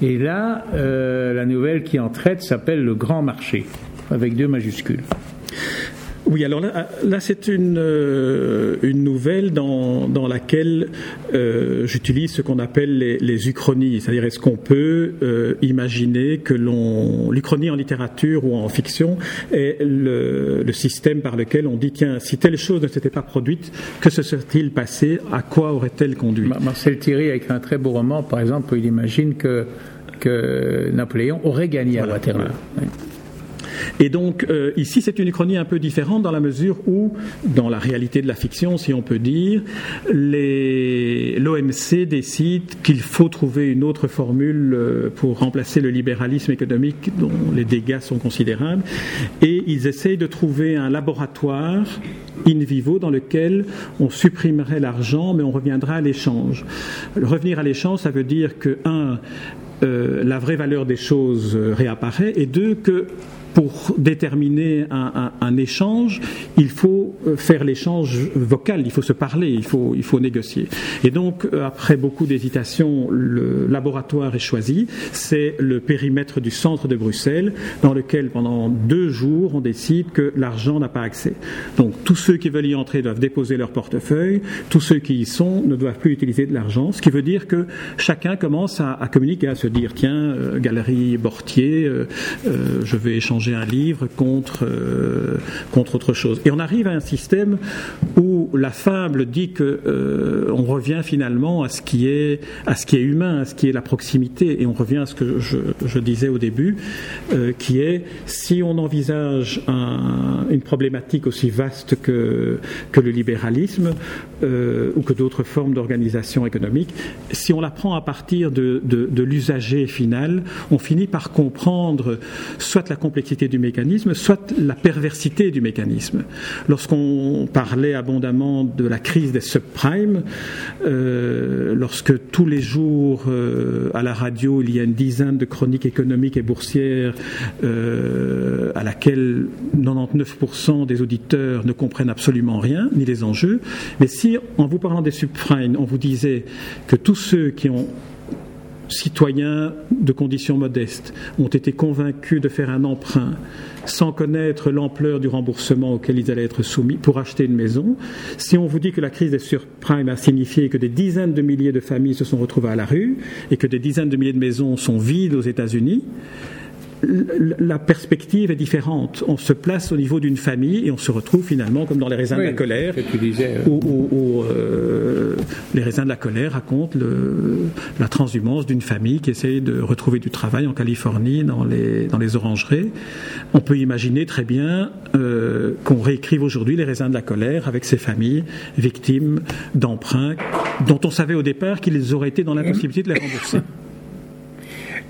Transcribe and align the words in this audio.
Et 0.01 0.17
là, 0.17 0.65
euh, 0.73 1.33
la 1.33 1.45
nouvelle 1.45 1.83
qui 1.83 1.99
en 1.99 2.09
traite 2.09 2.41
s'appelle 2.41 2.83
Le 2.83 2.95
Grand 2.95 3.21
Marché, 3.21 3.65
avec 4.11 4.35
deux 4.35 4.47
majuscules. 4.47 5.03
Oui, 6.29 6.43
alors 6.43 6.59
là, 6.59 6.89
là 7.05 7.19
c'est 7.19 7.47
une, 7.47 7.77
euh, 7.77 8.75
une 8.81 9.03
nouvelle 9.03 9.51
dans, 9.51 10.09
dans 10.09 10.27
laquelle 10.27 10.89
euh, 11.33 11.87
j'utilise 11.87 12.31
ce 12.31 12.41
qu'on 12.41 12.59
appelle 12.59 12.97
les, 12.97 13.17
les 13.17 13.47
uchronies, 13.47 14.01
c'est-à-dire 14.01 14.25
est-ce 14.25 14.39
qu'on 14.39 14.57
peut 14.57 15.13
euh, 15.23 15.55
imaginer 15.61 16.39
que 16.39 16.53
l'on 16.53 17.31
l'uchronie 17.31 17.69
en 17.69 17.75
littérature 17.75 18.43
ou 18.45 18.55
en 18.55 18.67
fiction 18.67 19.17
est 19.53 19.77
le, 19.81 20.63
le, 20.63 20.73
système 20.73 21.21
par 21.21 21.37
lequel 21.37 21.65
on 21.65 21.77
dit 21.77 21.91
tiens 21.91 22.19
si 22.19 22.37
telle 22.37 22.57
chose 22.57 22.81
ne 22.81 22.87
s'était 22.87 23.09
pas 23.09 23.21
produite, 23.21 23.71
que 24.01 24.09
se 24.09 24.21
serait-il 24.21 24.71
passé, 24.71 25.19
à 25.31 25.41
quoi 25.41 25.71
aurait-elle 25.71 26.15
conduit? 26.15 26.49
Marcel 26.59 26.99
Thierry 26.99 27.31
a 27.31 27.35
écrit 27.35 27.53
un 27.53 27.59
très 27.59 27.77
beau 27.77 27.91
roman, 27.91 28.21
par 28.21 28.41
exemple, 28.41 28.73
où 28.73 28.77
il 28.77 28.85
imagine 28.85 29.35
que 29.35 29.65
que 30.19 30.89
Napoléon 30.91 31.39
aurait 31.43 31.69
gagné 31.69 31.99
à 31.99 32.07
Waterloo. 32.07 32.47
Et 33.99 34.09
donc 34.09 34.45
euh, 34.49 34.71
ici, 34.77 35.01
c'est 35.01 35.19
une 35.19 35.27
uchronie 35.27 35.57
un 35.57 35.65
peu 35.65 35.79
différente 35.79 36.23
dans 36.23 36.31
la 36.31 36.39
mesure 36.39 36.77
où, 36.87 37.13
dans 37.43 37.69
la 37.69 37.79
réalité 37.79 38.21
de 38.21 38.27
la 38.27 38.35
fiction, 38.35 38.77
si 38.77 38.93
on 38.93 39.01
peut 39.01 39.19
dire, 39.19 39.61
l'OMC 40.13 42.05
décide 42.07 42.63
qu'il 42.83 42.99
faut 42.99 43.29
trouver 43.29 43.71
une 43.71 43.83
autre 43.83 44.07
formule 44.07 44.73
euh, 44.73 45.09
pour 45.13 45.39
remplacer 45.39 45.81
le 45.81 45.89
libéralisme 45.89 46.51
économique 46.51 47.11
dont 47.17 47.31
les 47.55 47.65
dégâts 47.65 47.99
sont 47.99 48.19
considérables, 48.19 48.83
et 49.41 49.63
ils 49.67 49.87
essayent 49.87 50.17
de 50.17 50.27
trouver 50.27 50.75
un 50.75 50.89
laboratoire 50.89 51.85
in 52.47 52.59
vivo 52.59 52.99
dans 52.99 53.09
lequel 53.09 53.65
on 53.99 54.09
supprimerait 54.09 54.79
l'argent, 54.79 55.33
mais 55.33 55.43
on 55.43 55.51
reviendra 55.51 55.95
à 55.95 56.01
l'échange. 56.01 56.65
Revenir 57.15 57.59
à 57.59 57.63
l'échange, 57.63 57.99
ça 57.99 58.11
veut 58.11 58.23
dire 58.23 58.59
que, 58.59 58.77
un, 58.85 59.19
euh, 59.83 60.23
la 60.23 60.39
vraie 60.39 60.55
valeur 60.55 60.85
des 60.85 60.95
choses 60.95 61.55
réapparaît, 61.55 62.33
et 62.35 62.45
deux, 62.45 62.75
que 62.75 63.07
pour 63.57 63.95
déterminer 63.97 64.85
un, 64.91 65.57
échange, 65.57 66.21
il 66.57 66.69
faut 66.69 67.15
euh, 67.25 67.35
faire 67.37 67.63
l'échange 67.63 68.15
vocal, 68.35 68.83
il 68.85 68.91
faut 68.91 69.01
se 69.01 69.13
parler, 69.13 69.49
il 69.49 69.63
faut, 69.63 70.19
négocier. 70.19 70.67
Et 71.03 71.09
donc, 71.09 71.43
euh, 71.45 71.65
après 71.65 71.97
beaucoup 71.97 72.27
d'hésitation, 72.27 73.07
le 73.09 73.65
laboratoire 73.67 74.35
est 74.35 74.39
choisi. 74.39 74.85
C'est 75.11 75.55
le 75.57 75.79
périmètre 75.79 76.39
du 76.39 76.51
centre 76.51 76.87
de 76.87 76.95
Bruxelles, 76.95 77.53
dans 77.81 77.95
lequel, 77.95 78.29
pendant 78.29 78.69
deux 78.69 79.09
jours, 79.09 79.55
on 79.55 79.61
décide 79.61 80.11
que 80.11 80.31
l'argent 80.35 80.79
n'a 80.79 80.89
pas 80.89 81.01
accès. 81.01 81.33
Donc, 81.77 81.93
tous 82.03 82.15
ceux 82.15 82.37
qui 82.37 82.49
veulent 82.49 82.67
y 82.67 82.75
entrer 82.75 83.01
doivent 83.01 83.19
déposer 83.19 83.57
leur 83.57 83.71
portefeuille, 83.71 84.43
tous 84.69 84.81
ceux 84.81 84.99
qui 84.99 85.15
y 85.15 85.25
sont 85.25 85.63
ne 85.63 85.75
doivent 85.75 85.97
plus 85.97 86.11
utiliser 86.11 86.45
de 86.45 86.53
l'argent, 86.53 86.91
ce 86.91 87.01
qui 87.01 87.09
veut 87.09 87.23
dire 87.23 87.47
que 87.47 87.65
chacun 87.97 88.35
commence 88.35 88.79
à, 88.81 89.09
communiquer, 89.11 89.47
à 89.47 89.55
se 89.55 89.65
dire, 89.65 89.95
tiens, 89.95 90.13
euh, 90.13 90.59
galerie 90.59 91.17
Bortier, 91.17 91.91
je 92.45 92.97
vais 92.97 93.15
échanger 93.15 93.46
un 93.53 93.65
livre 93.65 94.07
contre, 94.07 94.65
euh, 94.65 95.37
contre 95.71 95.95
autre 95.95 96.13
chose. 96.13 96.41
Et 96.45 96.51
on 96.51 96.59
arrive 96.59 96.87
à 96.87 96.91
un 96.91 96.99
système 96.99 97.57
où 98.17 98.49
la 98.53 98.71
fable 98.71 99.25
dit 99.25 99.51
que 99.51 99.79
euh, 99.85 100.51
on 100.51 100.63
revient 100.63 101.01
finalement 101.03 101.63
à 101.63 101.69
ce 101.69 101.81
qui 101.81 102.07
est 102.07 102.41
à 102.65 102.75
ce 102.75 102.85
qui 102.85 102.95
est 102.97 103.01
humain, 103.01 103.41
à 103.41 103.45
ce 103.45 103.55
qui 103.55 103.69
est 103.69 103.71
la 103.71 103.81
proximité, 103.81 104.61
et 104.61 104.65
on 104.65 104.73
revient 104.73 104.97
à 104.97 105.05
ce 105.05 105.15
que 105.15 105.39
je, 105.39 105.99
disais 105.99 106.29
au 106.29 106.37
début, 106.37 106.77
euh, 107.33 107.51
qui 107.57 107.79
est 107.79 108.03
si 108.25 108.61
on 108.63 108.77
envisage 108.77 109.61
un, 109.67 110.45
une 110.49 110.61
problématique 110.61 111.27
aussi 111.27 111.49
vaste 111.49 111.97
que 112.01 112.59
que 112.91 113.01
le 113.01 113.11
libéralisme 113.11 113.93
euh, 114.43 114.91
ou 114.95 115.01
que 115.01 115.13
d'autres 115.13 115.43
formes 115.43 115.73
d'organisation 115.73 116.45
économique, 116.45 116.89
si 117.31 117.53
on 117.53 117.61
la 117.61 117.71
prend 117.71 117.95
à 117.95 118.01
partir 118.01 118.51
de, 118.51 118.81
de 118.83 119.23
l'usager 119.23 119.87
final, 119.87 120.43
on 120.71 120.77
finit 120.77 121.07
par 121.07 121.31
comprendre 121.31 122.19
soit 122.57 122.89
la 122.89 122.95
complexité 122.95 123.36
du 123.45 123.59
mécanisme, 123.59 124.15
soit 124.15 124.53
la 124.57 124.73
perversité 124.73 125.51
du 125.51 125.61
mécanisme. 125.61 126.23
Lorsqu'on 126.67 127.47
parlait 127.51 127.93
abondamment 127.93 128.63
de 128.63 128.87
la 128.87 128.97
crise 128.97 129.31
des 129.31 129.41
subprimes, 129.41 130.23
euh, 130.85 131.75
lorsque 131.75 132.31
tous 132.31 132.47
les 132.47 132.61
jours 132.61 133.25
euh, 133.27 133.91
à 133.93 134.01
la 134.01 134.13
radio 134.13 134.61
il 134.61 134.73
y 134.73 134.79
a 134.79 134.83
une 134.83 134.93
dizaine 134.93 135.37
de 135.37 135.45
chroniques 135.45 135.85
économiques 135.85 136.37
et 136.37 136.41
boursières 136.41 137.13
euh, 137.63 138.71
à 138.73 138.83
laquelle 138.83 139.45
99% 139.77 140.87
des 140.87 141.01
auditeurs 141.01 141.65
ne 141.65 141.73
comprennent 141.73 142.09
absolument 142.09 142.59
rien, 142.59 142.89
ni 142.95 143.05
les 143.05 143.23
enjeux, 143.23 143.61
mais 143.99 144.07
si 144.07 144.37
en 144.57 144.65
vous 144.65 144.79
parlant 144.79 145.01
des 145.01 145.11
subprimes, 145.11 145.75
on 145.77 145.83
vous 145.83 145.99
disait 145.99 146.45
que 146.87 146.95
tous 146.95 147.15
ceux 147.15 147.49
qui 147.49 147.69
ont 147.69 147.87
citoyens 148.89 149.73
de 149.91 150.11
conditions 150.11 150.57
modestes 150.57 151.13
ont 151.39 151.47
été 151.47 151.71
convaincus 151.71 152.41
de 152.41 152.49
faire 152.49 152.69
un 152.69 152.83
emprunt 152.83 153.35
sans 153.85 154.11
connaître 154.11 154.71
l'ampleur 154.71 155.19
du 155.19 155.27
remboursement 155.27 155.93
auquel 155.93 156.19
ils 156.19 156.29
allaient 156.31 156.43
être 156.43 156.63
soumis 156.63 156.97
pour 156.97 157.19
acheter 157.19 157.45
une 157.45 157.55
maison. 157.55 157.95
Si 158.37 158.57
on 158.57 158.65
vous 158.65 158.79
dit 158.79 158.91
que 158.91 159.01
la 159.01 159.09
crise 159.09 159.31
des 159.31 159.39
surprimes 159.39 160.09
a 160.09 160.17
signifié 160.17 160.69
que 160.69 160.77
des 160.77 160.89
dizaines 160.89 161.33
de 161.33 161.41
milliers 161.41 161.71
de 161.71 161.79
familles 161.79 162.15
se 162.15 162.25
sont 162.25 162.37
retrouvées 162.37 162.69
à 162.69 162.75
la 162.75 162.85
rue 162.85 163.17
et 163.51 163.57
que 163.57 163.67
des 163.67 163.79
dizaines 163.79 164.09
de 164.09 164.17
milliers 164.17 164.33
de 164.33 164.39
maisons 164.39 164.77
sont 164.77 164.97
vides 164.97 165.35
aux 165.35 165.41
États-Unis, 165.41 166.03
la 167.03 167.79
perspective 167.79 168.51
est 168.51 168.55
différente. 168.55 169.23
On 169.27 169.37
se 169.37 169.53
place 169.53 169.91
au 169.91 169.97
niveau 169.97 170.19
d'une 170.19 170.37
famille 170.37 170.87
et 170.87 170.91
on 170.91 170.97
se 170.97 171.11
retrouve 171.11 171.45
finalement 171.45 171.85
comme 171.85 171.97
dans 171.99 172.07
les 172.07 172.15
raisins 172.15 172.37
de 172.37 172.41
la 172.41 172.53
colère, 172.53 172.95
disais, 173.19 173.57
où, 173.67 173.79
où, 173.83 174.09
où 174.11 174.43
euh, 174.43 175.35
les 175.75 175.83
raisins 175.83 176.03
de 176.03 176.09
la 176.09 176.15
colère 176.15 176.53
racontent 176.53 176.97
le, 176.97 177.59
la 177.99 178.07
transhumance 178.07 178.65
d'une 178.65 178.81
famille 178.81 179.19
qui 179.19 179.31
essaye 179.31 179.61
de 179.61 179.79
retrouver 179.79 180.19
du 180.19 180.29
travail 180.29 180.65
en 180.67 180.73
Californie 180.73 181.43
dans 181.43 181.63
les, 181.63 182.07
dans 182.07 182.17
les 182.17 182.35
orangeries. 182.35 182.91
On 183.53 183.59
peut 183.59 183.77
imaginer 183.77 184.25
très 184.25 184.43
bien 184.43 184.91
euh, 185.15 185.73
qu'on 185.83 186.01
réécrive 186.01 186.43
aujourd'hui 186.43 186.75
les 186.75 186.83
raisins 186.83 187.09
de 187.09 187.13
la 187.13 187.21
colère 187.21 187.67
avec 187.67 187.85
ces 187.85 187.97
familles 187.97 188.43
victimes 188.77 189.41
d'emprunts 189.75 190.35
dont 190.87 190.99
on 191.03 191.11
savait 191.11 191.35
au 191.35 191.43
départ 191.43 191.81
qu'ils 191.81 192.13
auraient 192.13 192.29
été 192.29 192.43
dans 192.43 192.53
l'impossibilité 192.53 193.03
de 193.03 193.13
les 193.13 193.19
rembourser. 193.19 193.59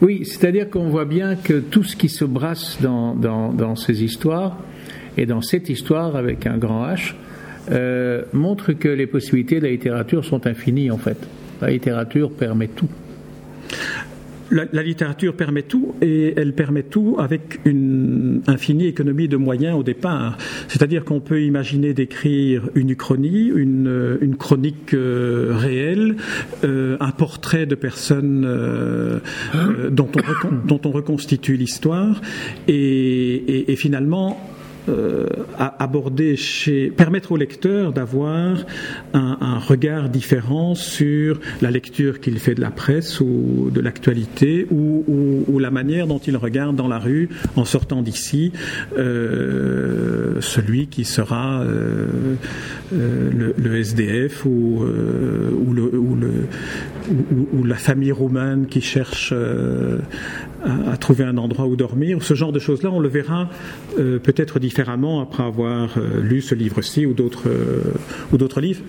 Oui, 0.01 0.25
c'est-à-dire 0.25 0.69
qu'on 0.69 0.89
voit 0.89 1.05
bien 1.05 1.35
que 1.35 1.59
tout 1.59 1.83
ce 1.83 1.95
qui 1.95 2.09
se 2.09 2.23
brasse 2.23 2.77
dans, 2.81 3.15
dans, 3.15 3.75
ces 3.75 4.03
histoires, 4.03 4.57
et 5.17 5.25
dans 5.25 5.41
cette 5.41 5.69
histoire 5.69 6.15
avec 6.15 6.45
un 6.45 6.57
grand 6.57 6.85
H, 6.87 7.15
euh, 7.71 8.23
montre 8.31 8.73
que 8.73 8.87
les 8.87 9.07
possibilités 9.07 9.59
de 9.59 9.65
la 9.65 9.71
littérature 9.71 10.23
sont 10.23 10.45
infinies 10.45 10.91
en 10.91 10.97
fait. 10.97 11.17
La 11.61 11.71
littérature 11.71 12.31
permet 12.31 12.67
tout 12.67 12.89
la, 14.51 14.65
la, 14.71 14.83
littérature 14.83 15.35
permet 15.35 15.63
tout 15.63 15.95
et 16.01 16.33
elle 16.37 16.53
permet 16.53 16.83
tout 16.83 17.15
avec 17.19 17.59
une 17.65 18.41
infinie 18.47 18.87
économie 18.87 19.27
de 19.27 19.37
moyens 19.37 19.77
au 19.77 19.83
départ. 19.83 20.37
C'est-à-dire 20.67 21.05
qu'on 21.05 21.19
peut 21.19 21.41
imaginer 21.41 21.93
d'écrire 21.93 22.69
une 22.75 22.89
uchronie, 22.89 23.51
une, 23.53 24.35
chronique 24.37 24.93
euh, 24.93 25.53
réelle, 25.55 26.15
euh, 26.63 26.97
un 26.99 27.11
portrait 27.11 27.65
de 27.65 27.75
personnes 27.75 28.45
euh, 28.45 29.19
euh 29.55 29.89
dont, 29.89 30.09
on, 30.83 30.91
reconstitue 30.91 31.57
l'histoire 31.57 32.21
et 32.67 33.75
finalement 33.77 34.39
aborder 35.57 36.35
chez, 36.35 36.89
permettre 36.89 37.31
au 37.31 37.37
lecteur 37.37 37.93
d'avoir 37.93 38.65
un, 39.13 39.59
regard 39.59 40.09
différent 40.09 40.75
sur 40.75 41.39
la 41.61 41.71
lecture 41.71 42.19
qu'il 42.19 42.39
fait 42.39 42.55
de 42.55 42.61
la 42.61 42.71
presse 42.71 43.19
ou 43.19 43.69
de 43.73 43.81
l'actualité 43.81 44.67
ou, 44.71 45.59
la 45.59 45.71
manière 45.71 46.07
dont 46.07 46.19
il 46.19 46.37
regarde 46.37 46.75
dans 46.75 46.87
la 46.87 46.99
rue 46.99 47.29
en 47.55 47.65
sortant 47.65 48.01
d'ici 48.01 48.51
celui 48.95 50.87
qui 50.87 51.03
sera 51.03 51.63
le, 52.91 53.75
SDF 53.77 54.45
ou, 54.45 54.85
le, 55.73 56.27
ou, 57.53 57.63
la 57.63 57.75
famille 57.75 58.11
roumaine 58.11 58.67
qui 58.67 58.81
cherche 58.81 59.33
euh, 59.35 59.99
à, 60.63 60.97
trouver 60.97 61.23
un 61.23 61.37
endroit 61.37 61.67
où 61.67 61.75
dormir. 61.75 62.21
Ce 62.21 62.33
genre 62.33 62.51
de 62.51 62.59
choses-là, 62.59 62.89
on 62.91 62.99
le 62.99 63.09
verra 63.09 63.49
euh, 63.99 64.19
peut-être 64.19 64.59
différemment 64.59 65.21
après 65.21 65.43
avoir 65.43 65.97
euh, 65.97 66.21
lu 66.21 66.41
ce 66.41 66.55
livre-ci 66.55 67.05
ou 67.05 67.13
d'autres 67.13 67.49
ou 68.31 68.37
d'autres 68.37 68.61
livres 68.61 68.83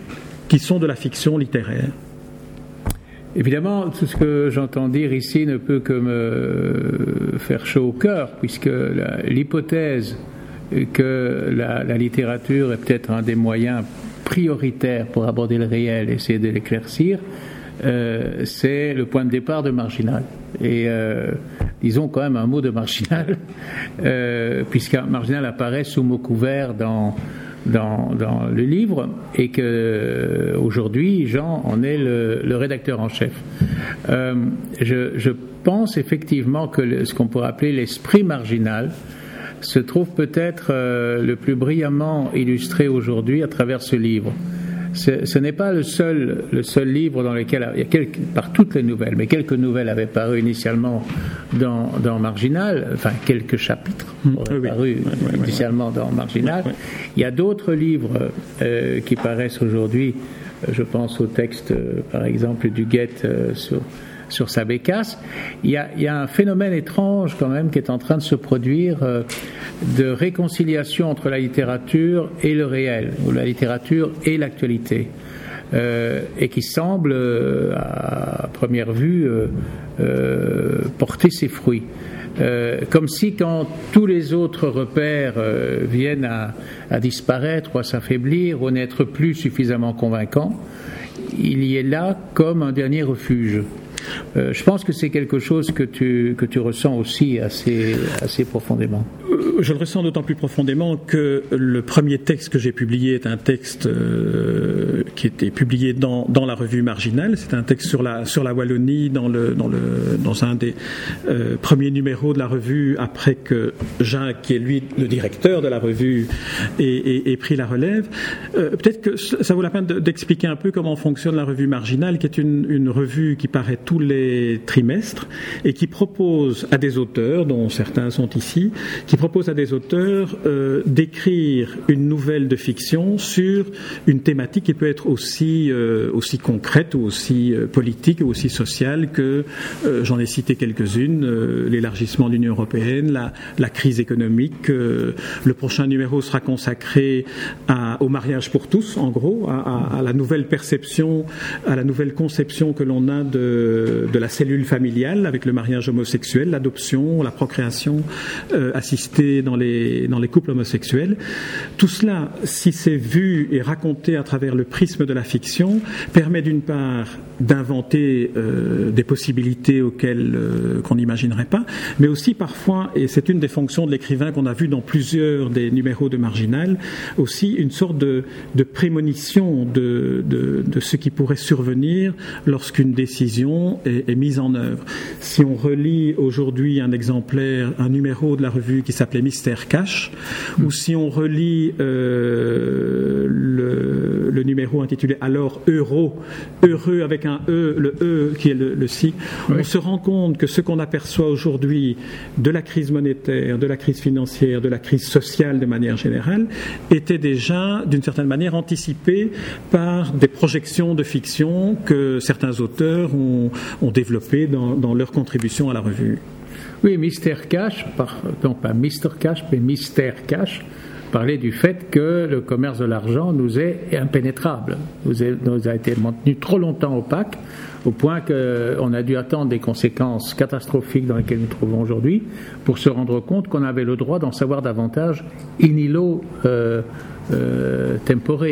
qui 0.49 0.59
sont 0.59 0.79
de 0.79 0.87
la 0.87 0.97
fiction 0.97 1.39
littéraire. 1.39 1.91
Évidemment, 3.37 3.91
tout 3.91 4.07
ce 4.07 4.17
que 4.17 4.49
j'entends 4.51 4.89
dire 4.89 5.13
ici 5.13 5.47
ne 5.47 5.59
peut 5.59 5.81
que 5.81 5.93
me 5.93 7.39
faire 7.39 7.67
chaud 7.67 7.89
au 7.89 7.93
cœur, 7.93 8.33
puisque 8.41 8.71
l'hypothèse 9.25 10.17
que 10.93 11.53
la, 11.55 11.97
littérature 11.97 12.73
est 12.73 12.77
peut-être 12.77 13.11
un 13.11 13.23
des 13.23 13.35
moyens 13.35 13.85
prioritaires 14.25 15.07
pour 15.07 15.27
aborder 15.27 15.59
le 15.59 15.67
réel, 15.67 16.11
essayer 16.11 16.39
de 16.39 16.49
l'éclaircir, 16.49 17.19
euh, 17.85 18.45
c'est 18.45 18.95
le 18.95 19.07
point 19.07 19.25
de 19.25 19.31
départ 19.31 19.63
de 19.63 19.71
Marginal. 19.71 20.25
Et 20.61 20.85
euh, 20.89 21.33
disons 21.83 22.09
quand 22.09 22.23
même 22.23 22.37
un 22.37 22.47
mot 22.47 22.61
de 22.61 22.71
Marginal, 22.71 23.37
euh, 24.05 24.65
puisqu'un 24.69 25.03
Marginal 25.03 25.45
apparaît 25.47 25.85
sous 25.85 26.03
mot 26.03 26.19
couvert 26.19 26.75
dans, 26.75 27.15
dans, 27.67 28.15
dans 28.15 28.47
le 28.47 28.63
livre 28.63 29.09
et 29.35 29.51
que 29.51 30.55
aujourd'hui 30.61 31.27
Jean 31.27 31.63
en 31.65 31.83
est 31.83 31.99
le, 31.99 32.43
le 32.43 32.57
rédacteur 32.57 33.01
en 33.01 33.09
chef. 33.09 33.33
Je, 34.09 35.13
je, 35.17 35.31
pense 35.65 35.99
effectivement 35.99 36.69
que 36.69 37.05
ce 37.05 37.13
qu'on 37.13 37.27
pourrait 37.27 37.49
appeler 37.49 37.73
l'esprit 37.73 38.23
marginal 38.23 38.91
se 39.61 39.81
trouve 39.81 40.09
peut-être 40.15 40.71
le 40.71 41.35
plus 41.35 41.57
brillamment 41.57 42.31
illustré 42.33 42.87
aujourd'hui 42.89 43.43
à 43.43 43.49
travers 43.49 43.83
ce 43.83 43.97
livre 43.97 44.33
ce 44.93 45.39
n'est 45.39 45.53
pas 45.53 45.73
le 45.73 45.83
seul, 45.83 46.45
le 46.51 46.63
seul 46.63 46.89
livre 46.89 47.23
dans 47.23 47.35
lequel 47.35 47.69
il 47.75 47.81
y 47.81 47.83
a 47.83 47.87
quelques, 47.87 48.19
par 48.35 48.53
toutes 48.53 48.75
les 48.75 48.83
nouvelles, 48.83 49.17
mais 49.17 49.27
quelques 49.27 49.53
nouvelles 49.53 49.89
avaient 49.89 50.07
paru 50.07 50.41
initialement 50.41 51.03
dans, 51.53 51.93
dans 52.03 52.19
Marginal, 52.19 52.89
enfin 52.95 53.13
quelques 53.25 53.57
chapitres 53.57 54.15
mmh. 54.25 54.37
auraient 54.37 54.61
paru 54.61 54.99
initialement 55.35 55.91
dans 55.91 56.11
Marginal. 56.11 56.65
Il 57.17 57.23
y 57.23 57.25
a 57.25 57.31
d'autres 57.31 57.73
livres 57.73 58.31
euh, 58.63 59.01
qui 59.01 59.17
paraissent 59.17 59.63
aujourd'hui. 59.63 60.15
Euh, 60.67 60.73
je 60.73 60.83
pense 60.83 61.21
au 61.21 61.27
texte, 61.27 61.71
euh, 61.71 62.01
par 62.11 62.25
exemple, 62.25 62.71
du 62.71 62.85
Guette 62.85 63.27
sur 63.55 63.81
sur 64.29 64.51
sa 64.51 64.65
bécasse. 64.65 65.19
Il 65.65 65.71
y, 65.71 65.77
a, 65.77 66.21
un 66.21 66.27
phénomène 66.27 66.73
étrange 66.73 67.37
quand 67.39 67.49
même 67.49 67.71
qui 67.71 67.79
est 67.79 67.91
en 67.91 67.99
train 67.99 68.17
de 68.17 68.23
se 68.23 68.35
produire 68.35 69.03
euh, 69.03 69.23
de 69.97 70.09
réconciliation 70.09 71.11
entre 71.11 71.29
la 71.29 71.39
littérature 71.39 72.31
et 72.43 72.55
le 72.55 72.67
réel, 72.67 73.13
ou 73.27 73.33
la 73.33 73.45
littérature 73.45 74.13
et 74.25 74.39
l'actualité. 74.39 75.09
Euh, 75.75 76.23
et 76.39 76.49
qui 76.49 76.63
semble, 76.63 77.13
euh, 77.13 77.75
à 77.77 78.49
première 78.53 78.93
vue, 78.93 79.29
porter 80.99 81.31
ses 81.31 81.49
fruits. 81.49 81.83
comme 82.91 83.09
si 83.09 83.35
quand 83.35 83.67
tous 83.93 84.07
les 84.07 84.33
autres 84.33 84.69
repères 84.69 85.35
viennent 85.83 86.25
à, 86.25 86.55
à, 86.89 87.01
disparaître 87.01 87.75
ou 87.75 87.79
à 87.79 87.83
s'affaiblir 87.83 88.63
ou 88.63 88.71
n'être 88.71 89.03
plus 89.03 89.35
suffisamment 89.35 89.93
convaincants, 89.93 90.55
il 91.37 91.65
y 91.65 91.77
est 91.77 91.83
là 91.83 92.17
comme 92.35 92.63
un 92.63 92.73
dernier 92.73 93.03
refuge. 93.03 93.63
Euh, 94.37 94.53
je 94.53 94.65
pense 94.65 94.85
que 94.85 94.93
c'est 94.93 95.11
quelque 95.11 95.39
chose 95.39 95.73
que 95.73 95.83
tu, 95.83 96.35
que 96.37 96.47
tu 96.47 96.59
ressens 96.59 96.97
aussi 96.97 97.39
assez, 97.39 97.97
assez 98.21 98.45
profondément. 98.45 99.05
Euh, 99.31 99.59
je 99.61 99.73
le 99.73 99.79
ressens 99.79 100.03
d'autant 100.03 100.23
plus 100.23 100.35
profondément 100.35 100.97
que 100.97 101.43
le 101.51 101.83
premier 101.83 102.19
texte 102.19 102.51
que 102.51 102.59
j'ai 102.59 102.73
publié 102.73 103.15
est 103.15 103.27
un 103.27 103.37
texte 103.37 103.87
euh, 103.87 105.03
qui 105.17 105.27
était 105.27 105.51
publié 105.51 105.93
dans, 105.93 106.27
dans 106.29 106.47
la 106.47 106.55
revue 106.55 106.83
Marginale. 106.83 107.37
C'est 107.37 107.55
un 107.55 107.63
texte 107.63 107.89
sur 107.89 108.03
la, 108.03 108.25
sur 108.25 108.45
la 108.45 108.55
Wallonie 108.55 109.11
dans, 109.11 109.29
le, 109.29 109.55
dans, 109.55 109.69
le, 109.69 110.19
dans 110.23 110.45
un 110.45 110.55
des 110.55 110.75
premiers 111.63 111.91
numéros 111.91 112.33
de 112.33 112.39
la 112.39 112.47
revue 112.47 112.97
après 112.99 113.35
que 113.35 113.73
Jacques, 114.01 114.43
qui 114.43 114.55
est 114.55 114.59
lui 114.59 114.83
le 114.97 115.09
directeur 115.09 115.63
de 115.63 115.69
la 115.69 115.79
revue, 115.79 116.27
ait, 116.79 117.37
pris 117.37 117.57
la 117.57 117.67
relève. 117.67 118.09
Peut-être 118.53 119.01
que 119.01 119.17
ça 119.17 119.55
vaut 119.55 119.63
la 119.63 119.71
peine 119.71 119.87
d'expliquer 119.87 120.47
un 120.47 120.57
peu 120.57 120.71
comment 120.71 120.97
fonctionne 120.97 121.37
la 121.37 121.45
revue 121.45 121.67
Marginale, 121.67 122.19
qui 122.19 122.27
est 122.27 122.39
une, 122.39 122.67
une 122.69 122.89
revue 122.89 123.37
qui 123.37 123.49
paraît 123.49 123.79
les 124.01 124.61
trimestres 124.67 125.27
et 125.65 125.73
qui 125.73 125.87
propose 125.87 126.67
à 126.71 126.79
des 126.79 126.99
auteurs, 126.99 127.47
dont 127.47 127.69
certains 127.69 128.11
sont 128.11 128.29
ici, 128.31 128.71
qui 129.07 129.17
propose 129.17 129.49
à 129.49 129.55
des 129.55 129.73
auteurs 129.73 130.37
euh, 130.47 130.83
d'écrire 130.87 131.77
une 131.89 132.09
nouvelle 132.09 132.49
de 132.49 132.57
fiction 132.57 133.19
sur 133.19 133.67
une 134.07 134.21
thématique 134.21 134.65
qui 134.65 134.75
peut 134.75 134.89
être 134.89 135.07
aussi, 135.07 135.71
euh, 135.71 136.11
aussi 136.13 136.39
concrète 136.39 136.95
ou 136.95 137.01
aussi 137.01 137.55
euh, 137.55 137.67
politique 137.67 138.21
ou 138.21 138.29
aussi 138.29 138.49
sociale 138.49 139.11
que, 139.11 139.45
j'en 140.03 140.19
ai 140.19 140.27
cité 140.27 140.57
quelques-unes, 140.57 141.67
l'élargissement 141.67 142.29
de 142.29 142.35
l'Union 142.35 142.53
européenne, 142.53 143.13
la, 143.13 143.33
la, 143.59 143.69
crise 143.69 144.01
économique. 144.01 144.69
le 144.69 145.15
prochain 145.57 145.87
numéro 145.87 146.21
sera 146.21 146.41
consacré 146.41 147.25
au 148.01 148.09
mariage 148.09 148.51
pour 148.51 148.67
tous, 148.67 148.97
en 148.97 149.11
gros, 149.11 149.49
à, 149.49 149.99
à 149.99 150.03
la 150.03 150.13
nouvelle 150.13 150.47
perception, 150.47 151.25
à 151.67 151.77
la 151.77 151.85
nouvelle 151.85 152.15
conception 152.15 152.73
que 152.73 152.83
l'on 152.83 153.09
a 153.09 153.23
de 153.25 153.88
de, 153.89 154.19
la 154.19 154.29
cellule 154.29 154.65
familiale 154.65 155.27
avec 155.27 155.45
le 155.45 155.53
mariage 155.53 155.89
homosexuel, 155.89 156.51
l'adoption, 156.51 157.23
la 157.23 157.31
procréation 157.31 158.03
euh, 158.53 158.73
assistée 158.75 159.43
dans 159.43 159.57
les, 159.57 160.09
dans 160.09 160.19
les 160.19 160.29
couples 160.29 160.51
homosexuels. 160.51 161.17
Tout 161.77 161.89
cela, 161.89 162.33
si 162.45 162.73
c'est 162.73 162.97
vu 162.97 163.49
et 163.53 163.63
raconté 163.63 164.17
à 164.17 164.23
travers 164.23 164.55
le 164.55 164.65
prisme 164.65 165.07
de 165.07 165.13
la 165.13 165.23
fiction, 165.23 165.81
permet 166.13 166.43
d'une 166.43 166.63
part 166.63 167.07
d'inventer 167.41 168.33
euh, 168.37 168.91
des 168.91 169.05
possibilités 169.05 169.81
auxquelles 169.81 170.33
euh, 170.35 170.81
qu'on 170.83 170.97
n'imaginerait 170.97 171.45
pas, 171.45 171.65
mais 172.01 172.09
aussi 172.09 172.35
parfois, 172.35 172.91
et 172.97 173.07
c'est 173.07 173.29
une 173.29 173.39
des 173.39 173.49
fonctions 173.49 173.87
de 173.87 173.93
l'écrivain 173.93 174.33
qu'on 174.33 174.47
a 174.47 174.55
vu 174.55 174.67
dans 174.67 174.81
plusieurs 174.81 175.51
des 175.51 175.71
numéros 175.71 176.09
de 176.09 176.17
Marginal, 176.17 176.79
aussi 177.17 177.53
une 177.53 177.71
sorte 177.71 177.99
de, 177.99 178.25
prémonition 178.73 179.65
de, 179.65 180.25
de 180.27 180.81
ce 180.81 180.97
qui 180.97 181.11
pourrait 181.11 181.37
survenir 181.37 182.13
lorsqu'une 182.47 182.93
décision 182.93 183.68
est, 183.85 184.15
mise 184.15 184.39
en 184.39 184.55
œuvre. 184.55 184.85
Si 185.21 185.45
on 185.45 185.55
relit 185.55 186.15
aujourd'hui 186.17 186.81
un 186.81 186.93
exemplaire, 186.93 187.73
un 187.79 187.89
numéro 187.89 188.37
de 188.37 188.43
la 188.43 188.51
revue 188.51 188.83
qui 188.83 188.93
s'appelait 188.93 189.23
Mystère 189.23 189.69
Cash, 189.69 190.11
ou 190.63 190.71
si 190.71 190.97
on 190.97 191.09
relit 191.09 191.75
euh, 191.81 193.27
le, 193.29 194.31
le, 194.31 194.43
numéro 194.43 194.83
intitulé 194.83 195.17
Alors 195.21 195.61
Euro, 195.69 196.17
heureux 196.63 197.03
avec 197.03 197.27
un 197.27 197.41
E, 197.49 197.75
le 197.79 197.95
E 198.01 198.35
qui 198.39 198.51
est 198.51 198.55
le, 198.55 198.75
le 198.75 198.87
si, 198.87 199.15
on 199.49 199.63
se 199.63 199.79
rend 199.79 199.99
compte 199.99 200.39
que 200.39 200.47
ce 200.47 200.61
qu'on 200.61 200.79
aperçoit 200.79 201.29
aujourd'hui 201.29 201.97
de 202.39 202.51
la 202.51 202.63
crise 202.63 202.91
monétaire, 202.91 203.59
de 203.59 203.67
la 203.67 203.77
crise 203.77 204.01
financière, 204.01 204.61
de 204.61 204.69
la 204.69 204.79
crise 204.79 205.07
sociale 205.07 205.61
de 205.61 205.67
manière 205.67 205.97
générale, 205.97 206.47
était 206.91 207.19
déjà 207.19 207.83
d'une 207.87 208.03
certaine 208.03 208.27
manière 208.27 208.55
anticipé 208.55 209.31
par 209.71 210.13
des 210.13 210.29
projections 210.29 210.95
de 210.95 211.03
fiction 211.03 211.77
que 211.85 212.19
certains 212.21 212.61
auteurs 212.61 213.15
ont, 213.15 213.51
ont 213.83 213.91
développé 213.91 214.47
dans, 214.47 214.95
leur 214.95 215.13
contribution 215.13 215.71
à 215.71 215.75
la 215.75 215.81
revue. 215.81 216.19
Oui, 216.83 216.97
Mystère 216.97 217.49
Cash, 217.49 217.85
non 218.43 218.55
pas 218.55 218.73
Mister 218.73 219.09
Cash, 219.19 219.45
mais 219.51 219.59
Mystère 219.59 220.27
Cash, 220.27 220.65
parlait 221.11 221.39
du 221.39 221.53
fait 221.53 221.91
que 221.91 222.27
le 222.31 222.41
commerce 222.41 222.79
de 222.79 222.85
l'argent 222.85 223.33
nous 223.33 223.59
est 223.59 223.97
impénétrable, 223.99 224.77
nous, 225.05 225.69
a 225.69 225.75
été 225.75 225.95
maintenu 225.97 226.37
trop 226.37 226.59
longtemps 226.59 226.97
opaque, 226.97 227.39
au 227.85 227.91
point 227.91 228.21
qu'on 228.21 228.93
a 228.93 229.03
dû 229.03 229.17
attendre 229.17 229.47
des 229.47 229.61
conséquences 229.61 230.35
catastrophiques 230.35 231.07
dans 231.07 231.17
lesquelles 231.17 231.41
nous 231.41 231.47
trouvons 231.47 231.81
aujourd'hui 231.81 232.23
pour 232.65 232.79
se 232.79 232.89
rendre 232.89 233.21
compte 233.21 233.49
qu'on 233.49 233.63
avait 233.63 233.85
le 233.85 233.97
droit 233.97 234.19
d'en 234.19 234.33
savoir 234.33 234.63
davantage 234.63 235.25
in 235.63 235.77
illo 235.77 236.23
euh, 236.45 236.83
euh, 237.33 237.99
tempore. 238.05 238.45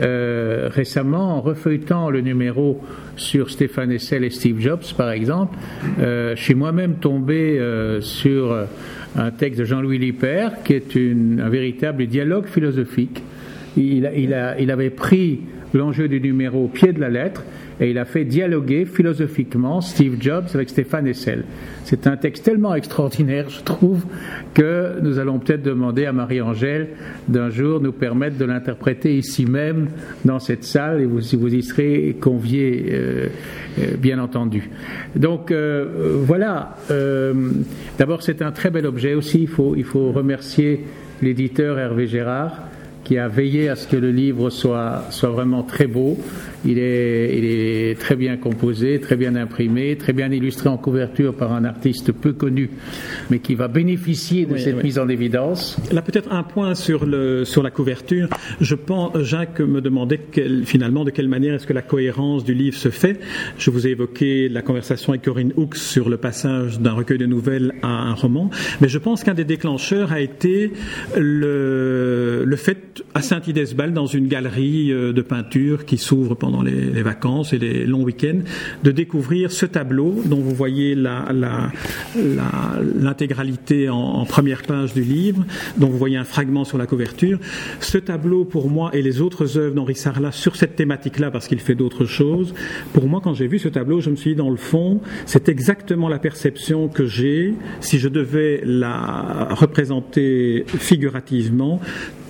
Euh, 0.00 0.70
récemment, 0.72 1.36
en 1.36 1.40
refeuilletant 1.40 2.10
le 2.10 2.20
numéro 2.20 2.80
sur 3.16 3.50
Stéphane 3.50 3.92
Essel 3.92 4.24
et 4.24 4.30
Steve 4.30 4.58
Jobs, 4.60 4.84
par 4.96 5.10
exemple, 5.10 5.58
euh, 5.98 6.34
je 6.36 6.42
suis 6.42 6.54
moi-même 6.54 6.94
tombé 6.94 7.58
euh, 7.58 8.00
sur 8.00 8.56
un 9.16 9.30
texte 9.30 9.60
de 9.60 9.64
Jean-Louis 9.64 9.98
Lippert 9.98 10.62
qui 10.62 10.74
est 10.74 10.96
un 10.96 11.48
véritable 11.48 12.06
dialogue 12.06 12.46
philosophique. 12.46 13.22
Il 13.76 14.06
avait 14.70 14.90
pris 14.90 15.40
l'enjeu 15.74 16.08
du 16.08 16.20
numéro 16.20 16.64
au 16.64 16.68
pied 16.68 16.92
de 16.92 17.00
la 17.00 17.08
lettre 17.08 17.44
et 17.80 17.90
il 17.90 17.98
a 17.98 18.04
fait 18.04 18.24
dialoguer 18.24 18.84
philosophiquement 18.84 19.80
Steve 19.80 20.16
Jobs 20.20 20.48
avec 20.54 20.68
Stéphane 20.68 21.06
Hessel. 21.06 21.44
C'est 21.84 22.06
un 22.06 22.16
texte 22.16 22.44
tellement 22.44 22.74
extraordinaire, 22.74 23.48
je 23.48 23.62
trouve, 23.62 24.04
que 24.52 25.00
nous 25.00 25.18
allons 25.18 25.38
peut-être 25.38 25.62
demander 25.62 26.04
à 26.04 26.12
Marie-Angèle 26.12 26.88
d'un 27.28 27.48
jour 27.48 27.80
nous 27.80 27.92
permettre 27.92 28.36
de 28.36 28.44
l'interpréter 28.44 29.16
ici 29.16 29.46
même 29.46 29.88
dans 30.24 30.38
cette 30.38 30.64
salle 30.64 31.00
et 31.00 31.06
vous, 31.06 31.20
vous 31.38 31.54
y 31.54 31.62
serez 31.62 32.16
conviés, 32.20 32.86
euh, 32.90 33.28
euh, 33.78 33.96
bien 33.96 34.18
entendu. 34.18 34.68
Donc 35.16 35.50
euh, 35.50 36.20
voilà, 36.22 36.76
d'abord 37.98 38.22
c'est 38.22 38.42
un 38.42 38.52
très 38.52 38.70
bel 38.70 38.86
objet 38.86 39.14
aussi, 39.14 39.42
il 39.42 39.48
faut, 39.48 39.74
il 39.74 39.84
faut 39.84 40.12
remercier 40.12 40.84
l'éditeur 41.22 41.78
Hervé 41.78 42.06
Gérard 42.06 42.69
qui 43.10 43.18
a 43.18 43.26
veillé 43.26 43.68
à 43.68 43.74
ce 43.74 43.88
que 43.88 43.96
le 43.96 44.12
livre 44.12 44.50
soit, 44.50 45.06
soit 45.10 45.30
vraiment 45.30 45.64
très 45.64 45.88
beau. 45.88 46.16
Il 46.66 46.78
est, 46.78 47.38
il 47.38 47.44
est 47.44 47.98
très 47.98 48.16
bien 48.16 48.36
composé, 48.36 49.00
très 49.00 49.16
bien 49.16 49.34
imprimé, 49.34 49.96
très 49.96 50.12
bien 50.12 50.30
illustré 50.30 50.68
en 50.68 50.76
couverture 50.76 51.34
par 51.34 51.52
un 51.52 51.64
artiste 51.64 52.12
peu 52.12 52.32
connu, 52.32 52.70
mais 53.30 53.38
qui 53.38 53.54
va 53.54 53.68
bénéficier 53.68 54.46
de 54.46 54.56
cette 54.56 54.82
mise 54.82 54.98
en 54.98 55.08
évidence. 55.08 55.78
Là, 55.90 56.02
peut-être 56.02 56.32
un 56.32 56.42
point 56.42 56.74
sur, 56.74 57.06
le, 57.06 57.44
sur 57.44 57.62
la 57.62 57.70
couverture. 57.70 58.28
Je 58.60 58.74
pense, 58.74 59.18
Jacques 59.22 59.60
me 59.60 59.80
demandait 59.80 60.20
finalement 60.64 61.04
de 61.04 61.10
quelle 61.10 61.28
manière 61.28 61.54
est-ce 61.54 61.66
que 61.66 61.72
la 61.72 61.82
cohérence 61.82 62.44
du 62.44 62.54
livre 62.54 62.76
se 62.76 62.90
fait. 62.90 63.20
Je 63.58 63.70
vous 63.70 63.86
ai 63.86 63.90
évoqué 63.90 64.48
la 64.48 64.62
conversation 64.62 65.12
avec 65.12 65.22
Corinne 65.22 65.52
Hooks 65.56 65.76
sur 65.76 66.08
le 66.08 66.16
passage 66.16 66.80
d'un 66.80 66.92
recueil 66.92 67.18
de 67.18 67.26
nouvelles 67.26 67.72
à 67.82 67.88
un 67.88 68.14
roman, 68.14 68.50
mais 68.80 68.88
je 68.88 68.98
pense 68.98 69.24
qu'un 69.24 69.34
des 69.34 69.44
déclencheurs 69.44 70.12
a 70.12 70.20
été 70.20 70.72
le, 71.16 72.44
le 72.44 72.56
fait 72.56 73.02
à 73.14 73.22
Saint-Idesbal, 73.22 73.92
dans 73.92 74.06
une 74.06 74.28
galerie 74.28 74.92
euh, 74.92 75.12
de 75.12 75.22
peinture 75.22 75.84
qui 75.84 75.96
s'ouvre 75.96 76.34
pendant 76.34 76.49
pendant 76.50 76.62
les, 76.62 77.02
vacances 77.02 77.52
et 77.52 77.58
les 77.58 77.84
longs 77.86 78.02
week-ends, 78.02 78.40
de 78.82 78.90
découvrir 78.90 79.52
ce 79.52 79.66
tableau 79.66 80.20
dont 80.24 80.40
vous 80.40 80.54
voyez 80.54 80.96
l'intégralité 80.96 83.84
la, 83.86 83.94
en, 83.94 84.24
première 84.24 84.62
page 84.62 84.92
du 84.92 85.02
livre, 85.02 85.44
dont 85.78 85.88
vous 85.88 85.98
voyez 85.98 86.16
un 86.16 86.24
fragment 86.24 86.64
sur 86.64 86.76
la 86.76 86.86
couverture. 86.86 87.38
Ce 87.78 87.98
tableau, 87.98 88.44
pour 88.44 88.68
moi, 88.68 88.90
et 88.92 89.02
les 89.02 89.20
autres 89.20 89.58
œuvres 89.58 89.76
d'Henri 89.76 89.94
Sarlat 89.94 90.32
sur 90.32 90.56
cette 90.56 90.74
thématique-là, 90.76 91.30
parce 91.30 91.46
qu'il 91.46 91.60
fait 91.60 91.76
d'autres 91.76 92.04
choses, 92.04 92.52
pour 92.92 93.06
moi, 93.06 93.20
quand 93.22 93.34
j'ai 93.34 93.46
vu 93.46 93.60
ce 93.60 93.68
tableau, 93.68 94.00
je 94.00 94.10
me 94.10 94.16
suis 94.16 94.30
dit, 94.30 94.36
dans 94.36 94.50
le 94.50 94.56
fond, 94.56 95.00
c'est 95.26 95.48
exactement 95.48 96.08
la 96.08 96.18
perception 96.18 96.88
que 96.88 97.06
j'ai 97.06 97.54
si 97.80 97.98
je 97.98 98.08
devais 98.08 98.62
la 98.64 99.50
représenter 99.52 100.64
figurativement 100.66 101.80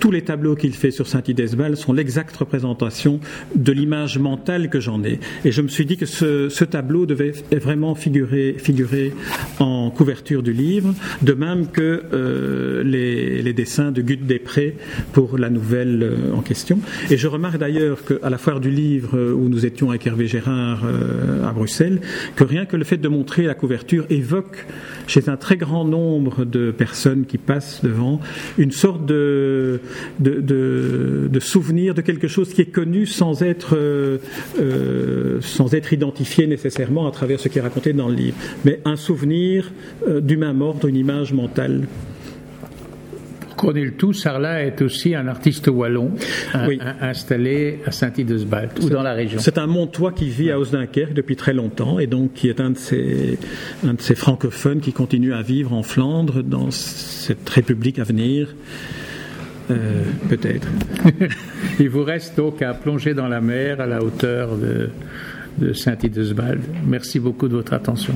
tous 0.01 0.09
les 0.09 0.23
tableaux 0.23 0.55
qu'il 0.55 0.73
fait 0.73 0.89
sur 0.89 1.07
Saint-Idesbal 1.07 1.77
sont 1.77 1.93
l'exacte 1.93 2.35
représentation 2.35 3.19
de 3.55 3.71
l'image 3.71 4.17
mentale 4.17 4.67
que 4.67 4.79
j'en 4.79 5.03
ai. 5.03 5.19
Et 5.45 5.51
je 5.51 5.61
me 5.61 5.67
suis 5.67 5.85
dit 5.85 5.95
que 5.95 6.07
ce, 6.07 6.63
tableau 6.63 7.05
devait 7.05 7.33
vraiment 7.51 7.93
figurer, 7.93 8.55
figurer 8.57 9.13
en 9.59 9.91
couverture 9.91 10.41
du 10.41 10.53
livre, 10.53 10.95
de 11.21 11.33
même 11.33 11.67
que 11.67 12.01
euh, 12.13 12.83
les, 12.83 13.53
dessins 13.53 13.91
de 13.91 14.01
Gut 14.01 14.25
Després 14.25 14.75
pour 15.13 15.37
la 15.37 15.51
nouvelle 15.51 16.01
euh, 16.01 16.33
en 16.33 16.41
question. 16.41 16.79
Et 17.11 17.17
je 17.17 17.27
remarque 17.27 17.59
d'ailleurs 17.59 17.99
qu'à 18.03 18.31
la 18.31 18.39
foire 18.39 18.59
du 18.59 18.71
livre 18.71 19.15
euh, 19.15 19.33
où 19.33 19.49
nous 19.49 19.67
étions 19.67 19.91
avec 19.91 20.07
Hervé 20.07 20.25
Gérard 20.25 20.83
à 21.45 21.51
Bruxelles, 21.51 22.01
que 22.35 22.43
rien 22.43 22.65
que 22.65 22.75
le 22.75 22.85
fait 22.85 22.97
de 22.97 23.07
montrer 23.07 23.43
la 23.43 23.53
couverture 23.53 24.07
évoque 24.09 24.65
chez 25.11 25.27
un 25.27 25.35
très 25.35 25.57
grand 25.57 25.83
nombre 25.83 26.45
de 26.45 26.71
personnes 26.71 27.25
qui 27.25 27.37
passent 27.37 27.81
devant 27.83 28.21
une 28.57 28.71
sorte 28.71 29.05
de, 29.05 29.81
souvenir 31.39 31.93
de 31.93 32.01
quelque 32.01 32.29
chose 32.29 32.53
qui 32.53 32.61
est 32.61 32.71
connu 32.71 33.05
sans 33.05 33.43
être, 33.43 33.75
euh, 33.75 34.19
euh, 34.59 35.39
sans 35.41 35.73
être 35.73 35.91
identifié 35.91 36.47
nécessairement 36.47 37.07
à 37.07 37.11
travers 37.11 37.41
ce 37.41 37.49
qui 37.49 37.59
est 37.59 37.61
raconté 37.61 37.91
dans 37.91 38.07
le 38.07 38.15
livre, 38.15 38.37
mais 38.63 38.79
un 38.85 38.95
souvenir 38.95 39.71
euh, 40.07 40.21
du 40.21 40.37
même 40.37 40.61
ordre, 40.61 40.87
une 40.87 40.95
image 40.95 41.33
mentale 41.33 41.87
connaît 43.61 43.85
le 43.85 43.91
tout, 43.91 44.11
Sarlat 44.11 44.63
est 44.63 44.81
aussi 44.81 45.13
un 45.13 45.27
artiste 45.27 45.67
wallon 45.67 46.11
installé 46.99 47.79
à 47.85 47.91
Saint-Idesbald 47.91 48.71
ou 48.81 48.89
dans 48.89 49.03
la 49.03 49.13
région. 49.13 49.39
C'est 49.39 49.59
un 49.59 49.67
Montois 49.67 50.11
qui 50.11 50.29
vit 50.29 50.49
à 50.49 50.59
Osdunkerque 50.59 51.13
depuis 51.13 51.35
très 51.35 51.53
longtemps 51.53 51.99
et 51.99 52.07
donc 52.07 52.33
qui 52.33 52.49
est 52.49 52.59
un 52.59 52.71
de 52.71 52.77
ces, 52.77 53.37
un 53.85 53.93
de 53.93 54.01
ces 54.01 54.15
francophones 54.15 54.79
qui 54.79 54.93
continue 54.93 55.33
à 55.33 55.43
vivre 55.43 55.73
en 55.73 55.83
Flandre 55.83 56.41
dans 56.41 56.71
cette 56.71 57.47
république 57.49 57.99
à 57.99 58.03
venir. 58.03 58.47
Euh, 59.69 60.03
peut-être. 60.27 60.67
Il 61.79 61.89
vous 61.89 62.03
reste 62.03 62.35
donc 62.35 62.63
à 62.63 62.73
plonger 62.73 63.13
dans 63.13 63.27
la 63.27 63.41
mer 63.41 63.79
à 63.79 63.85
la 63.85 64.03
hauteur 64.03 64.57
de, 64.57 64.89
de 65.59 65.73
Saint-Idesbald. 65.73 66.61
Merci 66.87 67.19
beaucoup 67.19 67.47
de 67.47 67.53
votre 67.53 67.73
attention. 67.73 68.15